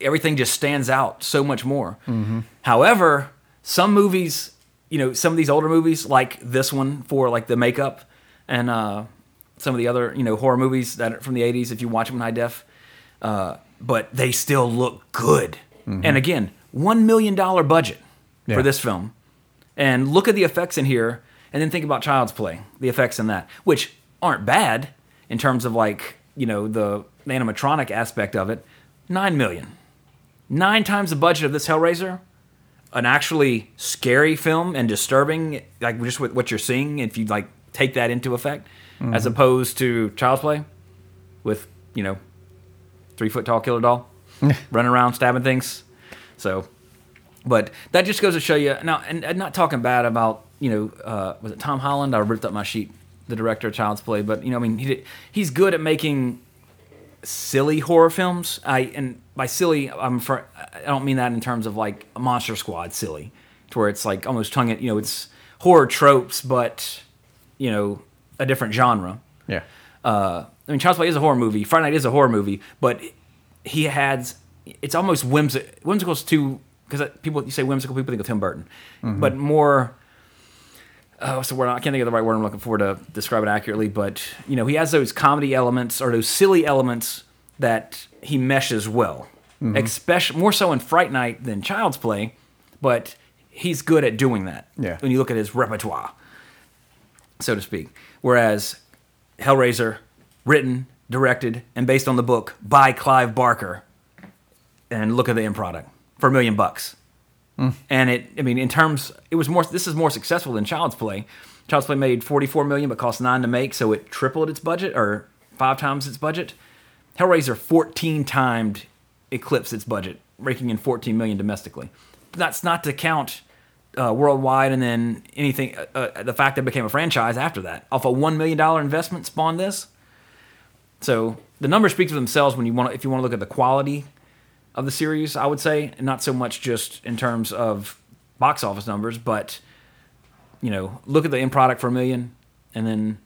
everything 0.00 0.36
just 0.36 0.52
stands 0.52 0.90
out 0.90 1.22
so 1.22 1.44
much 1.44 1.64
more. 1.64 1.98
Mm-hmm. 2.08 2.40
However, 2.62 3.30
some 3.62 3.94
movies, 3.94 4.52
you 4.92 4.98
know, 4.98 5.12
some 5.14 5.32
of 5.32 5.36
these 5.38 5.48
older 5.50 5.68
movies, 5.68 6.04
like 6.06 6.38
this 6.40 6.72
one 6.72 7.02
for 7.04 7.30
like 7.30 7.46
the 7.46 7.56
makeup 7.56 8.02
and 8.46 8.68
uh, 8.68 9.04
some 9.56 9.74
of 9.74 9.78
the 9.78 9.88
other 9.88 10.12
you 10.14 10.22
know 10.22 10.36
horror 10.36 10.56
movies 10.58 10.96
that 10.96 11.12
are 11.14 11.20
from 11.20 11.34
the 11.34 11.40
80s 11.42 11.72
if 11.72 11.80
you 11.80 11.88
watch 11.88 12.08
them 12.08 12.16
in 12.16 12.22
high 12.22 12.30
def. 12.30 12.64
Uh, 13.22 13.56
but 13.80 14.12
they 14.12 14.30
still 14.32 14.70
look 14.70 15.10
good. 15.12 15.56
And 15.86 16.16
again, 16.16 16.50
one 16.70 17.06
million 17.06 17.34
dollar 17.34 17.62
budget 17.64 17.98
Yeah. 18.46 18.56
for 18.56 18.62
this 18.62 18.78
film, 18.78 19.14
and 19.76 20.08
look 20.08 20.28
at 20.28 20.34
the 20.36 20.44
effects 20.44 20.76
in 20.78 20.84
here, 20.84 21.22
and 21.52 21.60
then 21.62 21.70
think 21.70 21.84
about 21.84 22.02
Child's 22.02 22.32
Play, 22.32 22.60
the 22.78 22.88
effects 22.88 23.18
in 23.18 23.26
that, 23.28 23.48
which 23.64 23.92
aren't 24.20 24.44
bad 24.46 24.90
in 25.28 25.38
terms 25.38 25.64
of 25.64 25.72
like 25.74 26.16
you 26.36 26.46
know 26.46 26.68
the, 26.68 27.04
the 27.26 27.32
animatronic 27.32 27.90
aspect 27.90 28.36
of 28.36 28.50
it. 28.50 28.64
Nine 29.08 29.36
million, 29.36 29.66
nine 30.48 30.84
times 30.84 31.10
the 31.10 31.16
budget 31.16 31.44
of 31.46 31.52
this 31.52 31.66
Hellraiser. 31.66 32.20
An 32.92 33.06
actually 33.06 33.70
scary 33.76 34.36
film 34.36 34.76
and 34.76 34.88
disturbing, 34.88 35.62
like 35.80 36.00
just 36.02 36.20
with 36.20 36.32
what 36.32 36.50
you're 36.50 36.58
seeing, 36.58 36.98
if 36.98 37.16
you 37.16 37.24
like 37.24 37.48
take 37.72 37.94
that 37.94 38.10
into 38.10 38.34
effect, 38.34 38.66
as 39.12 39.26
opposed 39.26 39.78
to 39.78 40.10
Child's 40.10 40.42
Play, 40.42 40.64
with 41.42 41.66
you 41.94 42.02
know 42.02 42.18
three 43.16 43.28
foot 43.28 43.44
tall 43.44 43.60
killer 43.60 43.80
doll 43.80 44.08
running 44.70 44.90
around 44.90 45.14
stabbing 45.14 45.42
things. 45.42 45.84
So, 46.36 46.68
but 47.46 47.70
that 47.92 48.04
just 48.04 48.20
goes 48.20 48.34
to 48.34 48.40
show 48.40 48.54
you 48.56 48.76
now, 48.82 49.02
and, 49.08 49.24
and 49.24 49.38
not 49.38 49.54
talking 49.54 49.80
bad 49.80 50.04
about 50.04 50.44
you 50.60 50.70
know 50.70 50.92
uh, 51.04 51.34
was 51.40 51.52
it 51.52 51.58
Tom 51.58 51.80
Holland? 51.80 52.14
I 52.14 52.18
ripped 52.18 52.44
up 52.44 52.52
my 52.52 52.62
sheet, 52.62 52.90
the 53.26 53.36
director 53.36 53.68
of 53.68 53.74
Child's 53.74 54.02
Play, 54.02 54.22
but 54.22 54.44
you 54.44 54.50
know 54.50 54.58
I 54.58 54.60
mean 54.60 54.78
he 54.78 54.86
did, 54.86 55.04
he's 55.30 55.50
good 55.50 55.72
at 55.72 55.80
making 55.80 56.40
silly 57.22 57.78
horror 57.80 58.10
films. 58.10 58.60
I 58.64 58.80
and 58.94 59.20
by 59.36 59.46
silly 59.46 59.90
I'm 59.90 60.18
for, 60.20 60.44
I 60.56 60.80
don't 60.86 61.04
mean 61.04 61.16
that 61.16 61.32
in 61.32 61.40
terms 61.40 61.66
of 61.66 61.76
like 61.76 62.06
a 62.16 62.20
Monster 62.20 62.56
Squad 62.56 62.92
silly, 62.92 63.32
to 63.70 63.78
where 63.78 63.88
it's 63.88 64.04
like 64.04 64.26
almost 64.26 64.52
tongue 64.52 64.68
it 64.70 64.80
you 64.80 64.88
know 64.88 64.98
it's 64.98 65.28
horror 65.60 65.86
tropes, 65.86 66.40
but 66.40 67.02
you 67.58 67.70
know 67.70 68.02
a 68.38 68.46
different 68.46 68.74
genre 68.74 69.20
Yeah. 69.46 69.62
uh, 70.04 70.46
I 70.66 70.70
mean, 70.72 70.78
Child's 70.80 70.96
Play 70.98 71.08
is 71.08 71.16
a 71.16 71.20
horror 71.20 71.36
movie. 71.36 71.64
Fright 71.64 71.82
Night 71.82 71.94
is 71.94 72.04
a 72.04 72.10
horror 72.10 72.28
movie, 72.28 72.60
but 72.80 73.00
he 73.64 73.84
has 73.84 74.36
it's 74.80 74.94
almost 74.94 75.24
whimsical. 75.24 75.68
Whimsical 75.82 76.12
is 76.12 76.22
too 76.22 76.60
because 76.88 77.08
people 77.22 77.44
you 77.44 77.50
say 77.50 77.62
whimsical, 77.62 77.94
people 77.96 78.12
think 78.12 78.20
of 78.20 78.26
Tim 78.26 78.40
Burton, 78.40 78.66
but 79.02 79.36
more. 79.36 79.94
Oh, 81.22 81.36
What's 81.36 81.48
the 81.48 81.54
word? 81.54 81.68
I 81.68 81.78
can't 81.78 81.94
think 81.94 82.02
of 82.02 82.06
the 82.06 82.12
right 82.12 82.24
word 82.24 82.34
I'm 82.34 82.42
looking 82.42 82.58
for 82.58 82.78
to 82.78 82.98
describe 83.12 83.42
it 83.42 83.48
accurately. 83.48 83.88
But 83.88 84.22
you 84.48 84.56
know, 84.56 84.66
he 84.66 84.74
has 84.74 84.90
those 84.90 85.12
comedy 85.12 85.54
elements 85.54 86.00
or 86.00 86.10
those 86.12 86.28
silly 86.28 86.66
elements 86.66 87.24
that 87.58 88.06
he 88.22 88.38
meshes 88.38 88.88
well, 88.88 89.28
mm-hmm. 89.62 89.76
especially 89.76 90.40
more 90.40 90.52
so 90.52 90.72
in 90.72 90.80
Fright 90.80 91.12
Night 91.12 91.44
than 91.44 91.62
Child's 91.62 91.96
Play. 91.96 92.34
But 92.80 93.14
he's 93.50 93.82
good 93.82 94.04
at 94.04 94.16
doing 94.16 94.46
that. 94.46 94.68
Yeah. 94.76 94.98
When 94.98 95.12
you 95.12 95.18
look 95.18 95.30
at 95.30 95.36
his 95.36 95.54
repertoire 95.54 96.12
so 97.42 97.54
to 97.54 97.60
speak. 97.60 97.88
Whereas 98.20 98.76
Hellraiser, 99.38 99.98
written, 100.44 100.86
directed, 101.10 101.62
and 101.74 101.86
based 101.86 102.08
on 102.08 102.16
the 102.16 102.22
book 102.22 102.54
by 102.62 102.92
Clive 102.92 103.34
Barker, 103.34 103.84
and 104.90 105.16
look 105.16 105.28
at 105.28 105.36
the 105.36 105.42
end 105.42 105.54
product 105.54 105.88
for 106.18 106.28
a 106.28 106.30
million 106.30 106.54
bucks. 106.54 106.96
And 107.58 108.10
it, 108.10 108.30
I 108.38 108.42
mean, 108.42 108.58
in 108.58 108.68
terms, 108.68 109.12
it 109.30 109.36
was 109.36 109.48
more. 109.48 109.64
This 109.64 109.86
is 109.86 109.94
more 109.94 110.10
successful 110.10 110.52
than 110.54 110.64
Child's 110.64 110.94
Play. 110.94 111.26
Child's 111.68 111.86
Play 111.86 111.96
made 111.96 112.24
44 112.24 112.64
million, 112.64 112.88
but 112.88 112.98
cost 112.98 113.20
nine 113.20 113.42
to 113.42 113.48
make, 113.48 113.74
so 113.74 113.92
it 113.92 114.10
tripled 114.10 114.50
its 114.50 114.58
budget 114.58 114.94
or 114.96 115.28
five 115.56 115.78
times 115.78 116.06
its 116.06 116.16
budget. 116.16 116.54
Hellraiser 117.18 117.56
14 117.56 118.24
timed 118.24 118.86
eclipsed 119.30 119.72
its 119.72 119.84
budget, 119.84 120.20
raking 120.38 120.70
in 120.70 120.76
14 120.76 121.16
million 121.16 121.36
domestically. 121.36 121.90
That's 122.32 122.64
not 122.64 122.82
to 122.84 122.92
count 122.92 123.42
uh, 123.96 124.12
worldwide, 124.12 124.72
and 124.72 124.82
then 124.82 125.22
anything. 125.36 125.76
Uh, 125.76 125.86
uh, 125.94 126.22
the 126.22 126.34
fact 126.34 126.56
that 126.56 126.62
it 126.62 126.64
became 126.64 126.84
a 126.84 126.88
franchise 126.88 127.36
after 127.36 127.60
that, 127.62 127.86
off 127.92 128.04
a 128.04 128.10
one 128.10 128.36
million 128.36 128.58
dollar 128.58 128.80
investment, 128.80 129.26
spawned 129.26 129.60
this. 129.60 129.88
So 131.00 131.36
the 131.60 131.68
numbers 131.68 131.92
speak 131.92 132.08
for 132.08 132.14
themselves 132.14 132.56
when 132.56 132.64
you 132.64 132.72
want, 132.72 132.94
if 132.94 133.04
you 133.04 133.10
want 133.10 133.20
to 133.20 133.22
look 133.22 133.32
at 133.32 133.40
the 133.40 133.46
quality 133.46 134.04
of 134.74 134.84
the 134.84 134.90
series, 134.90 135.36
I 135.36 135.46
would 135.46 135.60
say, 135.60 135.92
and 135.96 136.06
not 136.06 136.22
so 136.22 136.32
much 136.32 136.60
just 136.60 137.04
in 137.04 137.16
terms 137.16 137.52
of 137.52 138.00
box 138.38 138.64
office 138.64 138.86
numbers, 138.86 139.18
but 139.18 139.60
you 140.60 140.70
know, 140.70 141.00
look 141.06 141.24
at 141.24 141.30
the 141.30 141.38
end 141.38 141.52
product 141.52 141.80
for 141.80 141.88
a 141.88 141.92
million, 141.92 142.34
and 142.74 142.86
then 142.86 143.18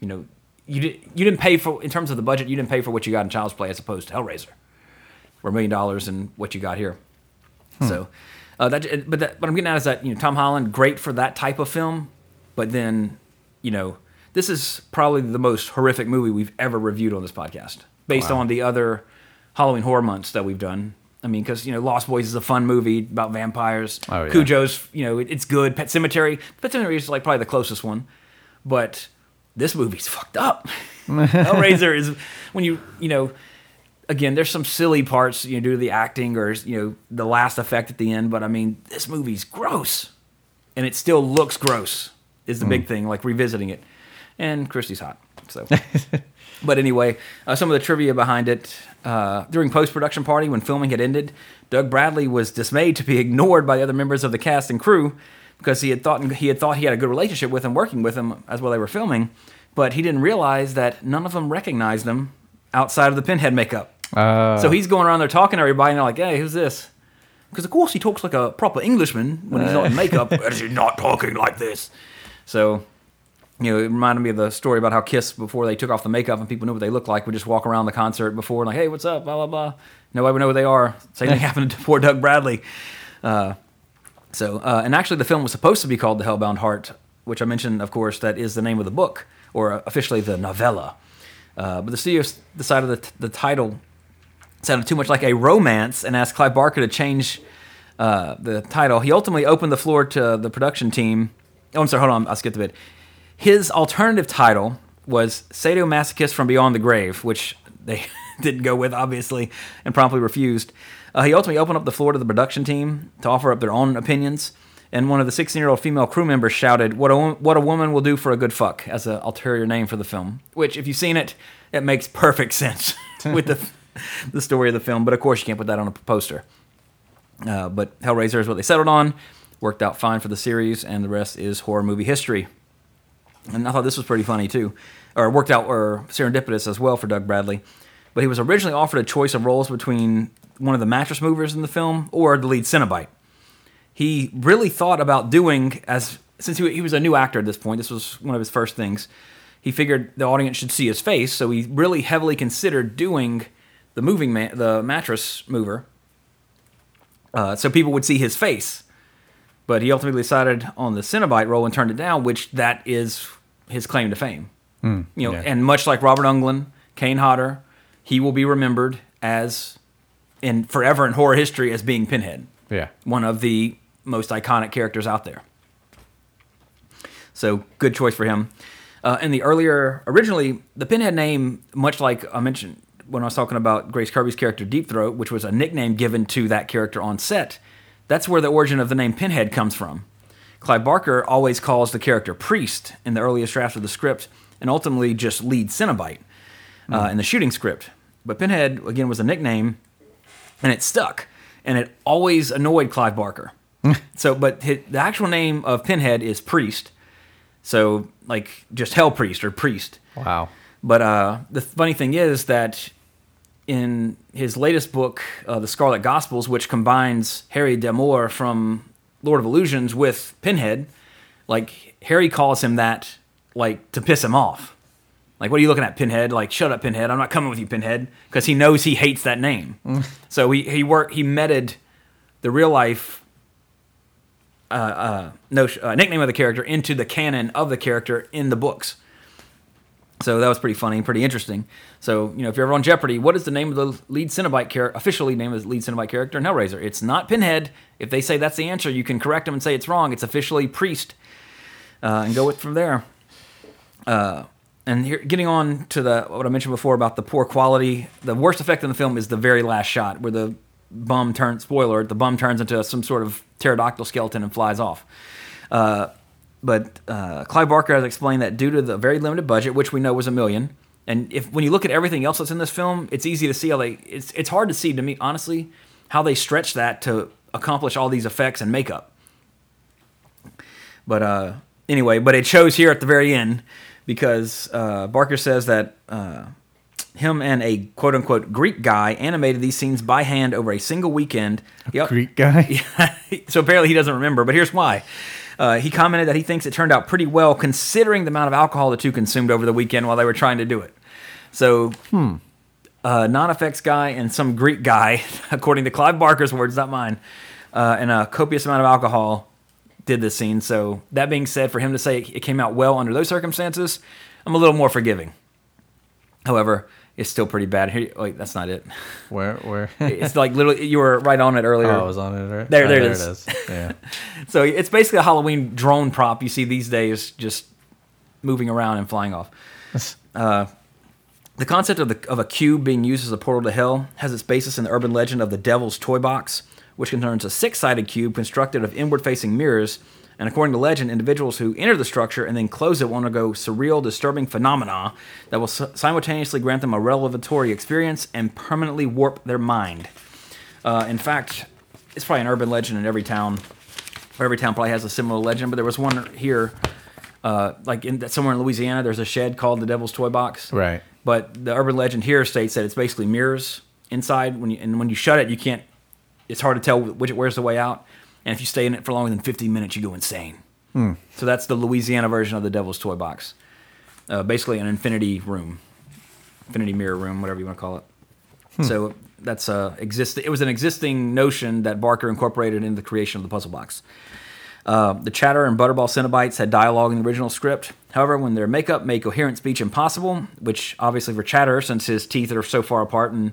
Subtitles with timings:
[0.00, 0.24] you know,
[0.66, 2.90] you did you didn't pay for in terms of the budget, you didn't pay for
[2.90, 4.48] what you got in Child's Play as opposed to Hellraiser,
[5.40, 6.96] for a million dollars and what you got here.
[7.88, 8.08] So,
[8.58, 10.98] uh, that but that, what I'm getting at is that you know Tom Holland great
[10.98, 12.10] for that type of film,
[12.56, 13.18] but then
[13.62, 13.96] you know
[14.34, 18.48] this is probably the most horrific movie we've ever reviewed on this podcast, based on
[18.48, 19.04] the other
[19.54, 20.94] Halloween horror months that we've done.
[21.22, 24.00] I mean, because you know Lost Boys is a fun movie about vampires.
[24.08, 24.32] Oh, yeah.
[24.32, 25.76] Cujo's you know it, it's good.
[25.76, 28.06] Pet Sematary, Pet Sematary is like probably the closest one,
[28.64, 29.08] but
[29.54, 30.68] this movie's fucked up.
[31.06, 32.16] Hellraiser is
[32.52, 33.32] when you you know
[34.10, 37.24] again, there's some silly parts, you know, due to the acting or you know the
[37.24, 38.30] last effect at the end.
[38.30, 40.10] But I mean, this movie's gross,
[40.76, 42.10] and it still looks gross.
[42.46, 42.88] Is the big mm.
[42.88, 43.82] thing, like revisiting it.
[44.36, 45.66] And Christy's hot, so.
[46.64, 50.60] but anyway, uh, some of the trivia behind it uh, during post production party when
[50.60, 51.32] filming had ended,
[51.70, 54.78] Doug Bradley was dismayed to be ignored by the other members of the cast and
[54.80, 55.16] crew
[55.58, 58.02] because he had thought he had thought he had a good relationship with him, working
[58.02, 59.30] with him as while they were filming,
[59.74, 62.32] but he didn't realize that none of them recognized him
[62.72, 63.92] outside of the pinhead makeup.
[64.16, 66.88] Uh, So he's going around there talking to everybody, and they're like, "Hey, who's this?"
[67.50, 70.32] Because of course he talks like a proper Englishman when he's not in makeup.
[70.50, 71.90] Is he not talking like this?
[72.46, 72.84] So,
[73.60, 76.02] you know, it reminded me of the story about how Kiss, before they took off
[76.02, 78.30] the makeup and people knew what they looked like, would just walk around the concert
[78.32, 79.74] before and like, "Hey, what's up?" Blah blah blah.
[80.14, 80.96] Nobody would know who they are.
[81.12, 82.62] Same thing happened to poor Doug Bradley.
[83.22, 83.54] Uh,
[84.32, 86.92] so, uh, and actually, the film was supposed to be called The Hellbound Heart,
[87.24, 90.36] which I mentioned, of course, that is the name of the book, or officially the
[90.36, 90.96] novella.
[91.56, 92.22] Uh, but the studio
[92.56, 93.78] decided that the title
[94.62, 97.40] sounded too much like a romance and asked Clive Barker to change
[97.98, 99.00] uh, the title.
[99.00, 101.30] He ultimately opened the floor to the production team.
[101.74, 102.74] Oh, I'm sorry, hold on, I skipped a bit.
[103.40, 108.04] His alternative title was Sadomasochist from Beyond the Grave, which they
[108.42, 109.50] didn't go with, obviously,
[109.82, 110.74] and promptly refused.
[111.14, 113.72] Uh, he ultimately opened up the floor to the production team to offer up their
[113.72, 114.52] own opinions.
[114.92, 117.60] And one of the 16 year old female crew members shouted, what a, what a
[117.60, 120.40] woman will do for a good fuck, as an ulterior name for the film.
[120.52, 121.34] Which, if you've seen it,
[121.72, 122.92] it makes perfect sense
[123.24, 123.70] with the,
[124.30, 125.06] the story of the film.
[125.06, 126.44] But of course, you can't put that on a poster.
[127.46, 129.14] Uh, but Hellraiser is what they settled on.
[129.62, 132.46] Worked out fine for the series, and the rest is horror movie history.
[133.52, 134.74] And I thought this was pretty funny too,
[135.16, 137.62] or worked out or serendipitous as well for Doug Bradley.
[138.14, 141.54] But he was originally offered a choice of roles between one of the mattress movers
[141.54, 143.08] in the film or the lead Cenobite.
[143.94, 147.58] He really thought about doing as since he, he was a new actor at this
[147.58, 147.78] point.
[147.78, 149.08] This was one of his first things.
[149.60, 153.46] He figured the audience should see his face, so he really heavily considered doing
[153.94, 155.84] the moving man, the mattress mover,
[157.34, 158.84] uh, so people would see his face.
[159.70, 163.28] But he ultimately decided on the Cenobite role and turned it down, which that is
[163.68, 164.50] his claim to fame.
[164.82, 165.42] you know, yeah.
[165.46, 167.60] and much like Robert Englund, Kane Hodder,
[168.02, 169.78] he will be remembered as
[170.42, 172.88] in forever in horror history as being Pinhead, Yeah.
[173.04, 175.42] one of the most iconic characters out there.
[177.32, 178.50] So good choice for him.
[179.04, 183.36] Uh, and the earlier, originally, the Pinhead name, much like I mentioned when I was
[183.36, 187.00] talking about Grace Kirby's character Deep Throat, which was a nickname given to that character
[187.00, 187.60] on set,
[188.10, 190.04] that's where the origin of the name Pinhead comes from.
[190.58, 194.26] Clive Barker always calls the character Priest in the earliest drafts of the script,
[194.60, 196.18] and ultimately just lead Cenobite
[196.92, 197.90] uh, in the shooting script.
[198.26, 199.78] But Pinhead, again, was a nickname,
[200.60, 201.28] and it stuck,
[201.64, 203.52] and it always annoyed Clive Barker.
[204.16, 206.90] so, but the actual name of Pinhead is Priest,
[207.62, 210.00] so like just Hell Priest or Priest.
[210.16, 210.48] Wow.
[210.82, 212.88] But uh, the funny thing is that
[213.70, 218.84] in his latest book, uh, The Scarlet Gospels, which combines Harry D'Amour from
[219.22, 220.88] Lord of Illusions with Pinhead,
[221.46, 223.16] like Harry calls him that
[223.54, 224.74] like to piss him off.
[225.38, 226.32] Like, what are you looking at, Pinhead?
[226.32, 227.12] Like, shut up, Pinhead.
[227.12, 229.78] I'm not coming with you, Pinhead, because he knows he hates that name.
[230.28, 231.76] so he he worked he meted
[232.40, 233.24] the real life
[234.68, 238.50] uh, uh, no, uh, nickname of the character into the canon of the character in
[238.50, 238.96] the books.
[240.22, 241.66] So that was pretty funny, pretty interesting.
[241.98, 244.28] So you know, if you're ever on Jeopardy, what is the name of the lead
[244.28, 244.96] Cenobite character?
[244.96, 246.82] Officially named as lead Cenobite character in Hellraiser.
[246.82, 247.70] It's not Pinhead.
[247.98, 250.12] If they say that's the answer, you can correct them and say it's wrong.
[250.12, 251.14] It's officially Priest,
[252.02, 253.04] uh, and go with from there.
[254.06, 254.44] Uh,
[254.86, 258.34] and here, getting on to the what I mentioned before about the poor quality, the
[258.34, 260.54] worst effect in the film is the very last shot where the
[260.90, 261.62] bum turns.
[261.62, 265.06] Spoiler: the bum turns into some sort of pterodactyl skeleton and flies off.
[265.70, 266.08] Uh,
[266.62, 270.00] but uh, Clive Barker has explained that due to the very limited budget, which we
[270.00, 272.70] know was a million, and if when you look at everything else that's in this
[272.70, 273.92] film, it's easy to see how they.
[274.06, 275.70] It's it's hard to see to me honestly
[276.08, 279.12] how they stretch that to accomplish all these effects and makeup.
[281.06, 281.52] But uh,
[281.88, 283.62] anyway, but it shows here at the very end
[284.06, 286.46] because uh, Barker says that uh,
[287.14, 291.12] him and a quote unquote Greek guy animated these scenes by hand over a single
[291.12, 291.62] weekend.
[291.92, 292.08] Yep.
[292.08, 292.82] Greek guy.
[293.00, 293.14] Yeah.
[293.48, 295.02] so apparently he doesn't remember, but here's why.
[295.60, 298.54] Uh, he commented that he thinks it turned out pretty well considering the amount of
[298.54, 300.94] alcohol the two consumed over the weekend while they were trying to do it.
[301.52, 301.92] So,
[303.04, 307.20] uh, non effects guy and some Greek guy, according to Clive Barker's words, not mine,
[307.74, 309.52] uh, and a copious amount of alcohol
[310.06, 310.62] did this scene.
[310.62, 314.00] So, that being said, for him to say it came out well under those circumstances,
[314.46, 315.34] I'm a little more forgiving.
[316.46, 316.88] However,
[317.20, 317.90] it's still pretty bad.
[317.90, 318.84] Here, wait, that's not it.
[319.28, 319.54] Where?
[319.56, 319.90] Where?
[320.00, 321.90] It's like literally, you were right on it earlier.
[321.92, 322.56] oh, I was on it.
[322.56, 322.70] Right?
[322.70, 323.20] There- Oh, there it there is.
[323.26, 323.68] It is.
[323.68, 323.92] Yeah.
[324.48, 327.66] So it's basically a Halloween drone prop you see these days, just
[328.42, 329.50] moving around and flying off.
[330.34, 330.66] Uh,
[331.56, 334.32] the concept of, the, of a cube being used as a portal to hell has
[334.32, 336.62] its basis in the urban legend of the Devil's Toy Box,
[336.94, 339.98] which concerns a six-sided cube constructed of inward-facing mirrors.
[340.40, 343.50] And according to legend, individuals who enter the structure and then close it will undergo
[343.50, 345.12] surreal, disturbing phenomena
[345.50, 350.08] that will simultaneously grant them a revelatory experience and permanently warp their mind.
[350.82, 351.66] Uh, in fact,
[352.16, 353.58] it's probably an urban legend in every town.
[354.38, 356.72] Every town probably has a similar legend, but there was one here,
[357.44, 359.02] uh, like in somewhere in Louisiana.
[359.02, 360.72] There's a shed called the Devil's Toy Box.
[360.72, 361.02] Right.
[361.22, 364.58] But the urban legend here states that it's basically mirrors inside.
[364.58, 365.82] When you and when you shut it, you can't.
[366.48, 368.06] It's hard to tell which where's the way out.
[368.44, 370.58] And if you stay in it for longer than 15 minutes, you go insane.
[371.36, 373.54] So that's the Louisiana version of the Devil's Toy Box.
[374.28, 375.78] Uh, basically, an infinity room,
[376.68, 378.04] infinity mirror room, whatever you want to call it.
[378.84, 380.38] So that's uh, exist.
[380.38, 384.02] It was an existing notion that Barker incorporated into the creation of the puzzle box.
[384.86, 387.92] Uh, the Chatter and Butterball Cenobites had dialogue in the original script.
[388.12, 392.50] However, when their makeup made coherent speech impossible, which obviously for Chatter, since his teeth
[392.52, 393.52] are so far apart and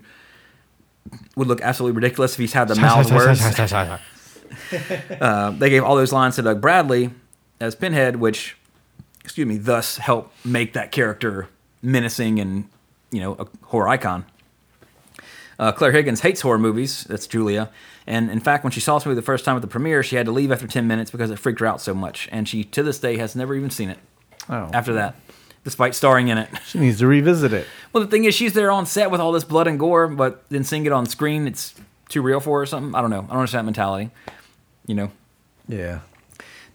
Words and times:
would 1.35 1.47
look 1.47 1.61
absolutely 1.61 1.95
ridiculous 1.95 2.33
if 2.33 2.39
he's 2.39 2.53
had 2.53 2.67
the 2.69 2.75
mouth 2.81 3.05
words, 3.27 3.39
uh, 5.21 5.51
they 5.51 5.69
gave 5.69 5.83
all 5.83 5.95
those 5.95 6.11
lines 6.13 6.35
to 6.37 6.41
Doug 6.41 6.61
Bradley 6.61 7.11
as 7.59 7.75
Pinhead, 7.75 8.17
which, 8.17 8.57
excuse 9.23 9.47
me, 9.47 9.57
thus 9.57 9.97
helped 9.97 10.33
make 10.45 10.73
that 10.73 10.91
character 10.91 11.47
menacing 11.81 12.39
and 12.39 12.67
you 13.11 13.21
know 13.21 13.33
a 13.39 13.47
horror 13.67 13.87
icon. 13.87 14.25
Uh, 15.59 15.71
Claire 15.71 15.91
Higgins 15.91 16.19
hates 16.21 16.41
horror 16.41 16.59
movies. 16.59 17.03
That's 17.05 17.25
Julia. 17.25 17.71
And 18.05 18.29
in 18.29 18.39
fact, 18.39 18.63
when 18.63 18.71
she 18.71 18.79
saw 18.79 18.97
this 18.97 19.05
movie 19.05 19.15
the 19.15 19.21
first 19.23 19.43
time 19.43 19.55
at 19.55 19.61
the 19.61 19.67
premiere, 19.67 20.03
she 20.03 20.15
had 20.15 20.27
to 20.27 20.31
leave 20.31 20.51
after 20.51 20.67
10 20.67 20.85
minutes 20.87 21.09
because 21.09 21.31
it 21.31 21.39
freaked 21.39 21.59
her 21.61 21.65
out 21.65 21.81
so 21.81 21.93
much. 21.95 22.29
And 22.31 22.47
she, 22.47 22.63
to 22.65 22.83
this 22.83 22.99
day, 22.99 23.17
has 23.17 23.35
never 23.35 23.55
even 23.55 23.69
seen 23.71 23.89
it 23.89 23.97
Oh. 24.49 24.69
after 24.71 24.93
that, 24.93 25.15
despite 25.63 25.95
starring 25.95 26.27
in 26.29 26.37
it. 26.37 26.47
She 26.67 26.77
needs 26.79 26.99
to 26.99 27.07
revisit 27.07 27.51
it. 27.53 27.65
Well, 27.91 28.03
the 28.03 28.09
thing 28.09 28.23
is, 28.25 28.35
she's 28.35 28.53
there 28.53 28.71
on 28.71 28.85
set 28.85 29.09
with 29.11 29.19
all 29.19 29.31
this 29.31 29.43
blood 29.43 29.67
and 29.67 29.79
gore, 29.79 30.07
but 30.07 30.45
then 30.49 30.63
seeing 30.63 30.85
it 30.85 30.91
on 30.91 31.05
screen, 31.07 31.47
it's 31.47 31.73
too 32.07 32.21
real 32.21 32.39
for 32.39 32.59
her 32.59 32.63
or 32.63 32.65
something. 32.67 32.93
I 32.95 33.01
don't 33.01 33.09
know. 33.09 33.21
I 33.23 33.27
don't 33.27 33.31
understand 33.39 33.61
that 33.67 33.71
mentality. 33.71 34.11
You 34.87 34.95
know, 34.95 35.11
Yeah. 35.67 35.99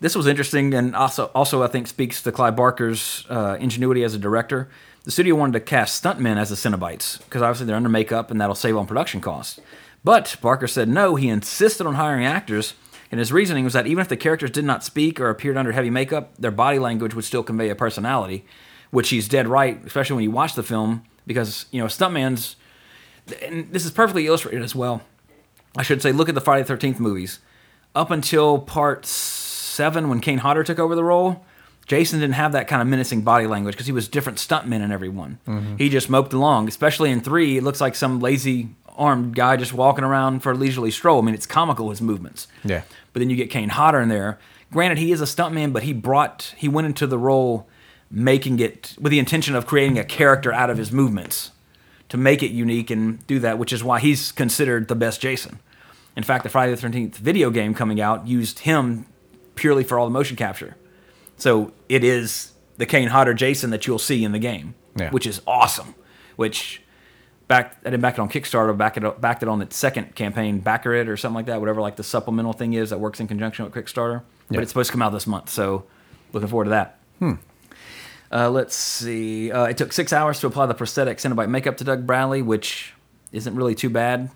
this 0.00 0.14
was 0.14 0.26
interesting 0.26 0.74
and 0.74 0.94
also 0.94 1.30
also 1.34 1.62
I 1.62 1.66
think 1.66 1.86
speaks 1.86 2.22
to 2.22 2.30
Clive 2.32 2.54
Barker's 2.56 3.24
uh, 3.28 3.56
ingenuity 3.58 4.04
as 4.04 4.14
a 4.14 4.18
director. 4.18 4.68
The 5.04 5.10
studio 5.10 5.34
wanted 5.34 5.54
to 5.54 5.60
cast 5.60 6.02
stuntmen 6.02 6.36
as 6.36 6.50
the 6.50 6.54
Cenobites 6.56 7.18
because 7.24 7.42
obviously 7.42 7.66
they're 7.66 7.76
under 7.76 7.88
makeup 7.88 8.30
and 8.30 8.40
that'll 8.40 8.54
save 8.54 8.76
on 8.76 8.86
production 8.86 9.20
costs. 9.20 9.60
But 10.04 10.36
Barker 10.40 10.68
said 10.68 10.88
no. 10.88 11.14
He 11.16 11.28
insisted 11.28 11.86
on 11.86 11.94
hiring 11.94 12.24
actors, 12.26 12.74
and 13.10 13.18
his 13.18 13.32
reasoning 13.32 13.64
was 13.64 13.72
that 13.72 13.86
even 13.86 14.02
if 14.02 14.08
the 14.08 14.16
characters 14.16 14.50
did 14.50 14.64
not 14.64 14.82
speak 14.84 15.20
or 15.20 15.30
appeared 15.30 15.56
under 15.56 15.72
heavy 15.72 15.90
makeup, 15.90 16.32
their 16.38 16.50
body 16.50 16.78
language 16.80 17.14
would 17.14 17.24
still 17.24 17.42
convey 17.44 17.68
a 17.70 17.74
personality, 17.76 18.44
which 18.90 19.10
he's 19.10 19.28
dead 19.28 19.46
right, 19.46 19.80
especially 19.86 20.16
when 20.16 20.24
you 20.24 20.30
watch 20.32 20.54
the 20.54 20.62
film 20.62 21.04
because 21.26 21.66
you 21.70 21.80
know 21.80 21.86
stuntman's. 21.86 22.56
And 23.42 23.72
this 23.72 23.84
is 23.84 23.92
perfectly 23.92 24.26
illustrated 24.26 24.62
as 24.62 24.74
well. 24.74 25.02
I 25.76 25.82
should 25.82 26.02
say, 26.02 26.10
look 26.12 26.28
at 26.28 26.34
the 26.34 26.40
Friday 26.40 26.62
the 26.62 26.68
Thirteenth 26.68 26.98
movies. 27.00 27.38
Up 27.94 28.10
until 28.10 28.58
part 28.58 29.04
seven, 29.04 30.08
when 30.08 30.20
Kane 30.20 30.38
Hodder 30.38 30.64
took 30.64 30.78
over 30.78 30.94
the 30.94 31.04
role, 31.04 31.44
Jason 31.86 32.20
didn't 32.20 32.34
have 32.34 32.52
that 32.52 32.68
kind 32.68 32.80
of 32.80 32.88
menacing 32.88 33.22
body 33.22 33.46
language 33.46 33.74
because 33.74 33.86
he 33.86 33.92
was 33.92 34.08
different 34.08 34.38
stuntmen 34.38 34.82
in 34.82 34.92
every 34.92 35.08
one. 35.08 35.38
Mm-hmm. 35.46 35.76
He 35.76 35.88
just 35.88 36.08
moped 36.08 36.32
along. 36.32 36.68
Especially 36.68 37.10
in 37.10 37.20
three, 37.20 37.58
it 37.58 37.62
looks 37.62 37.80
like 37.80 37.94
some 37.94 38.20
lazy 38.20 38.70
armed 38.96 39.34
guy 39.34 39.56
just 39.56 39.72
walking 39.72 40.04
around 40.04 40.40
for 40.40 40.52
a 40.52 40.54
leisurely 40.54 40.90
stroll. 40.90 41.20
I 41.20 41.24
mean, 41.24 41.34
it's 41.34 41.46
comical 41.46 41.90
his 41.90 42.00
movements. 42.00 42.46
Yeah. 42.64 42.82
But 43.12 43.20
then 43.20 43.30
you 43.30 43.36
get 43.36 43.50
Kane 43.50 43.70
Hodder 43.70 44.00
in 44.00 44.08
there. 44.08 44.38
Granted, 44.70 44.98
he 44.98 45.12
is 45.12 45.20
a 45.20 45.24
stuntman, 45.24 45.72
but 45.72 45.82
he 45.82 45.92
brought 45.92 46.54
he 46.56 46.68
went 46.68 46.86
into 46.86 47.06
the 47.06 47.18
role 47.18 47.68
making 48.10 48.58
it 48.58 48.94
with 49.00 49.10
the 49.10 49.18
intention 49.18 49.54
of 49.54 49.66
creating 49.66 49.98
a 49.98 50.04
character 50.04 50.52
out 50.52 50.70
of 50.70 50.78
his 50.78 50.92
movements 50.92 51.50
to 52.10 52.16
make 52.16 52.42
it 52.42 52.50
unique 52.50 52.90
and 52.90 53.26
do 53.26 53.38
that, 53.38 53.58
which 53.58 53.72
is 53.72 53.82
why 53.82 53.98
he's 53.98 54.32
considered 54.32 54.88
the 54.88 54.94
best 54.94 55.20
Jason. 55.20 55.58
In 56.16 56.22
fact, 56.22 56.44
the 56.44 56.50
Friday 56.50 56.72
the 56.74 56.80
Thirteenth 56.80 57.16
video 57.16 57.50
game 57.50 57.74
coming 57.74 58.00
out 58.00 58.26
used 58.26 58.60
him 58.60 59.06
purely 59.54 59.84
for 59.84 59.98
all 59.98 60.06
the 60.06 60.10
motion 60.12 60.36
capture. 60.36 60.76
So 61.36 61.72
it 61.88 62.04
is 62.04 62.52
the 62.76 62.86
Kane 62.86 63.08
Hodder 63.08 63.34
Jason 63.34 63.70
that 63.70 63.86
you'll 63.86 63.98
see 63.98 64.24
in 64.24 64.32
the 64.32 64.38
game, 64.38 64.74
Yeah. 64.96 65.10
which 65.10 65.26
is 65.26 65.40
awesome. 65.46 65.94
Which 66.36 66.82
back 67.48 67.76
I 67.84 67.90
didn't 67.90 68.00
back 68.02 68.14
it 68.14 68.20
on 68.20 68.28
Kickstarter, 68.28 68.76
back 68.76 68.96
it 68.96 69.20
backed 69.20 69.42
it 69.42 69.48
on 69.48 69.60
its 69.62 69.76
second 69.76 70.14
campaign, 70.14 70.60
BackerKit 70.62 71.08
or 71.08 71.16
something 71.16 71.34
like 71.36 71.46
that, 71.46 71.60
whatever 71.60 71.80
like 71.80 71.96
the 71.96 72.04
supplemental 72.04 72.52
thing 72.52 72.72
is 72.74 72.90
that 72.90 72.98
works 73.00 73.20
in 73.20 73.28
conjunction 73.28 73.64
with 73.64 73.74
Kickstarter. 73.74 74.22
Yeah. 74.50 74.56
But 74.56 74.60
it's 74.62 74.70
supposed 74.70 74.88
to 74.88 74.92
come 74.92 75.02
out 75.02 75.12
this 75.12 75.26
month, 75.26 75.48
so 75.50 75.84
looking 76.32 76.48
forward 76.48 76.64
to 76.64 76.70
that. 76.70 76.98
Uh, 78.30 78.48
let's 78.50 78.74
see. 78.74 79.52
Uh, 79.52 79.64
it 79.64 79.76
took 79.76 79.92
six 79.92 80.12
hours 80.12 80.40
to 80.40 80.46
apply 80.46 80.64
the 80.66 80.74
prosthetic 80.74 81.18
Cenobite 81.18 81.50
makeup 81.50 81.76
to 81.76 81.84
Doug 81.84 82.06
Bradley, 82.06 82.40
which 82.40 82.94
isn't 83.30 83.54
really 83.54 83.74
too 83.74 83.90
bad. 83.90 84.30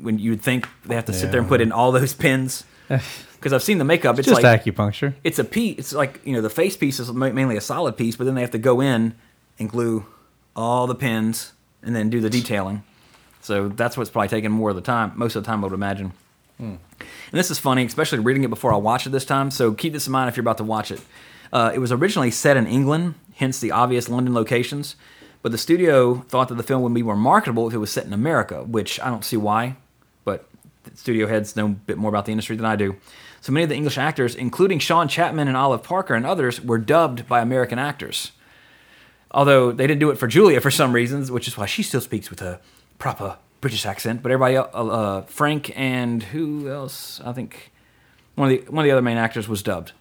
When 0.00 0.18
you'd 0.18 0.42
think 0.42 0.68
they 0.84 0.94
have 0.94 1.04
to 1.06 1.12
sit 1.12 1.30
there 1.30 1.40
and 1.40 1.48
put 1.48 1.60
in 1.60 1.70
all 1.72 1.92
those 1.92 2.14
pins, 2.14 2.64
because 2.88 3.52
I've 3.52 3.62
seen 3.62 3.78
the 3.78 3.84
makeup. 3.84 4.18
It's 4.18 4.28
Just 4.28 4.42
like 4.42 4.62
acupuncture. 4.62 5.14
it's 5.24 5.38
a 5.38 5.44
piece. 5.44 5.78
It's 5.78 5.92
like 5.92 6.20
you 6.24 6.32
know 6.32 6.40
the 6.40 6.50
face 6.50 6.76
piece 6.76 6.98
is 6.98 7.12
ma- 7.12 7.30
mainly 7.30 7.56
a 7.56 7.60
solid 7.60 7.96
piece, 7.96 8.16
but 8.16 8.24
then 8.24 8.34
they 8.34 8.40
have 8.40 8.50
to 8.52 8.58
go 8.58 8.80
in 8.80 9.14
and 9.58 9.68
glue 9.68 10.06
all 10.56 10.86
the 10.86 10.94
pins 10.94 11.52
and 11.82 11.94
then 11.94 12.10
do 12.10 12.20
the 12.20 12.30
detailing. 12.30 12.82
So 13.40 13.68
that's 13.68 13.96
what's 13.96 14.10
probably 14.10 14.28
taking 14.28 14.50
more 14.52 14.70
of 14.70 14.76
the 14.76 14.82
time, 14.82 15.12
most 15.16 15.34
of 15.34 15.42
the 15.42 15.46
time, 15.46 15.64
I 15.64 15.66
would 15.66 15.74
imagine. 15.74 16.12
And 16.58 16.78
this 17.32 17.50
is 17.50 17.58
funny, 17.58 17.84
especially 17.84 18.20
reading 18.20 18.44
it 18.44 18.50
before 18.50 18.72
I 18.72 18.76
watch 18.76 19.04
it 19.04 19.10
this 19.10 19.24
time. 19.24 19.50
So 19.50 19.72
keep 19.72 19.92
this 19.92 20.06
in 20.06 20.12
mind 20.12 20.28
if 20.28 20.36
you're 20.36 20.42
about 20.42 20.58
to 20.58 20.64
watch 20.64 20.92
it. 20.92 21.00
Uh, 21.52 21.72
it 21.74 21.80
was 21.80 21.90
originally 21.90 22.30
set 22.30 22.56
in 22.56 22.68
England, 22.68 23.14
hence 23.34 23.58
the 23.58 23.72
obvious 23.72 24.08
London 24.08 24.32
locations. 24.32 24.94
But 25.42 25.50
the 25.50 25.58
studio 25.58 26.20
thought 26.28 26.46
that 26.48 26.54
the 26.54 26.62
film 26.62 26.82
would 26.82 26.94
be 26.94 27.02
more 27.02 27.16
marketable 27.16 27.66
if 27.66 27.74
it 27.74 27.78
was 27.78 27.90
set 27.90 28.04
in 28.06 28.12
America, 28.12 28.62
which 28.62 29.00
I 29.00 29.10
don't 29.10 29.24
see 29.24 29.36
why. 29.36 29.74
Studio 30.94 31.26
heads 31.26 31.56
know 31.56 31.66
a 31.66 31.70
bit 31.70 31.98
more 31.98 32.08
about 32.08 32.26
the 32.26 32.32
industry 32.32 32.56
than 32.56 32.66
I 32.66 32.76
do. 32.76 32.96
So 33.40 33.52
many 33.52 33.64
of 33.64 33.68
the 33.68 33.74
English 33.74 33.98
actors, 33.98 34.34
including 34.34 34.78
Sean 34.78 35.08
Chapman 35.08 35.48
and 35.48 35.56
Olive 35.56 35.82
Parker 35.82 36.14
and 36.14 36.24
others, 36.24 36.60
were 36.60 36.78
dubbed 36.78 37.26
by 37.26 37.40
American 37.40 37.78
actors. 37.78 38.32
Although 39.30 39.72
they 39.72 39.86
didn't 39.86 40.00
do 40.00 40.10
it 40.10 40.18
for 40.18 40.26
Julia 40.26 40.60
for 40.60 40.70
some 40.70 40.92
reasons, 40.92 41.30
which 41.30 41.48
is 41.48 41.56
why 41.56 41.66
she 41.66 41.82
still 41.82 42.00
speaks 42.00 42.30
with 42.30 42.42
a 42.42 42.60
proper 42.98 43.38
British 43.60 43.86
accent. 43.86 44.22
But 44.22 44.30
everybody, 44.30 44.56
else, 44.56 44.70
uh, 44.74 44.86
uh, 44.86 45.22
Frank 45.22 45.72
and 45.74 46.22
who 46.22 46.68
else? 46.68 47.20
I 47.24 47.32
think 47.32 47.72
one 48.34 48.50
of 48.52 48.66
the 48.66 48.70
one 48.70 48.84
of 48.84 48.86
the 48.86 48.92
other 48.92 49.02
main 49.02 49.16
actors 49.16 49.48
was 49.48 49.62
dubbed 49.62 49.92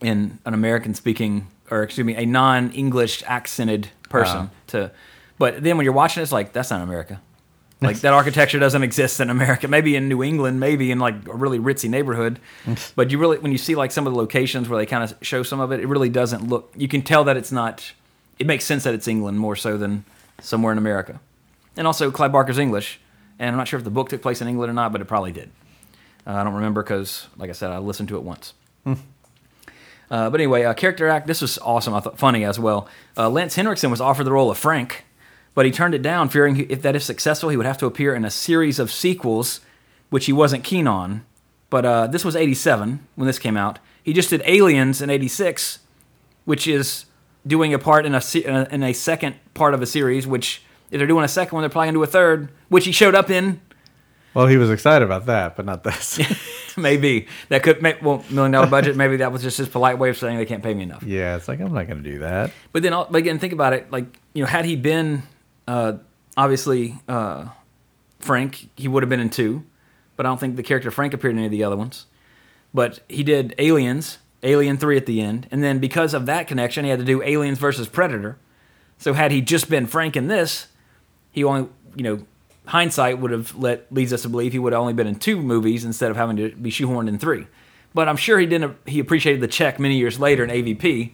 in 0.00 0.38
an 0.44 0.54
American 0.54 0.94
speaking, 0.94 1.48
or 1.70 1.82
excuse 1.82 2.06
me, 2.06 2.14
a 2.14 2.24
non 2.24 2.70
English 2.70 3.22
accented 3.26 3.88
person. 4.08 4.50
To, 4.68 4.92
but 5.38 5.62
then 5.62 5.76
when 5.76 5.84
you're 5.84 5.92
watching, 5.92 6.20
it, 6.20 6.24
it's 6.24 6.32
like 6.32 6.52
that's 6.52 6.70
not 6.70 6.80
America. 6.80 7.20
Like 7.80 8.00
that 8.00 8.14
architecture 8.14 8.58
doesn't 8.58 8.82
exist 8.82 9.20
in 9.20 9.28
America. 9.28 9.68
Maybe 9.68 9.96
in 9.96 10.08
New 10.08 10.22
England, 10.22 10.58
maybe 10.60 10.90
in 10.90 10.98
like 10.98 11.28
a 11.28 11.34
really 11.34 11.58
ritzy 11.58 11.90
neighborhood. 11.90 12.40
but 12.96 13.10
you 13.10 13.18
really, 13.18 13.38
when 13.38 13.52
you 13.52 13.58
see 13.58 13.74
like 13.74 13.92
some 13.92 14.06
of 14.06 14.12
the 14.14 14.18
locations 14.18 14.68
where 14.68 14.78
they 14.78 14.86
kind 14.86 15.04
of 15.04 15.14
show 15.20 15.42
some 15.42 15.60
of 15.60 15.72
it, 15.72 15.80
it 15.80 15.86
really 15.86 16.08
doesn't 16.08 16.48
look. 16.48 16.72
You 16.76 16.88
can 16.88 17.02
tell 17.02 17.24
that 17.24 17.36
it's 17.36 17.52
not. 17.52 17.92
It 18.38 18.46
makes 18.46 18.64
sense 18.64 18.84
that 18.84 18.94
it's 18.94 19.08
England 19.08 19.38
more 19.38 19.56
so 19.56 19.76
than 19.76 20.04
somewhere 20.40 20.72
in 20.72 20.78
America. 20.78 21.20
And 21.76 21.86
also, 21.86 22.10
Clive 22.10 22.32
Barker's 22.32 22.58
English, 22.58 22.98
and 23.38 23.50
I'm 23.50 23.56
not 23.56 23.68
sure 23.68 23.78
if 23.78 23.84
the 23.84 23.90
book 23.90 24.08
took 24.08 24.22
place 24.22 24.40
in 24.40 24.48
England 24.48 24.70
or 24.70 24.74
not, 24.74 24.92
but 24.92 25.00
it 25.00 25.06
probably 25.06 25.32
did. 25.32 25.50
Uh, 26.26 26.32
I 26.32 26.44
don't 26.44 26.54
remember 26.54 26.82
because, 26.82 27.28
like 27.36 27.50
I 27.50 27.52
said, 27.52 27.70
I 27.70 27.78
listened 27.78 28.08
to 28.08 28.16
it 28.16 28.22
once. 28.22 28.54
Uh, 30.10 30.30
but 30.30 30.40
anyway, 30.40 30.64
uh, 30.64 30.74
character 30.74 31.08
act. 31.08 31.26
This 31.26 31.40
was 31.40 31.58
awesome. 31.58 31.94
I 31.94 32.00
thought 32.00 32.18
funny 32.18 32.44
as 32.44 32.58
well. 32.58 32.88
Uh, 33.16 33.28
Lance 33.28 33.56
Henriksen 33.56 33.90
was 33.90 34.00
offered 34.00 34.24
the 34.24 34.32
role 34.32 34.50
of 34.50 34.58
Frank, 34.58 35.04
but 35.56 35.64
he 35.64 35.72
turned 35.72 35.94
it 35.94 36.02
down, 36.02 36.28
fearing 36.28 36.66
if 36.68 36.82
that 36.82 36.94
is 36.94 37.02
successful, 37.02 37.48
he 37.48 37.56
would 37.56 37.64
have 37.64 37.78
to 37.78 37.86
appear 37.86 38.14
in 38.14 38.26
a 38.26 38.30
series 38.30 38.78
of 38.78 38.92
sequels, 38.92 39.60
which 40.10 40.26
he 40.26 40.32
wasn't 40.32 40.62
keen 40.62 40.86
on. 40.86 41.24
But 41.70 41.86
uh, 41.86 42.06
this 42.08 42.26
was 42.26 42.36
'87 42.36 43.06
when 43.14 43.26
this 43.26 43.38
came 43.38 43.56
out. 43.56 43.78
He 44.02 44.12
just 44.12 44.28
did 44.28 44.42
Aliens 44.44 45.00
in 45.00 45.08
'86, 45.08 45.78
which 46.44 46.68
is 46.68 47.06
doing 47.46 47.72
a 47.72 47.78
part 47.78 48.04
in 48.04 48.14
a 48.14 48.18
uh, 48.18 48.66
in 48.70 48.82
a 48.82 48.92
second 48.92 49.36
part 49.54 49.72
of 49.72 49.80
a 49.80 49.86
series. 49.86 50.26
Which 50.26 50.62
if 50.90 50.98
they're 50.98 51.06
doing 51.06 51.24
a 51.24 51.28
second 51.28 51.56
one, 51.56 51.62
they're 51.62 51.70
probably 51.70 51.86
gonna 51.88 51.98
do 51.98 52.02
a 52.02 52.06
third, 52.06 52.50
which 52.68 52.84
he 52.84 52.92
showed 52.92 53.14
up 53.14 53.30
in. 53.30 53.62
Well, 54.34 54.48
he 54.48 54.58
was 54.58 54.70
excited 54.70 55.06
about 55.06 55.24
that, 55.24 55.56
but 55.56 55.64
not 55.64 55.84
this. 55.84 56.20
Maybe 56.76 57.28
that 57.48 57.62
could 57.62 57.80
make 57.80 58.02
well 58.02 58.22
million 58.28 58.52
dollar 58.52 58.66
budget. 58.66 58.94
Maybe 58.94 59.16
that 59.16 59.32
was 59.32 59.40
just 59.40 59.56
his 59.56 59.70
polite 59.70 59.98
way 59.98 60.10
of 60.10 60.18
saying 60.18 60.36
they 60.36 60.44
can't 60.44 60.62
pay 60.62 60.74
me 60.74 60.82
enough. 60.82 61.02
yeah, 61.02 61.36
it's 61.36 61.48
like 61.48 61.60
I'm 61.60 61.72
not 61.72 61.86
going 61.86 62.02
to 62.02 62.10
do 62.10 62.18
that. 62.18 62.50
But 62.72 62.82
then, 62.82 62.92
but 62.92 63.16
again, 63.16 63.38
think 63.38 63.54
about 63.54 63.72
it. 63.72 63.90
Like 63.90 64.20
you 64.34 64.42
know, 64.42 64.46
had 64.46 64.66
he 64.66 64.76
been 64.76 65.22
uh, 65.66 65.94
obviously 66.36 66.98
uh, 67.08 67.46
Frank, 68.20 68.68
he 68.76 68.88
would 68.88 69.02
have 69.02 69.10
been 69.10 69.20
in 69.20 69.30
two. 69.30 69.64
But 70.16 70.26
I 70.26 70.30
don't 70.30 70.38
think 70.38 70.56
the 70.56 70.62
character 70.62 70.90
Frank 70.90 71.12
appeared 71.14 71.34
in 71.34 71.38
any 71.38 71.46
of 71.46 71.52
the 71.52 71.62
other 71.62 71.76
ones. 71.76 72.06
But 72.72 73.00
he 73.08 73.22
did 73.22 73.54
Aliens, 73.58 74.18
Alien 74.42 74.78
Three 74.78 74.96
at 74.96 75.06
the 75.06 75.20
end, 75.20 75.46
and 75.50 75.62
then 75.62 75.78
because 75.78 76.14
of 76.14 76.26
that 76.26 76.48
connection, 76.48 76.84
he 76.84 76.90
had 76.90 76.98
to 76.98 77.04
do 77.04 77.22
Aliens 77.22 77.58
versus 77.58 77.88
Predator. 77.88 78.38
So 78.98 79.12
had 79.12 79.30
he 79.30 79.40
just 79.40 79.68
been 79.68 79.86
Frank 79.86 80.16
in 80.16 80.28
this, 80.28 80.68
he 81.32 81.44
only 81.44 81.68
you 81.94 82.02
know 82.02 82.26
hindsight 82.66 83.18
would 83.18 83.30
have 83.30 83.54
let 83.56 83.92
leads 83.92 84.12
us 84.12 84.22
to 84.22 84.28
believe 84.28 84.52
he 84.52 84.58
would 84.58 84.72
have 84.72 84.80
only 84.80 84.92
been 84.92 85.06
in 85.06 85.16
two 85.16 85.40
movies 85.40 85.84
instead 85.84 86.10
of 86.10 86.16
having 86.16 86.36
to 86.36 86.50
be 86.50 86.70
shoehorned 86.70 87.08
in 87.08 87.18
three. 87.18 87.46
But 87.94 88.08
I'm 88.08 88.16
sure 88.16 88.38
he 88.38 88.46
didn't. 88.46 88.76
He 88.86 89.00
appreciated 89.00 89.40
the 89.40 89.48
check 89.48 89.78
many 89.78 89.96
years 89.96 90.18
later 90.18 90.44
in 90.44 90.50
AVP 90.50 91.12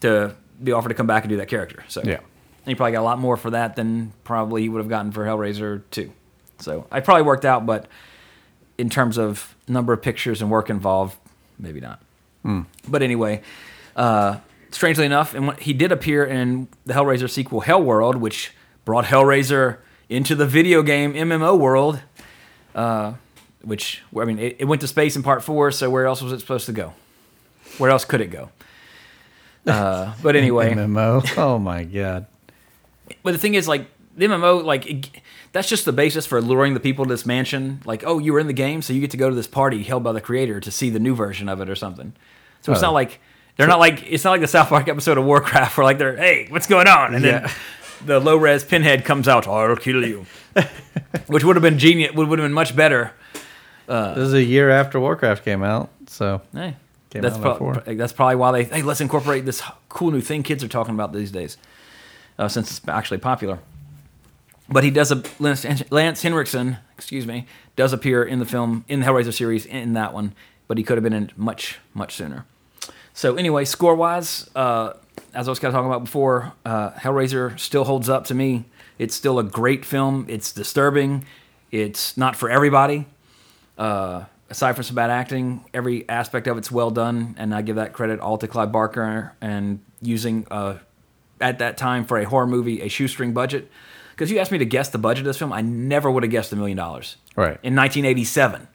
to 0.00 0.34
be 0.62 0.72
offered 0.72 0.88
to 0.88 0.94
come 0.94 1.06
back 1.06 1.24
and 1.24 1.30
do 1.30 1.36
that 1.36 1.48
character. 1.48 1.84
So 1.88 2.02
Yeah. 2.04 2.20
And 2.64 2.66
he 2.66 2.74
probably 2.74 2.92
got 2.92 3.00
a 3.00 3.04
lot 3.04 3.18
more 3.18 3.36
for 3.36 3.50
that 3.50 3.76
than 3.76 4.12
probably 4.24 4.62
he 4.62 4.68
would 4.68 4.78
have 4.78 4.88
gotten 4.88 5.12
for 5.12 5.24
Hellraiser 5.24 5.82
two. 5.90 6.12
So 6.58 6.86
I 6.90 7.00
probably 7.00 7.22
worked 7.22 7.44
out, 7.44 7.64
but 7.66 7.86
in 8.78 8.90
terms 8.90 9.18
of 9.18 9.54
number 9.66 9.92
of 9.92 10.02
pictures 10.02 10.42
and 10.42 10.50
work 10.50 10.70
involved, 10.70 11.16
maybe 11.58 11.80
not. 11.80 12.00
But 12.88 13.02
anyway, 13.02 13.42
uh, 13.96 14.38
strangely 14.70 15.06
enough, 15.06 15.34
and 15.34 15.58
he 15.58 15.72
did 15.72 15.92
appear 15.92 16.24
in 16.24 16.68
the 16.86 16.94
Hellraiser 16.94 17.28
sequel, 17.28 17.62
Hellworld, 17.62 18.16
which 18.16 18.52
brought 18.84 19.06
Hellraiser 19.06 19.78
into 20.08 20.34
the 20.34 20.46
video 20.46 20.82
game 20.82 21.14
MMO 21.14 21.58
world. 21.58 22.00
Uh, 22.74 23.14
which 23.62 24.02
I 24.18 24.24
mean, 24.24 24.38
it, 24.38 24.56
it 24.60 24.64
went 24.64 24.80
to 24.80 24.88
space 24.88 25.16
in 25.16 25.22
part 25.22 25.42
four. 25.44 25.70
So 25.70 25.90
where 25.90 26.06
else 26.06 26.22
was 26.22 26.32
it 26.32 26.40
supposed 26.40 26.66
to 26.66 26.72
go? 26.72 26.94
Where 27.78 27.90
else 27.90 28.04
could 28.04 28.20
it 28.20 28.28
go? 28.30 28.50
Uh, 29.66 30.14
but 30.22 30.36
anyway, 30.36 30.72
MMO. 30.72 31.36
Oh 31.36 31.58
my 31.58 31.84
god. 31.84 32.24
But 33.22 33.32
the 33.32 33.38
thing 33.38 33.54
is, 33.54 33.66
like 33.68 33.86
the 34.16 34.26
MMO, 34.26 34.64
like 34.64 34.86
it, 34.86 35.10
that's 35.52 35.68
just 35.68 35.84
the 35.84 35.92
basis 35.92 36.26
for 36.26 36.40
luring 36.40 36.74
the 36.74 36.80
people 36.80 37.04
to 37.04 37.08
this 37.08 37.24
mansion. 37.26 37.80
Like, 37.84 38.02
oh, 38.06 38.18
you 38.18 38.32
were 38.32 38.40
in 38.40 38.46
the 38.46 38.52
game, 38.52 38.82
so 38.82 38.92
you 38.92 39.00
get 39.00 39.10
to 39.12 39.16
go 39.16 39.28
to 39.28 39.34
this 39.36 39.46
party 39.46 39.82
held 39.82 40.02
by 40.02 40.12
the 40.12 40.20
creator 40.20 40.60
to 40.60 40.70
see 40.70 40.90
the 40.90 40.98
new 41.00 41.14
version 41.14 41.48
of 41.48 41.60
it 41.60 41.68
or 41.68 41.74
something. 41.74 42.12
So 42.62 42.72
it's 42.72 42.82
Oh. 42.82 42.86
not 42.88 42.92
like 42.94 43.20
they're 43.56 43.66
not 43.66 43.78
like 43.78 44.04
it's 44.10 44.24
not 44.24 44.30
like 44.32 44.40
the 44.40 44.46
South 44.48 44.68
Park 44.68 44.88
episode 44.88 45.18
of 45.18 45.24
Warcraft 45.24 45.76
where 45.76 45.84
like 45.84 45.98
they're 45.98 46.16
hey, 46.16 46.46
what's 46.50 46.66
going 46.66 46.86
on? 46.88 47.14
And 47.14 47.24
then 47.24 47.50
the 48.04 48.20
low 48.20 48.36
res 48.36 48.64
pinhead 48.64 49.04
comes 49.04 49.28
out, 49.28 49.46
I'll 49.48 49.76
kill 49.76 50.06
you, 50.06 50.26
which 51.26 51.44
would 51.44 51.56
have 51.56 51.62
been 51.62 51.78
genius. 51.78 52.12
Would 52.14 52.28
would 52.28 52.38
have 52.38 52.44
been 52.46 52.52
much 52.52 52.74
better. 52.76 53.12
Uh, 53.88 54.14
this 54.14 54.28
is 54.28 54.34
a 54.34 54.42
year 54.42 54.70
after 54.70 55.00
Warcraft 55.00 55.44
came 55.44 55.64
out, 55.64 55.90
so 56.06 56.40
Hey, 56.54 56.76
that's 57.12 57.36
pro- 57.36 57.74
that's 57.84 58.12
probably 58.12 58.36
why 58.36 58.52
they 58.52 58.64
hey 58.64 58.82
let's 58.82 59.00
incorporate 59.00 59.44
this 59.44 59.62
cool 59.88 60.12
new 60.12 60.20
thing 60.20 60.42
kids 60.44 60.62
are 60.62 60.68
talking 60.68 60.94
about 60.94 61.12
these 61.12 61.32
days, 61.32 61.56
uh, 62.40 62.48
since 62.48 62.78
it's 62.78 62.88
actually 62.88 63.18
popular. 63.18 63.58
But 64.68 64.82
he 64.82 64.90
does 64.90 65.12
a 65.12 65.22
Lance, 65.38 65.64
Lance 65.90 66.22
Henriksen, 66.22 66.78
excuse 66.94 67.26
me, 67.26 67.46
does 67.76 67.92
appear 67.92 68.24
in 68.24 68.38
the 68.38 68.46
film 68.46 68.84
in 68.88 69.00
the 69.00 69.06
Hellraiser 69.06 69.32
series 69.32 69.66
in 69.66 69.92
that 69.92 70.14
one, 70.14 70.32
but 70.66 70.78
he 70.78 70.84
could 70.84 70.96
have 70.96 71.04
been 71.04 71.12
in 71.12 71.30
much 71.36 71.78
much 71.92 72.14
sooner. 72.14 72.46
So 73.12 73.36
anyway, 73.36 73.64
score 73.64 73.94
wise, 73.94 74.48
uh, 74.54 74.94
as 75.34 75.48
I 75.48 75.50
was 75.50 75.58
kind 75.58 75.68
of 75.68 75.74
talking 75.74 75.90
about 75.90 76.04
before, 76.04 76.52
uh, 76.64 76.92
Hellraiser 76.92 77.58
still 77.58 77.84
holds 77.84 78.08
up 78.08 78.24
to 78.26 78.34
me. 78.34 78.64
It's 78.98 79.14
still 79.14 79.38
a 79.38 79.44
great 79.44 79.84
film. 79.84 80.26
It's 80.28 80.52
disturbing. 80.52 81.26
It's 81.70 82.16
not 82.16 82.36
for 82.36 82.48
everybody. 82.48 83.06
Uh, 83.76 84.24
aside 84.48 84.74
from 84.74 84.84
some 84.84 84.94
bad 84.96 85.10
acting, 85.10 85.64
every 85.74 86.08
aspect 86.08 86.46
of 86.46 86.58
it's 86.58 86.70
well 86.70 86.90
done, 86.90 87.34
and 87.38 87.54
I 87.54 87.62
give 87.62 87.76
that 87.76 87.92
credit 87.92 88.20
all 88.20 88.38
to 88.38 88.46
Clive 88.46 88.70
Barker 88.70 89.34
and 89.40 89.80
using 90.00 90.46
uh, 90.50 90.78
at 91.40 91.58
that 91.58 91.76
time 91.76 92.04
for 92.04 92.18
a 92.18 92.24
horror 92.24 92.46
movie 92.46 92.80
a 92.82 92.88
shoestring 92.88 93.32
budget. 93.32 93.70
Because 94.10 94.30
you 94.30 94.38
asked 94.38 94.52
me 94.52 94.58
to 94.58 94.66
guess 94.66 94.90
the 94.90 94.98
budget 94.98 95.20
of 95.22 95.26
this 95.26 95.38
film, 95.38 95.52
I 95.52 95.62
never 95.62 96.10
would 96.10 96.22
have 96.22 96.30
guessed 96.32 96.52
a 96.52 96.56
million 96.56 96.76
dollars 96.76 97.16
Right. 97.36 97.58
in 97.62 97.74
1987. 97.74 98.68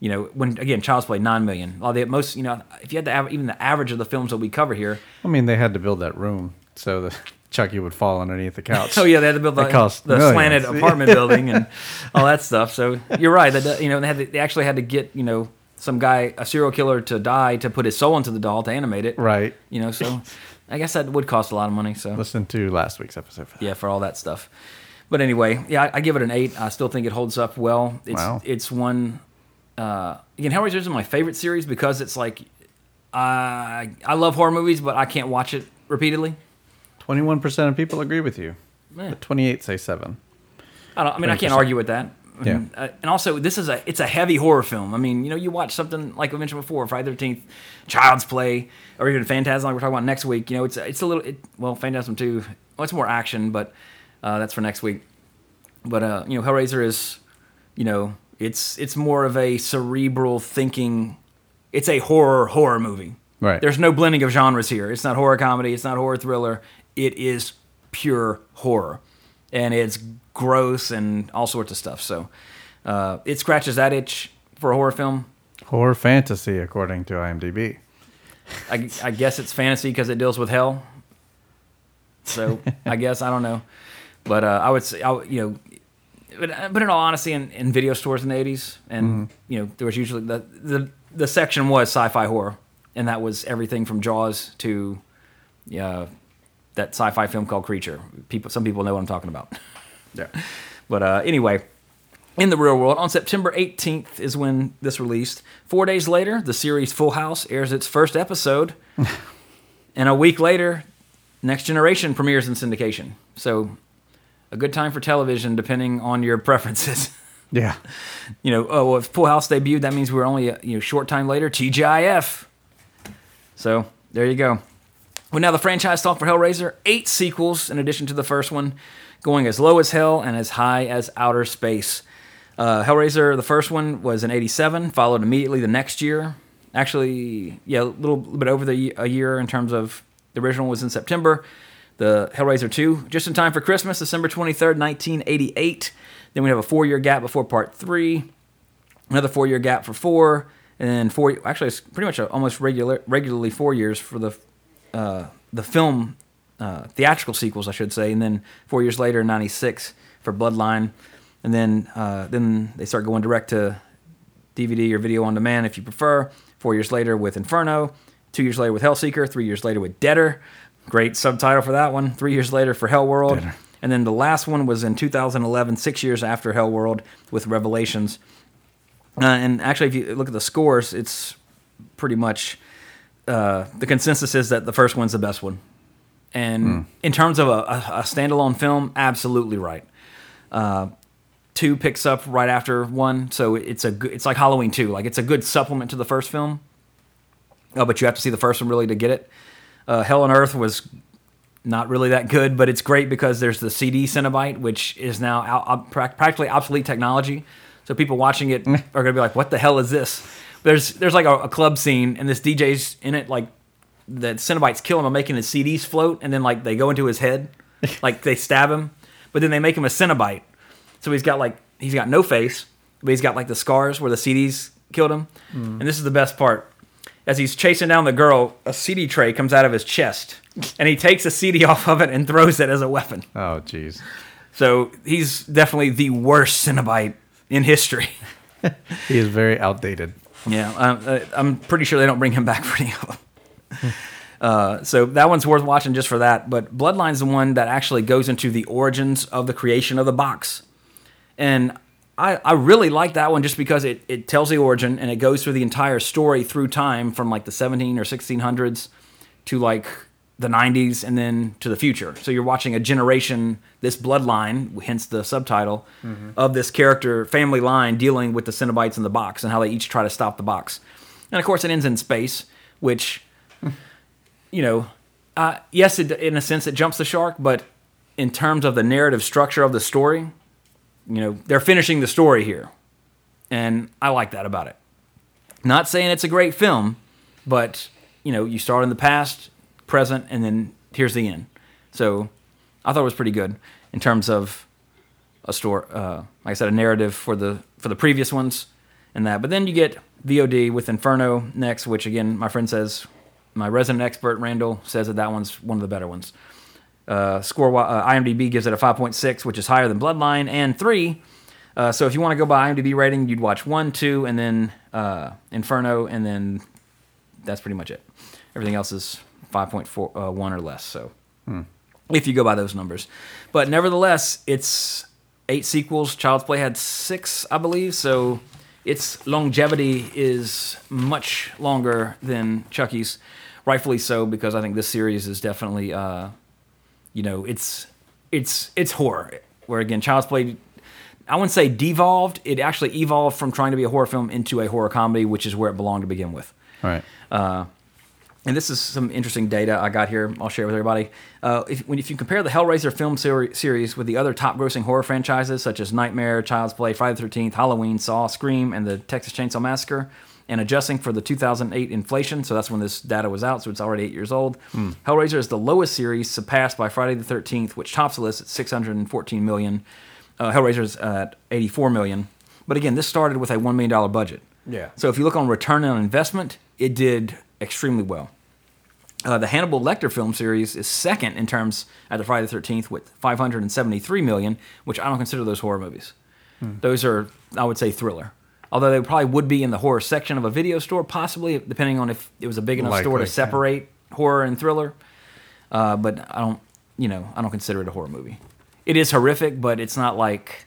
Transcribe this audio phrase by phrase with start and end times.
[0.00, 1.78] You know, when again, Child's Play nine million.
[1.80, 4.04] Well, the most, you know, if you had to aver- even the average of the
[4.04, 7.16] films that we cover here, I mean, they had to build that room so the
[7.50, 8.98] Chucky would fall underneath the couch.
[8.98, 9.64] Oh yeah, they had to build the,
[10.04, 11.66] the slanted apartment building and
[12.14, 12.72] all that stuff.
[12.74, 13.52] So you're right.
[13.52, 16.34] That you know they, had to, they actually had to get you know some guy
[16.36, 19.18] a serial killer to die to put his soul into the doll to animate it.
[19.18, 19.54] Right.
[19.70, 20.20] You know, so
[20.68, 21.94] I guess that would cost a lot of money.
[21.94, 23.64] So Listen to last week's episode for that.
[23.64, 24.50] yeah, for all that stuff.
[25.08, 26.60] But anyway, yeah, I, I give it an eight.
[26.60, 28.00] I still think it holds up well.
[28.04, 28.40] It's Wow.
[28.44, 29.20] it's one.
[29.78, 32.40] Uh, again, Hellraiser is my favorite series because it's like,
[33.12, 36.34] I I love horror movies, but I can't watch it repeatedly.
[37.00, 38.56] 21% of people agree with you.
[38.96, 39.14] Yeah.
[39.20, 40.16] 28 say 7.
[40.96, 41.12] I don't.
[41.14, 42.10] I mean, I can't argue with that.
[42.44, 42.52] Yeah.
[42.52, 44.94] And, uh, and also, this is a it's a heavy horror film.
[44.94, 47.44] I mean, you know, you watch something like I mentioned before, Friday the Thirteenth,
[47.86, 48.68] Child's Play,
[48.98, 50.50] or even Phantasm, like we're talking about next week.
[50.50, 52.44] You know, it's it's a little it, well, Phantasm too.
[52.76, 53.72] Well, it's more action, but
[54.22, 55.02] uh, that's for next week.
[55.84, 57.18] But uh, you know, Hellraiser is,
[57.74, 61.16] you know, it's it's more of a cerebral thinking.
[61.72, 63.16] It's a horror horror movie.
[63.40, 63.60] Right.
[63.60, 64.90] There's no blending of genres here.
[64.90, 65.72] It's not horror comedy.
[65.72, 66.62] It's not horror thriller.
[66.96, 67.52] It is
[67.92, 69.00] pure horror,
[69.52, 69.98] and it's
[70.36, 72.00] gross and all sorts of stuff.
[72.00, 72.28] So
[72.84, 75.24] uh, it scratches that itch for a horror film.
[75.64, 77.78] Horror fantasy, according to IMDb.
[78.70, 80.82] I, I guess it's fantasy because it deals with hell.
[82.24, 83.62] So I guess I don't know,
[84.24, 85.58] but uh, I would say I, you know,
[86.38, 89.70] but, but in all honesty, in, in video stores in the '80s, and you know,
[89.78, 92.58] there was usually the, the the section was sci-fi horror,
[92.94, 95.00] and that was everything from Jaws to
[95.66, 96.06] yeah,
[96.74, 98.00] that sci-fi film called Creature.
[98.28, 99.58] People, some people know what I'm talking about.
[100.16, 100.28] Yeah.
[100.88, 101.64] But uh, anyway,
[102.36, 105.42] in the real world, on September 18th is when this released.
[105.66, 108.74] Four days later, the series Full House airs its first episode.
[109.96, 110.84] and a week later,
[111.42, 113.12] Next Generation premieres in syndication.
[113.36, 113.76] So,
[114.50, 117.10] a good time for television, depending on your preferences.
[117.52, 117.76] Yeah.
[118.42, 120.80] you know, oh, well, if Full House debuted, that means we're only a you know,
[120.80, 122.44] short time later, TGIF.
[123.54, 124.58] So, there you go.
[125.32, 128.74] Well, now the franchise talk for Hellraiser, eight sequels in addition to the first one,
[129.26, 132.02] going as low as hell and as high as outer space.
[132.56, 136.36] Uh, Hellraiser, the first one was in '87, followed immediately the next year.
[136.74, 140.02] Actually, yeah, a little bit over the a year in terms of
[140.32, 141.44] the original was in September.
[141.98, 145.92] The Hellraiser 2, just in time for Christmas, December 23rd, 1988.
[146.34, 148.24] Then we have a four-year gap before Part Three
[149.10, 150.48] another four year gap for four,
[150.78, 151.38] and then four.
[151.46, 154.36] Actually, it's pretty much almost regular, regularly four years for the
[154.92, 156.16] uh, the film
[156.58, 160.90] uh, theatrical sequels, I should say, and then four years later, in '96 for Bloodline,
[161.44, 163.80] and then uh, then they start going direct to
[164.54, 166.30] DVD or video on demand if you prefer.
[166.58, 167.92] Four years later with Inferno,
[168.32, 170.42] two years later with Hellseeker, three years later with Deader.
[170.88, 172.12] Great subtitle for that one.
[172.12, 173.40] Three years later for Hellworld.
[173.40, 173.54] Deader.
[173.82, 178.18] And then the last one was in 2011, six years after Hellworld with Revelations.
[179.20, 181.36] Uh, and actually, if you look at the scores, it's
[181.96, 182.58] pretty much
[183.28, 185.58] uh, the consensus is that the first one's the best one.
[186.34, 189.84] And in terms of a, a, standalone film, absolutely right.
[190.52, 190.88] Uh,
[191.54, 195.06] two picks up right after one, so it's a good, it's like Halloween two, like
[195.06, 196.60] it's a good supplement to the first film.
[197.74, 199.30] Uh, but you have to see the first one really to get it.
[199.88, 200.86] Uh, Hell on Earth was
[201.64, 205.42] not really that good, but it's great because there's the CD Cenobite, which is now
[205.42, 207.44] out, prac- practically obsolete technology.
[207.84, 210.26] So people watching it are going to be like, "What the hell is this?"
[210.62, 213.48] There's there's like a, a club scene, and this DJ's in it, like
[214.08, 217.06] the Cenobite's kill him, by making his CDs float, and then like they go into
[217.06, 217.48] his head,
[218.02, 218.90] like they stab him,
[219.32, 220.42] but then they make him a Cinebite.
[221.00, 222.66] So he's got like he's got no face,
[223.00, 225.28] but he's got like the scars where the CDs killed him.
[225.52, 226.72] And this is the best part.
[227.26, 230.36] As he's chasing down the girl, a CD tray comes out of his chest,
[230.78, 233.24] and he takes a CD off of it and throws it as a weapon.
[233.34, 234.00] Oh, jeez.
[234.52, 237.14] So he's definitely the worst Cenobite
[237.50, 238.08] in history.
[239.06, 240.14] He is very outdated.
[240.44, 243.16] Yeah, uh, I'm pretty sure they don't bring him back for any of them.
[244.38, 246.50] Uh, so that one's worth watching just for that.
[246.50, 250.12] But Bloodline's the one that actually goes into the origins of the creation of the
[250.12, 250.62] box.
[251.38, 251.72] And
[252.18, 255.16] I, I really like that one just because it, it tells the origin and it
[255.16, 258.88] goes through the entire story through time from like the 17 or 1600s
[259.46, 259.86] to like
[260.38, 262.14] the 90s and then to the future.
[262.16, 265.86] So you're watching a generation, this bloodline, hence the subtitle,
[266.36, 269.70] of this character family line dealing with the Cenobites in the box and how they
[269.70, 270.80] each try to stop the box.
[271.32, 272.44] And of course, it ends in space,
[272.80, 273.22] which,
[274.50, 274.88] you know,
[275.36, 277.64] uh, yes, it, in a sense, it jumps the shark, but
[278.16, 280.30] in terms of the narrative structure of the story,
[281.08, 282.70] you know, they're finishing the story here.
[283.50, 284.76] And I like that about it.
[285.62, 286.96] Not saying it's a great film,
[287.46, 287.88] but,
[288.22, 289.50] you know, you start in the past,
[289.86, 291.46] present, and then here's the end.
[291.92, 292.28] So
[292.84, 293.56] I thought it was pretty good
[293.92, 294.66] in terms of
[295.44, 298.66] a story, uh, like I said, a narrative for the for the previous ones,
[299.14, 299.40] and that.
[299.40, 303.06] But then you get VOD with Inferno next, which again, my friend says,
[303.56, 306.32] my resident expert Randall says that that one's one of the better ones.
[307.08, 311.22] Uh, score uh, IMDb gives it a 5.6, which is higher than Bloodline, and three.
[311.76, 314.38] Uh, so if you want to go by IMDb rating, you'd watch one, two, and
[314.38, 316.60] then uh, Inferno, and then
[317.44, 318.02] that's pretty much it.
[318.54, 319.20] Everything else is
[319.52, 320.84] 5.4 uh, one or less.
[320.84, 321.12] So
[322.10, 323.08] if you go by those numbers,
[323.52, 325.06] but nevertheless, it's
[325.48, 326.16] eight sequels.
[326.16, 327.94] Child's Play had six, I believe.
[327.94, 328.40] So
[328.84, 333.18] its longevity is much longer than Chucky's,
[333.66, 336.30] rightfully so, because I think this series is definitely, uh,
[337.12, 337.86] you know, it's
[338.32, 339.40] it's it's horror.
[339.66, 340.56] Where again, Child's Play,
[341.28, 342.40] I wouldn't say devolved.
[342.44, 345.44] It actually evolved from trying to be a horror film into a horror comedy, which
[345.44, 346.54] is where it belonged to begin with.
[346.82, 347.04] All right.
[348.46, 350.32] And this is some interesting data I got here.
[350.40, 351.10] I'll share with everybody.
[351.42, 354.56] Uh, if, when, if you compare the Hellraiser film seri- series with the other top
[354.56, 358.86] grossing horror franchises, such as Nightmare, Child's Play, Friday the 13th, Halloween, Saw, Scream, and
[358.86, 360.08] the Texas Chainsaw Massacre,
[360.48, 363.80] and adjusting for the 2008 inflation, so that's when this data was out, so it's
[363.80, 364.56] already eight years old,
[365.04, 368.46] Hellraiser is the lowest series, surpassed by Friday the 13th, which tops the list at
[368.46, 369.84] 614 million.
[370.38, 372.28] Uh, Hellraiser's at 84 million.
[372.68, 374.40] But again, this started with a $1 million budget.
[374.66, 374.90] Yeah.
[374.96, 378.30] So if you look on return on investment, it did extremely well.
[379.24, 382.90] Uh, the Hannibal Lecter film series is second in terms at the Friday the 13th
[382.90, 386.12] with 573 million, which I don't consider those horror movies.
[386.60, 388.32] Those are, I would say, thriller.
[388.72, 391.98] Although they probably would be in the horror section of a video store, possibly, depending
[391.98, 393.30] on if it was a big enough store to Likely, yeah.
[393.30, 394.92] separate horror and thriller.
[395.70, 396.60] Uh, but I don't,
[396.98, 398.38] you know, I don't consider it a horror movie.
[398.84, 400.66] It is horrific, but it's not like,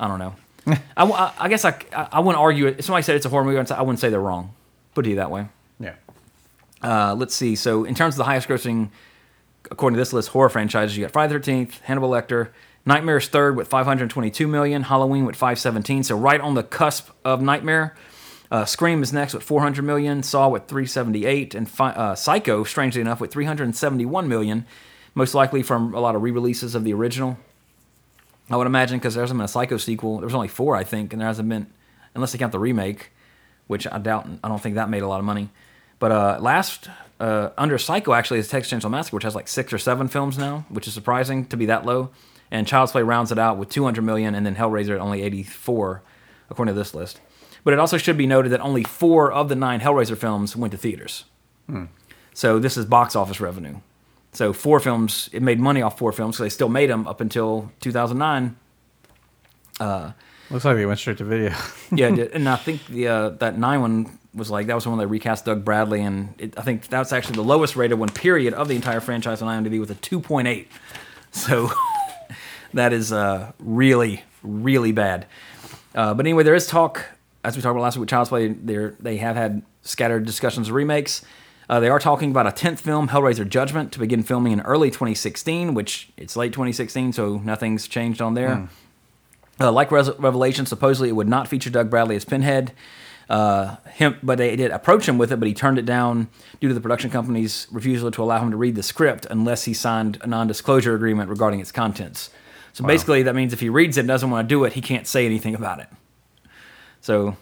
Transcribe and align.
I 0.00 0.08
don't 0.08 0.18
know. 0.18 0.34
I, 0.96 1.48
guess 1.48 1.64
I, 1.64 1.78
I, 1.94 2.08
I 2.12 2.20
wouldn't 2.20 2.40
argue 2.40 2.66
it. 2.66 2.78
If 2.78 2.84
somebody 2.84 3.02
said 3.02 3.16
it's 3.16 3.26
a 3.26 3.30
horror 3.30 3.44
movie, 3.44 3.56
I 3.56 3.60
wouldn't 3.60 3.68
say- 3.68 3.74
I 3.76 3.82
wouldn't 3.82 4.00
say 4.00 4.08
they're 4.10 4.20
wrong. 4.20 4.54
Put 4.94 5.06
it 5.06 5.14
that 5.16 5.30
way. 5.30 5.46
Yeah. 5.80 5.94
Uh, 6.82 7.14
let's 7.14 7.34
see. 7.34 7.54
So, 7.56 7.84
in 7.84 7.94
terms 7.94 8.14
of 8.14 8.18
the 8.18 8.24
highest 8.24 8.48
grossing, 8.48 8.90
according 9.70 9.96
to 9.96 10.00
this 10.00 10.12
list, 10.12 10.28
horror 10.30 10.48
franchises, 10.48 10.96
you 10.96 11.04
got 11.04 11.12
Friday 11.12 11.32
the 11.32 11.40
13th, 11.40 11.80
Hannibal 11.82 12.10
Lecter, 12.10 12.48
Nightmare's 12.88 13.28
third 13.28 13.54
with 13.54 13.68
522 13.68 14.48
million, 14.48 14.84
Halloween 14.84 15.26
with 15.26 15.36
517. 15.36 16.04
So, 16.04 16.16
right 16.16 16.40
on 16.40 16.54
the 16.54 16.62
cusp 16.62 17.10
of 17.22 17.42
Nightmare. 17.42 17.94
Uh, 18.50 18.64
Scream 18.64 19.02
is 19.02 19.12
next 19.12 19.34
with 19.34 19.42
400 19.42 19.82
million, 19.82 20.22
Saw 20.22 20.48
with 20.48 20.68
378, 20.68 21.54
and 21.54 21.68
Fi- 21.68 21.90
uh, 21.90 22.14
Psycho, 22.14 22.64
strangely 22.64 23.02
enough, 23.02 23.20
with 23.20 23.30
371 23.30 24.26
million, 24.26 24.64
most 25.14 25.34
likely 25.34 25.62
from 25.62 25.92
a 25.92 26.00
lot 26.00 26.14
of 26.16 26.22
re 26.22 26.30
releases 26.30 26.74
of 26.74 26.82
the 26.82 26.94
original. 26.94 27.36
I 28.48 28.56
would 28.56 28.66
imagine 28.66 28.98
because 28.98 29.12
there 29.12 29.22
hasn't 29.22 29.36
been 29.36 29.44
a 29.44 29.48
Psycho 29.48 29.76
sequel. 29.76 30.16
There 30.16 30.26
was 30.26 30.34
only 30.34 30.48
four, 30.48 30.74
I 30.74 30.82
think, 30.82 31.12
and 31.12 31.20
there 31.20 31.28
hasn't 31.28 31.46
been, 31.46 31.66
unless 32.14 32.32
they 32.32 32.38
count 32.38 32.52
the 32.52 32.58
remake, 32.58 33.10
which 33.66 33.86
I 33.86 33.98
doubt. 33.98 34.26
I 34.42 34.48
don't 34.48 34.62
think 34.62 34.76
that 34.76 34.88
made 34.88 35.02
a 35.02 35.08
lot 35.08 35.18
of 35.18 35.26
money. 35.26 35.50
But 35.98 36.12
uh, 36.12 36.38
last 36.40 36.88
uh, 37.20 37.50
under 37.58 37.76
Psycho 37.76 38.14
actually 38.14 38.38
is 38.38 38.48
Texas 38.48 38.72
Chainsaw 38.72 38.90
Massacre, 38.90 39.16
which 39.16 39.24
has 39.24 39.34
like 39.34 39.46
six 39.46 39.74
or 39.74 39.78
seven 39.78 40.08
films 40.08 40.38
now, 40.38 40.64
which 40.70 40.88
is 40.88 40.94
surprising 40.94 41.44
to 41.48 41.58
be 41.58 41.66
that 41.66 41.84
low. 41.84 42.08
And 42.50 42.66
Child's 42.66 42.92
Play 42.92 43.02
rounds 43.02 43.30
it 43.32 43.38
out 43.38 43.58
with 43.58 43.68
200 43.68 44.02
million, 44.02 44.34
and 44.34 44.44
then 44.46 44.56
Hellraiser 44.56 44.94
at 44.94 45.00
only 45.00 45.22
84, 45.22 46.02
according 46.50 46.74
to 46.74 46.78
this 46.78 46.94
list. 46.94 47.20
But 47.64 47.74
it 47.74 47.78
also 47.80 47.98
should 47.98 48.16
be 48.16 48.26
noted 48.26 48.50
that 48.52 48.60
only 48.60 48.84
four 48.84 49.30
of 49.30 49.48
the 49.48 49.54
nine 49.54 49.80
Hellraiser 49.80 50.16
films 50.16 50.56
went 50.56 50.70
to 50.72 50.78
theaters. 50.78 51.24
So 52.32 52.58
this 52.58 52.76
is 52.76 52.86
box 52.86 53.14
office 53.14 53.40
revenue. 53.40 53.80
So 54.32 54.52
four 54.52 54.80
films, 54.80 55.28
it 55.32 55.42
made 55.42 55.58
money 55.60 55.82
off 55.82 55.98
four 55.98 56.12
films, 56.12 56.36
so 56.36 56.42
they 56.44 56.48
still 56.48 56.68
made 56.68 56.88
them 56.88 57.06
up 57.06 57.20
until 57.20 57.70
2009. 57.80 58.56
Looks 60.50 60.64
like 60.64 60.76
they 60.76 60.86
went 60.86 60.98
straight 60.98 61.18
to 61.18 61.24
video. 61.24 61.54
yeah, 61.92 62.08
it 62.08 62.14
did. 62.16 62.32
and 62.32 62.48
I 62.48 62.56
think 62.56 62.86
the 62.86 63.08
uh, 63.08 63.28
that 63.30 63.58
nine 63.58 63.80
one 63.82 64.18
was 64.34 64.50
like 64.50 64.66
that 64.68 64.74
was 64.74 64.84
the 64.84 64.90
one 64.90 64.98
they 64.98 65.06
recast 65.06 65.44
Doug 65.44 65.64
Bradley, 65.64 66.00
and 66.00 66.34
it, 66.38 66.58
I 66.58 66.62
think 66.62 66.88
that's 66.88 67.12
actually 67.12 67.36
the 67.36 67.44
lowest 67.44 67.76
rated 67.76 67.98
one 67.98 68.08
period 68.08 68.54
of 68.54 68.68
the 68.68 68.74
entire 68.74 69.00
franchise 69.00 69.42
on 69.42 69.48
IMDb 69.64 69.78
with 69.78 69.90
a 69.90 69.94
two 69.96 70.20
point 70.20 70.48
eight. 70.48 70.68
So 71.32 71.70
that 72.74 72.92
is 72.92 73.12
uh, 73.12 73.52
really 73.58 74.22
really 74.42 74.92
bad. 74.92 75.26
Uh, 75.94 76.14
but 76.14 76.26
anyway, 76.26 76.42
there 76.42 76.54
is 76.54 76.66
talk, 76.66 77.04
as 77.44 77.56
we 77.56 77.62
talked 77.62 77.72
about 77.72 77.82
last 77.82 77.96
week 77.96 78.02
with 78.02 78.08
Child's 78.10 78.28
Play. 78.28 78.48
They 78.48 78.90
they 79.00 79.16
have 79.18 79.36
had 79.36 79.62
scattered 79.82 80.26
discussions 80.26 80.68
of 80.68 80.74
remakes. 80.74 81.22
Uh, 81.70 81.80
they 81.80 81.90
are 81.90 81.98
talking 81.98 82.30
about 82.30 82.46
a 82.46 82.52
tenth 82.52 82.80
film, 82.80 83.08
Hellraiser 83.08 83.46
Judgment, 83.46 83.92
to 83.92 83.98
begin 83.98 84.22
filming 84.22 84.54
in 84.54 84.60
early 84.62 84.90
2016, 84.90 85.74
which 85.74 86.08
it's 86.16 86.34
late 86.34 86.54
2016, 86.54 87.12
so 87.12 87.36
nothing's 87.38 87.86
changed 87.86 88.22
on 88.22 88.32
there. 88.32 88.70
Uh, 89.60 89.70
like 89.70 89.90
Res- 89.90 90.16
Revelation, 90.18 90.64
supposedly 90.64 91.10
it 91.10 91.12
would 91.12 91.28
not 91.28 91.46
feature 91.46 91.68
Doug 91.68 91.90
Bradley 91.90 92.16
as 92.16 92.24
Pinhead. 92.24 92.72
Uh, 93.28 93.76
him, 93.92 94.16
but 94.22 94.38
they 94.38 94.56
did 94.56 94.70
approach 94.70 95.06
him 95.06 95.18
with 95.18 95.30
it, 95.30 95.38
but 95.38 95.46
he 95.46 95.52
turned 95.52 95.78
it 95.78 95.84
down 95.84 96.28
due 96.60 96.68
to 96.68 96.74
the 96.74 96.80
production 96.80 97.10
company's 97.10 97.66
refusal 97.70 98.10
to 98.10 98.22
allow 98.22 98.42
him 98.42 98.50
to 98.50 98.56
read 98.56 98.74
the 98.74 98.82
script 98.82 99.26
unless 99.28 99.64
he 99.64 99.74
signed 99.74 100.16
a 100.22 100.26
non-disclosure 100.26 100.94
agreement 100.94 101.28
regarding 101.28 101.60
its 101.60 101.70
contents. 101.70 102.30
So 102.78 102.86
basically, 102.86 103.24
that 103.24 103.34
means 103.34 103.52
if 103.52 103.58
he 103.58 103.70
reads 103.70 103.96
it 103.96 104.02
and 104.02 104.08
doesn't 104.08 104.30
want 104.30 104.48
to 104.48 104.54
do 104.54 104.62
it, 104.62 104.74
he 104.74 104.80
can't 104.80 105.04
say 105.04 105.26
anything 105.26 105.56
about 105.56 105.80
it. 105.80 105.88
So, 107.00 107.36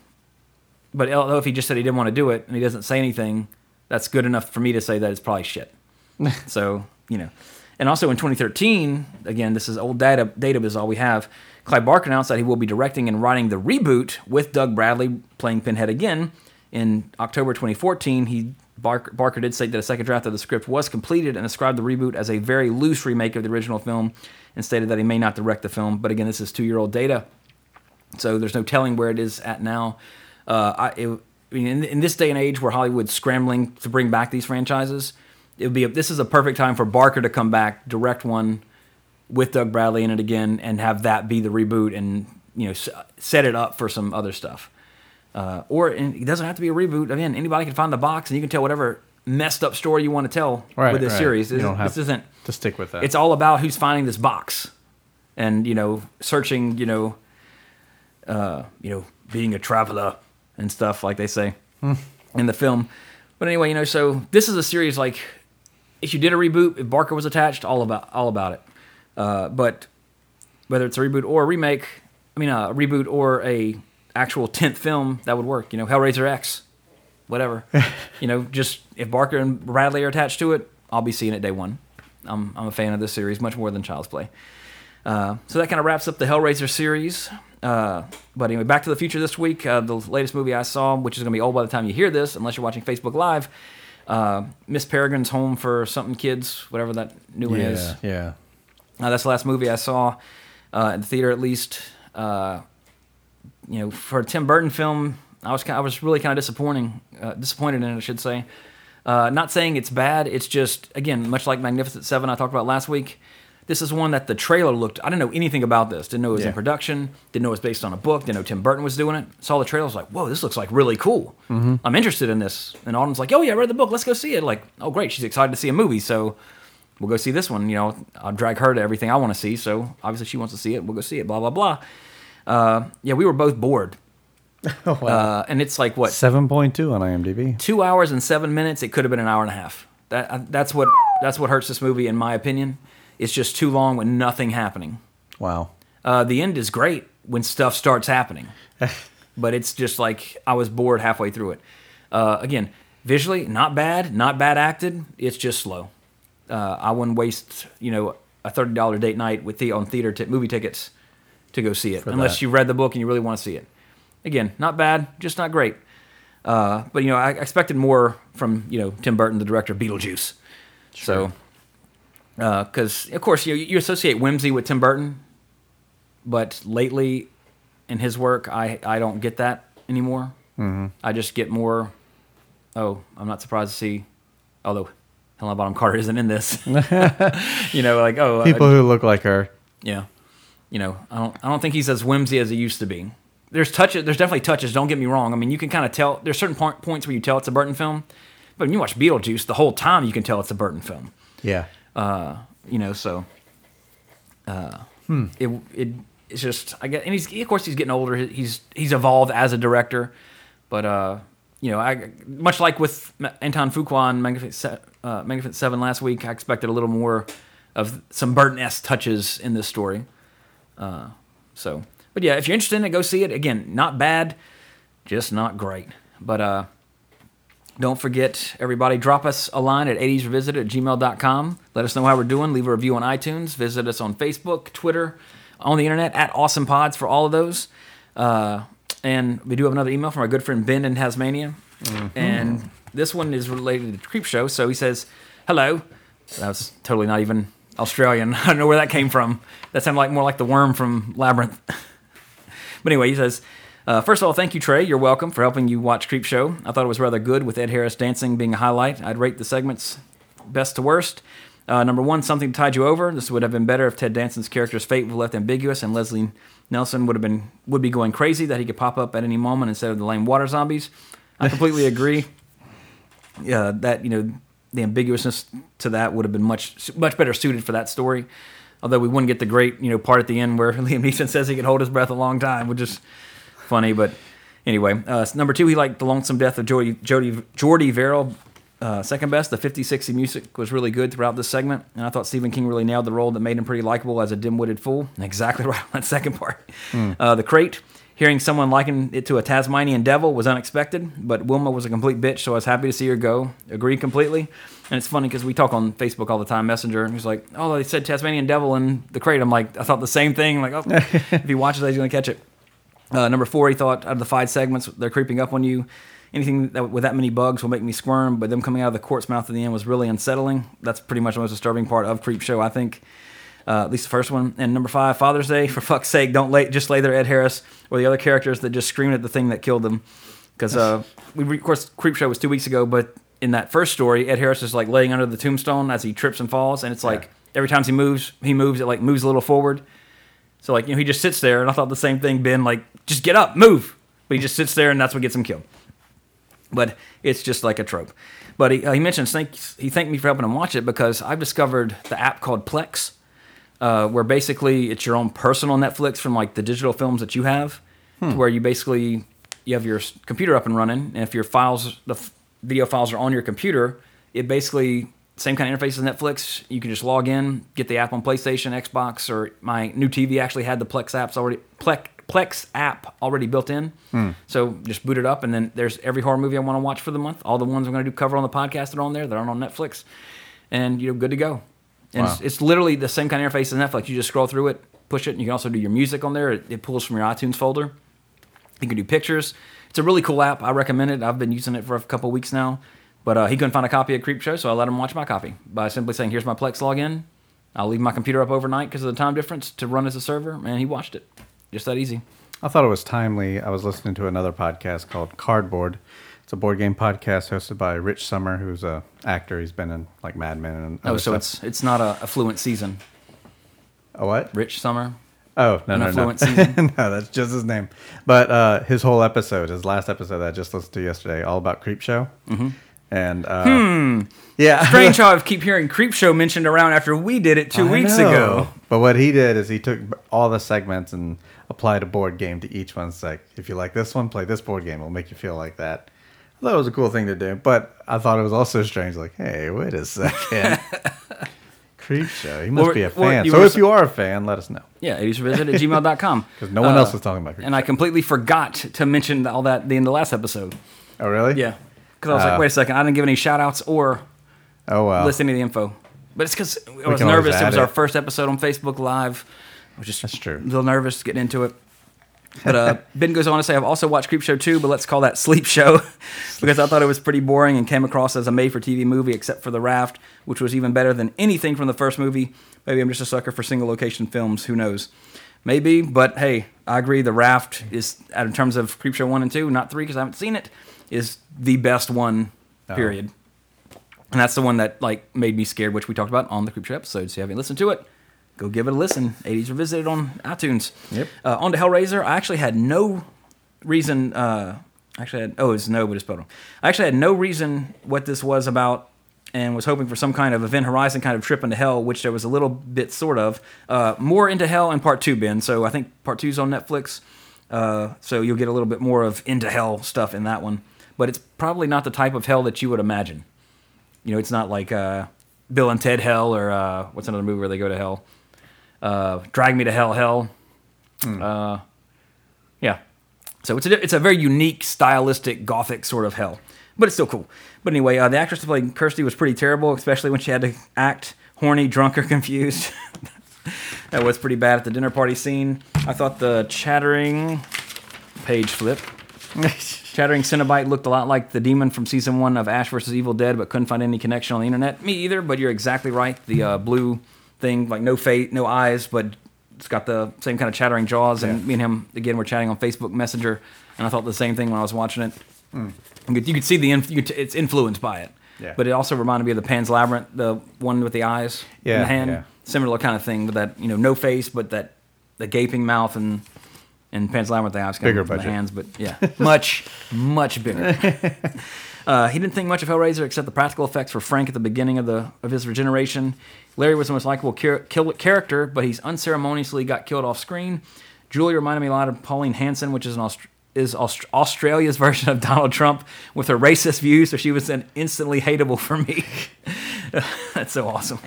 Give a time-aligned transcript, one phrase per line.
[0.95, 2.85] but although if he just said he didn't want to do it and he doesn't
[2.85, 3.47] say anything,
[3.89, 5.75] that's good enough for me to say that it's probably shit.
[6.47, 7.29] so you know,
[7.79, 10.33] and also in 2013, again, this is old data.
[10.39, 11.29] Data is all we have.
[11.65, 15.21] Clive Barker announced that he will be directing and writing the reboot with Doug Bradley
[15.37, 16.33] playing Pinhead again.
[16.73, 20.69] In October 2014, he Barker, Barker did say that a second draft of the script
[20.69, 24.13] was completed and described the reboot as a very loose remake of the original film,
[24.55, 25.99] and stated that he may not direct the film.
[25.99, 27.25] But again, this is two-year-old data,
[28.19, 29.99] so there's no telling where it is at now.
[30.47, 31.09] Uh, I, it,
[31.51, 34.45] I mean, in, in this day and age where Hollywood's scrambling to bring back these
[34.45, 35.13] franchises,
[35.59, 38.25] it would be a, this is a perfect time for Barker to come back, direct
[38.25, 38.63] one
[39.29, 42.75] with Doug Bradley in it again, and have that be the reboot, and you know
[43.19, 44.71] set it up for some other stuff.
[45.37, 47.11] Uh, or it doesn't have to be a reboot.
[47.11, 50.11] Again, anybody can find the box, and you can tell whatever messed up story you
[50.11, 51.19] want to tell Right, with this right.
[51.19, 51.49] series.
[51.51, 53.05] This, this isn't to stick with that.
[53.05, 54.71] it's all about who's finding this box
[55.37, 57.17] and you know searching you know
[58.29, 60.17] uh you know being a traveler
[60.57, 61.55] and stuff like they say
[62.35, 62.89] in the film
[63.41, 65.19] but anyway you know so this is a series like
[66.01, 68.63] if you did a reboot if barker was attached all about all about it
[69.17, 69.87] uh but
[70.69, 71.87] whether it's a reboot or a remake
[72.37, 73.75] i mean a reboot or a
[74.17, 76.63] actual 10th film that would work you know hellraiser x
[77.27, 77.65] whatever
[78.21, 81.41] you know just if barker and bradley are attached to it i'll be seeing it
[81.41, 81.79] day one
[82.29, 84.29] I'm, I'm a fan of this series much more than Child's Play.
[85.05, 87.31] Uh, so that kind of wraps up the Hellraiser series.
[87.63, 88.03] Uh,
[88.35, 89.65] but anyway, Back to the Future this week.
[89.65, 91.87] Uh, the latest movie I saw, which is going to be old by the time
[91.87, 93.49] you hear this, unless you're watching Facebook Live.
[94.07, 97.95] Uh, Miss Peregrine's Home for Something Kids, whatever that new one is.
[98.03, 98.33] Yeah,
[98.99, 99.07] yeah.
[99.07, 100.17] Uh, that's the last movie I saw
[100.73, 101.81] uh, in the theater, at least.
[103.69, 106.43] You know, for a Tim Burton film, I was kind I was really kind of
[106.43, 108.45] disappointing, uh, disappointed in it, I should say.
[109.05, 110.27] Uh, not saying it's bad.
[110.27, 113.21] It's just again, much like Magnificent Seven I talked about last week.
[113.69, 115.01] This is one that the trailer looked.
[115.03, 116.07] I didn't know anything about this.
[116.07, 117.11] Didn't know it was in production.
[117.33, 118.21] Didn't know it was based on a book.
[118.25, 119.27] Didn't know Tim Burton was doing it.
[119.41, 119.83] Saw the trailer.
[119.83, 121.35] I was like, whoa, this looks like really cool.
[121.85, 122.77] I'm interested in this.
[122.87, 123.91] And Autumn's like, oh yeah, I read the book.
[123.91, 124.45] Let's go see it.
[124.45, 125.99] Like, oh great, she's excited to see a movie.
[125.99, 126.37] So
[127.01, 127.69] we'll go see this one.
[127.69, 129.57] You know, I'll drag her to everything I want to see.
[129.57, 130.85] So obviously she wants to see it.
[130.85, 131.27] We'll go see it.
[131.27, 131.79] Blah blah blah.
[132.47, 133.97] Uh, yeah, we were both bored.
[134.87, 137.59] uh, and it's like what Seven point two on IMDb.
[137.59, 138.83] two hours and seven minutes.
[138.83, 139.87] It could have been an hour and a half.
[140.09, 140.89] That uh, that's what
[141.23, 142.79] that's what hurts this movie, in my opinion.
[143.19, 144.99] It's just too long with nothing happening.
[145.39, 145.71] Wow.
[146.05, 148.49] Uh, the end is great when stuff starts happening,
[149.37, 151.61] but it's just like I was bored halfway through it.
[152.11, 152.71] Uh, again,
[153.05, 155.05] visually not bad, not bad acted.
[155.19, 155.91] It's just slow.
[156.49, 160.13] Uh, I wouldn't waste you know a thirty dollar date night with the on theater
[160.13, 160.91] t- movie tickets
[161.57, 162.43] to go see it, unless that.
[162.43, 163.67] you read the book and you really want to see it.
[164.25, 165.75] Again, not bad, just not great.
[166.45, 169.79] Uh, but you know, I expected more from you know Tim Burton, the director of
[169.79, 170.35] Beetlejuice.
[170.95, 171.33] So,
[172.37, 175.21] because of course you you associate whimsy with Tim Burton,
[176.25, 177.29] but lately
[177.89, 180.33] in his work, I I don't get that anymore.
[180.59, 180.87] Mm-hmm.
[181.03, 181.93] I just get more.
[182.75, 184.05] Oh, I'm not surprised to see,
[184.65, 184.89] although
[185.39, 186.65] Helena Bonham Carter isn't in this.
[187.73, 189.51] you know, like oh, People uh, who look like her.
[189.83, 190.05] yeah,
[190.71, 193.11] you know, I don't I don't think he's as whimsy as he used to be.
[193.51, 194.05] There's touches.
[194.05, 194.73] There's definitely touches.
[194.73, 195.33] Don't get me wrong.
[195.33, 196.21] I mean, you can kind of tell.
[196.23, 198.03] There's certain point, points where you tell it's a Burton film,
[198.59, 201.13] but when you watch Beetlejuice, the whole time you can tell it's a Burton film
[201.43, 201.67] Yeah.
[201.95, 202.39] uh,
[202.69, 203.25] you know, so
[204.49, 205.89] uh, it it
[206.29, 208.17] it's just I get, and he's of course he's getting older.
[208.17, 210.13] He's he's evolved as a director,
[210.69, 211.19] but uh,
[211.61, 216.03] you know, I much like with Anton Fuqua and Magnificent, Se- uh, Magnificent Seven last
[216.03, 217.27] week, I expected a little more
[217.77, 220.05] of some Burton-esque touches in this story.
[220.79, 221.09] Uh,
[221.55, 221.83] so,
[222.15, 223.33] but yeah, if you're interested in it, go see it.
[223.33, 224.35] Again, not bad,
[225.05, 225.89] just not great.
[226.21, 226.65] But uh,
[227.79, 231.59] don't forget, everybody, drop us a line at 80srevisited at gmail.com.
[231.75, 232.53] Let us know how we're doing.
[232.53, 233.55] Leave a review on iTunes.
[233.55, 235.19] Visit us on Facebook, Twitter,
[235.61, 237.69] on the internet, at Awesome Pods for all of those.
[238.15, 238.65] Uh,
[239.05, 241.55] and we do have another email from our good friend Ben in Tasmania.
[242.15, 244.49] And this one is related to the Creep Show.
[244.49, 245.07] So he says,
[245.47, 245.83] Hello.
[246.39, 247.49] That was totally not even
[247.79, 248.35] Australian.
[248.35, 249.41] I don't know where that came from.
[249.73, 251.61] That sounded like more like the worm from Labyrinth.
[252.83, 253.43] But anyway, he says,
[253.89, 254.85] uh, first of all, thank you, Trey.
[254.85, 256.57] You're welcome for helping you watch Creep Show.
[256.65, 259.03] I thought it was rather good with Ed Harris dancing being a highlight.
[259.03, 259.99] I'd rate the segments
[260.47, 261.21] best to worst.
[261.67, 263.11] Uh, number one, something to tide you over.
[263.13, 266.31] This would have been better if Ted Danson's character's fate was left ambiguous and Leslie
[266.71, 269.37] Nielsen would have been would be going crazy that he could pop up at any
[269.37, 270.91] moment instead of the lame water zombies.
[271.41, 272.27] I completely agree.
[273.43, 274.33] Yeah, that you know
[274.73, 275.47] the ambiguousness
[275.79, 278.27] to that would have been much much better suited for that story.
[278.83, 281.29] Although we wouldn't get the great you know part at the end where Liam Neeson
[281.29, 283.01] says he could hold his breath a long time, which is
[283.57, 283.93] funny.
[283.93, 284.13] But
[284.67, 288.35] anyway, uh, number two, he liked the lonesome death of Jody Jody Jordy Verrill.
[288.79, 292.27] Uh, second best, the 50-60 music was really good throughout this segment, and I thought
[292.27, 295.09] Stephen King really nailed the role that made him pretty likable as a dim-witted fool.
[295.19, 296.71] Exactly right on that second part.
[296.93, 297.81] Uh, the crate,
[298.17, 302.21] hearing someone liken it to a Tasmanian devil was unexpected, but Wilma was a complete
[302.21, 303.53] bitch, so I was happy to see her go.
[303.71, 304.49] Agree completely.
[304.91, 307.47] And it's funny because we talk on Facebook all the time, Messenger, and he's like,
[307.55, 310.61] "Oh, they said Tasmanian devil in the crate." I'm like, I thought the same thing.
[310.63, 312.39] like, oh, if he watches that, he's gonna catch it.
[313.11, 315.87] Uh, number four, he thought out of the five segments, they're creeping up on you.
[316.33, 318.93] Anything that, with that many bugs will make me squirm, but them coming out of
[318.93, 320.65] the quartz mouth at the end was really unsettling.
[320.83, 323.03] That's pretty much the most disturbing part of Creep Show, I think.
[323.67, 324.55] Uh, at least the first one.
[324.59, 325.67] And number five, Father's Day.
[325.67, 328.71] For fuck's sake, don't lay, just lay there, Ed Harris, or the other characters that
[328.71, 330.03] just screamed at the thing that killed them.
[330.57, 331.03] Because uh,
[331.35, 334.39] we, of course, Creep Show was two weeks ago, but in that first story, Ed
[334.39, 337.31] Harris is like laying under the tombstone as he trips and falls, and it's like
[337.55, 339.83] every time he moves, he moves, it like moves a little forward.
[340.61, 342.43] So like you know, he just sits there, and I thought the same thing.
[342.43, 343.97] Ben like, just get up, move,
[344.29, 345.63] but he just sits there, and that's what gets him killed.
[346.73, 348.13] But it's just like a trope.
[348.57, 349.29] But he, uh, he mentioned
[349.79, 353.13] he thanked me for helping him watch it because I've discovered the app called Plex,
[353.81, 357.43] uh, where basically it's your own personal Netflix from like the digital films that you
[357.45, 357.81] have,
[358.21, 359.25] to where you basically
[359.65, 362.31] you have your computer up and running, and if your files the f-
[362.63, 363.99] video files are on your computer,
[364.33, 366.63] it basically same kind of interface as Netflix.
[366.71, 370.41] You can just log in, get the app on PlayStation, Xbox, or my new TV
[370.41, 373.93] actually had the Plex apps already Plex, Plex app already built in.
[374.47, 377.01] So just boot it up, and then there's every horror movie I want to watch
[377.03, 377.43] for the month.
[377.45, 379.27] All the ones I'm going to do cover on the podcast that are on there
[379.27, 380.05] that aren't on Netflix,
[380.71, 381.61] and you're good to go.
[382.17, 382.47] And it's, Wow.
[382.47, 384.09] it's literally the same kind of interface as Netflix.
[384.09, 385.31] You just scroll through it, push it.
[385.33, 386.51] And you can also do your music on there.
[386.51, 387.93] It, it pulls from your iTunes folder.
[388.81, 389.55] You can do pictures.
[389.91, 390.63] It's a really cool app.
[390.63, 391.23] I recommend it.
[391.23, 392.81] I've been using it for a couple weeks now.
[393.25, 395.25] But uh, he couldn't find a copy of Creepshow, so I let him watch my
[395.25, 397.25] copy by simply saying, "Here's my Plex login."
[397.75, 400.21] I'll leave my computer up overnight because of the time difference to run as a
[400.21, 401.29] server, and he watched it.
[401.73, 402.23] Just that easy.
[402.63, 403.61] I thought it was timely.
[403.61, 405.99] I was listening to another podcast called Cardboard.
[406.47, 409.59] It's a board game podcast hosted by Rich Sommer, who's a actor.
[409.59, 411.37] He's been in like Mad Men and Oh, so stuff.
[411.39, 412.99] it's it's not a affluent season.
[414.15, 414.55] a what?
[414.55, 415.15] Rich Sommer.
[415.57, 416.93] Oh no no no season?
[416.97, 417.89] no that's just his name.
[418.27, 421.59] But uh, his whole episode, his last episode that I just listened to yesterday, all
[421.59, 422.29] about Creep Show.
[422.47, 422.69] Mm-hmm.
[423.11, 424.25] And uh,
[424.57, 427.91] yeah, Strange how I keep hearing Creepshow mentioned around after we did it two I
[427.91, 428.29] weeks know.
[428.29, 428.69] ago.
[428.89, 429.99] But what he did is he took
[430.31, 431.39] all the segments and
[431.69, 433.09] applied a board game to each one.
[433.09, 435.01] It's like, if you like this one, play this board game.
[435.01, 436.11] It'll make you feel like that.
[436.59, 438.83] I thought it was a cool thing to do, but I thought it was also
[438.83, 439.15] strange.
[439.17, 440.81] Like, hey, wait a second.
[441.99, 442.65] Creep show.
[442.65, 443.45] He must Well, be a fan.
[443.45, 444.83] you so were if you are a fan, let us know.
[445.01, 446.47] Yeah, visit at gmail.com.
[446.55, 449.47] Because no one else was talking about Creep Uh, And I completely forgot to mention
[449.47, 450.75] all that in the end of the last episode.
[451.19, 451.61] Oh, really?
[451.61, 451.75] Yeah.
[452.15, 454.21] Because I was Uh, like, wait a second, I didn't give any shout outs or
[454.89, 455.25] Oh, wow.
[455.27, 455.93] list any of the info.
[456.37, 457.57] But it's because I was can always nervous.
[457.57, 457.91] It add was our it.
[457.91, 459.45] first episode on Facebook Live.
[459.97, 460.59] I was just That's true.
[460.59, 461.75] a little nervous getting into it.
[462.65, 465.21] But uh, Ben goes on to say, I've also watched Creepshow 2, but let's call
[465.23, 466.01] that Sleep Show
[466.61, 469.05] because I thought it was pretty boring and came across as a made for TV
[469.05, 472.53] movie, except for The Raft, which was even better than anything from the first movie.
[472.87, 474.67] Maybe I'm just a sucker for single location films.
[474.67, 475.09] Who knows?
[475.65, 477.23] Maybe, but hey, I agree.
[477.23, 480.35] The Raft is, in terms of Creepshow 1 and 2, not 3 because I haven't
[480.35, 480.71] seen it,
[481.11, 482.53] is the best one,
[482.89, 483.31] period.
[484.31, 486.71] And that's the one that like made me scared, which we talked about on the
[486.71, 487.31] Creepshow episode.
[487.31, 488.05] So if you haven't listened to it,
[488.57, 489.31] go give it a listen.
[489.45, 490.93] 80s Revisited on iTunes.
[491.11, 491.29] Yep.
[491.45, 492.25] Uh, on to Hellraiser.
[492.25, 493.25] I actually had no
[493.85, 494.33] reason.
[494.33, 494.79] Uh,
[495.19, 496.49] actually, had, oh, it's no, but it's spelled wrong.
[496.83, 499.11] I actually had no reason what this was about,
[499.55, 502.23] and was hoping for some kind of Event Horizon kind of trip into hell, which
[502.23, 503.61] there was a little bit sort of.
[503.89, 505.61] Uh, more into hell in part two, Ben.
[505.61, 507.21] So I think part two's on Netflix.
[507.71, 510.83] Uh, so you'll get a little bit more of into hell stuff in that one.
[511.17, 513.45] But it's probably not the type of hell that you would imagine.
[514.25, 515.27] You know, it's not like uh,
[515.73, 518.25] Bill and Ted Hell or uh, what's another movie where they go to hell?
[519.03, 520.51] Uh, Drag Me to Hell, Hell.
[521.25, 521.79] Uh,
[522.81, 522.99] yeah.
[523.63, 526.61] So it's a it's a very unique, stylistic, gothic sort of hell,
[526.97, 527.49] but it's still cool.
[527.83, 530.61] But anyway, uh, the actress who played Kirsty was pretty terrible, especially when she had
[530.61, 532.93] to act horny, drunk, or confused.
[534.11, 535.83] that was pretty bad at the dinner party scene.
[536.07, 537.61] I thought the chattering
[538.45, 539.01] page flip.
[540.17, 543.15] Chattering Cenobite looked a lot like the demon from season one of Ash vs.
[543.15, 545.03] Evil Dead, but couldn't find any connection on the internet.
[545.03, 546.39] Me either, but you're exactly right.
[546.47, 547.21] The uh, blue
[547.61, 549.27] thing, like no face, no eyes, but
[549.77, 551.43] it's got the same kind of chattering jaws.
[551.43, 553.61] And me and him, again, were chatting on Facebook Messenger,
[553.99, 555.33] and I thought the same thing when I was watching it.
[555.75, 555.93] You,
[556.29, 558.31] could, you could see the inf- you could, it's influenced by it.
[558.59, 558.73] Yeah.
[558.77, 561.91] But it also reminded me of the Pan's Labyrinth, the one with the eyes in
[561.91, 562.31] Yeah, the hand.
[562.31, 562.43] yeah.
[562.65, 564.95] Similar kind of thing, with that you know no face, but that
[565.37, 566.41] the gaping mouth and
[567.13, 568.51] and Pan's Labyrinth the eyes Bigger from the budget.
[568.53, 570.97] hands, but yeah, much much bigger.
[572.07, 574.61] Uh, he didn't think much of Hellraiser except the practical effects for Frank at the
[574.61, 576.35] beginning of the of his regeneration.
[576.77, 580.83] Larry was the most likable char- kill- character, but he's unceremoniously got killed off screen.
[581.31, 583.41] Julie reminded me a lot of Pauline Hanson, which is an Aust-
[583.75, 587.87] is Aust- Australia's version of Donald Trump with her racist views, so she was then
[587.95, 589.25] instantly hateable for me.
[590.55, 591.19] that's so awesome.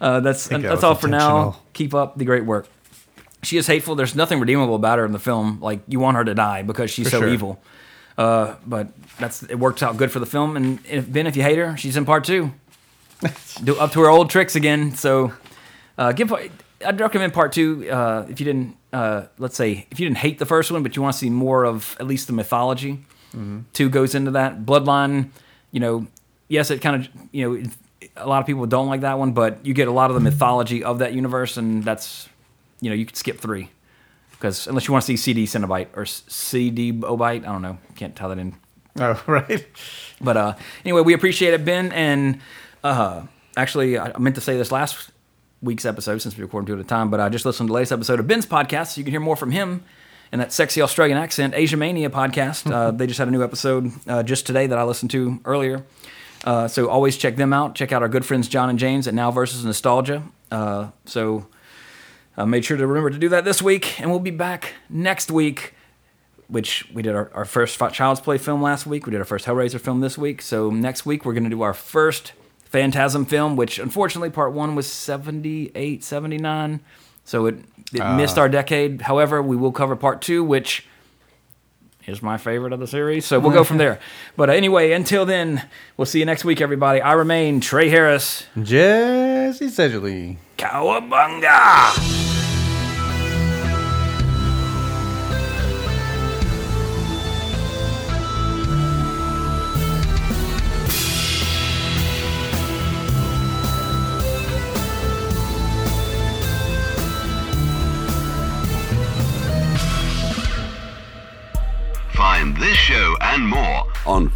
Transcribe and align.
Uh, 0.00 0.20
that's 0.20 0.46
that 0.48 0.62
that's 0.62 0.82
all 0.82 0.94
for 0.94 1.08
now. 1.08 1.56
Keep 1.72 1.94
up 1.94 2.16
the 2.18 2.24
great 2.24 2.44
work. 2.44 2.68
She 3.42 3.56
is 3.56 3.66
hateful. 3.66 3.94
There's 3.94 4.14
nothing 4.14 4.38
redeemable 4.40 4.74
about 4.76 4.98
her 4.98 5.04
in 5.04 5.12
the 5.12 5.18
film. 5.18 5.60
Like 5.60 5.80
you 5.88 5.98
want 6.00 6.16
her 6.16 6.24
to 6.24 6.34
die 6.34 6.62
because 6.62 6.90
she's 6.90 7.06
For 7.06 7.10
so 7.12 7.20
sure. 7.20 7.28
evil. 7.28 7.62
Uh, 8.16 8.56
but 8.66 8.88
that's 9.18 9.42
it 9.44 9.56
works 9.58 9.82
out 9.82 9.96
good 9.96 10.12
for 10.12 10.18
the 10.20 10.26
film. 10.26 10.56
And 10.56 10.78
if, 10.88 11.10
Ben, 11.12 11.26
if 11.26 11.36
you 11.36 11.42
hate 11.42 11.58
her, 11.58 11.76
she's 11.76 11.96
in 11.96 12.04
part 12.04 12.24
two. 12.24 12.52
Do 13.64 13.76
up 13.78 13.92
to 13.92 14.00
her 14.00 14.08
old 14.08 14.30
tricks 14.30 14.56
again. 14.56 14.94
So 14.94 15.32
uh, 15.98 16.12
give. 16.12 16.32
I'd 16.84 17.00
recommend 17.00 17.32
part 17.32 17.52
two 17.52 17.88
uh, 17.90 18.26
if 18.28 18.40
you 18.40 18.46
didn't. 18.46 18.76
Uh, 18.92 19.26
let's 19.38 19.56
say 19.56 19.86
if 19.90 19.98
you 20.00 20.06
didn't 20.06 20.18
hate 20.18 20.38
the 20.38 20.46
first 20.46 20.70
one, 20.70 20.82
but 20.82 20.96
you 20.96 21.02
want 21.02 21.14
to 21.14 21.18
see 21.18 21.30
more 21.30 21.64
of 21.64 21.96
at 22.00 22.06
least 22.06 22.26
the 22.26 22.32
mythology. 22.32 22.98
Two 23.72 23.88
goes 23.88 24.14
into 24.14 24.32
that. 24.32 24.66
Bloodline. 24.66 25.30
You 25.70 25.80
know, 25.80 26.06
yes, 26.48 26.70
it 26.70 26.80
kind 26.82 26.96
of 27.06 27.08
you 27.32 27.48
know. 27.58 27.70
A 28.16 28.26
lot 28.28 28.40
of 28.40 28.46
people 28.46 28.66
don't 28.66 28.88
like 28.88 29.00
that 29.02 29.18
one, 29.18 29.32
but 29.32 29.64
you 29.64 29.72
get 29.72 29.88
a 29.88 29.92
lot 29.92 30.10
of 30.10 30.14
the 30.14 30.20
mythology 30.20 30.84
of 30.84 30.98
that 30.98 31.14
universe, 31.14 31.56
and 31.56 31.82
that's 31.82 32.28
you 32.80 32.90
know 32.90 32.96
you 32.96 33.06
could 33.06 33.16
skip 33.16 33.38
three 33.40 33.70
because 34.32 34.66
unless 34.66 34.86
you 34.86 34.92
want 34.92 35.02
to 35.02 35.06
see 35.06 35.16
CD 35.16 35.44
Cenobite 35.46 35.86
or 35.94 36.04
CD 36.04 36.90
Obite, 37.04 37.42
I 37.46 37.52
don't 37.52 37.62
know, 37.62 37.78
can't 37.94 38.14
tell 38.14 38.28
that 38.28 38.38
in 38.38 38.54
Oh, 38.98 39.18
right. 39.26 39.64
but 40.20 40.36
uh, 40.36 40.54
anyway, 40.84 41.00
we 41.00 41.14
appreciate 41.14 41.54
it, 41.54 41.64
Ben. 41.64 41.90
And 41.92 42.40
uh, 42.82 43.22
actually, 43.56 43.98
I 43.98 44.16
meant 44.18 44.34
to 44.36 44.40
say 44.40 44.56
this 44.56 44.72
last 44.72 45.10
week's 45.60 45.84
episode 45.84 46.18
since 46.18 46.36
we 46.36 46.42
recorded 46.42 46.66
two 46.66 46.74
at 46.74 46.80
a 46.80 46.84
time, 46.84 47.10
but 47.10 47.20
I 47.20 47.28
just 47.28 47.44
listened 47.44 47.68
to 47.68 47.70
the 47.70 47.74
latest 47.74 47.92
episode 47.92 48.20
of 48.20 48.26
Ben's 48.26 48.46
podcast, 48.46 48.88
so 48.88 49.00
you 49.00 49.04
can 49.04 49.12
hear 49.12 49.20
more 49.20 49.36
from 49.36 49.50
him 49.50 49.84
and 50.32 50.40
that 50.40 50.52
sexy 50.52 50.80
Australian 50.80 51.18
accent, 51.18 51.54
Asia 51.54 51.76
Mania 51.76 52.10
podcast. 52.10 52.70
Uh, 52.70 52.90
they 52.92 53.06
just 53.06 53.18
had 53.18 53.28
a 53.28 53.30
new 53.30 53.44
episode 53.44 53.92
uh, 54.08 54.22
just 54.22 54.46
today 54.46 54.66
that 54.66 54.78
I 54.78 54.84
listened 54.84 55.10
to 55.12 55.40
earlier. 55.44 55.84
Uh, 56.44 56.66
so 56.66 56.88
always 56.88 57.16
check 57.16 57.36
them 57.36 57.52
out. 57.52 57.74
Check 57.74 57.92
out 57.92 58.02
our 58.02 58.08
good 58.08 58.24
friends 58.24 58.48
John 58.48 58.68
and 58.68 58.78
James 58.78 59.06
at 59.06 59.14
Now 59.14 59.30
versus 59.30 59.64
Nostalgia. 59.64 60.24
Uh, 60.50 60.90
so 61.04 61.46
I 62.36 62.46
made 62.46 62.64
sure 62.64 62.76
to 62.76 62.86
remember 62.86 63.10
to 63.10 63.18
do 63.18 63.28
that 63.28 63.44
this 63.44 63.62
week, 63.62 64.00
and 64.00 64.10
we'll 64.10 64.20
be 64.20 64.30
back 64.30 64.74
next 64.88 65.30
week 65.30 65.74
which 66.52 66.86
we 66.92 67.00
did 67.00 67.14
our, 67.14 67.30
our 67.32 67.46
first 67.46 67.80
Child's 67.92 68.20
Play 68.20 68.36
film 68.36 68.60
last 68.60 68.86
week. 68.86 69.06
We 69.06 69.12
did 69.12 69.20
our 69.20 69.24
first 69.24 69.46
Hellraiser 69.46 69.80
film 69.80 70.00
this 70.00 70.18
week. 70.18 70.42
So 70.42 70.68
next 70.68 71.06
week 71.06 71.24
we're 71.24 71.32
going 71.32 71.44
to 71.44 71.50
do 71.50 71.62
our 71.62 71.72
first 71.72 72.32
Phantasm 72.72 73.26
film, 73.26 73.54
which 73.54 73.78
unfortunately 73.78 74.30
part 74.30 74.52
one 74.52 74.74
was 74.74 74.90
78, 74.90 76.02
79. 76.02 76.80
So 77.24 77.46
it, 77.46 77.56
it 77.92 78.16
missed 78.16 78.38
our 78.38 78.48
decade. 78.48 79.02
However, 79.02 79.42
we 79.42 79.56
will 79.56 79.72
cover 79.72 79.94
part 79.94 80.22
two, 80.22 80.42
which 80.42 80.86
is 82.06 82.22
my 82.22 82.38
favorite 82.38 82.72
of 82.72 82.80
the 82.80 82.86
series. 82.86 83.26
So 83.26 83.38
we'll 83.38 83.52
go 83.52 83.62
from 83.62 83.76
there. 83.84 84.00
But 84.36 84.48
uh, 84.48 84.54
anyway, 84.54 84.92
until 84.92 85.26
then, 85.26 85.68
we'll 85.98 86.06
see 86.06 86.18
you 86.18 86.24
next 86.24 86.44
week, 86.46 86.62
everybody. 86.62 87.02
I 87.02 87.12
remain 87.12 87.60
Trey 87.60 87.90
Harris. 87.90 88.46
Jesse 88.60 89.66
Sedgley. 89.66 90.38
Cowabunga! 90.56 92.31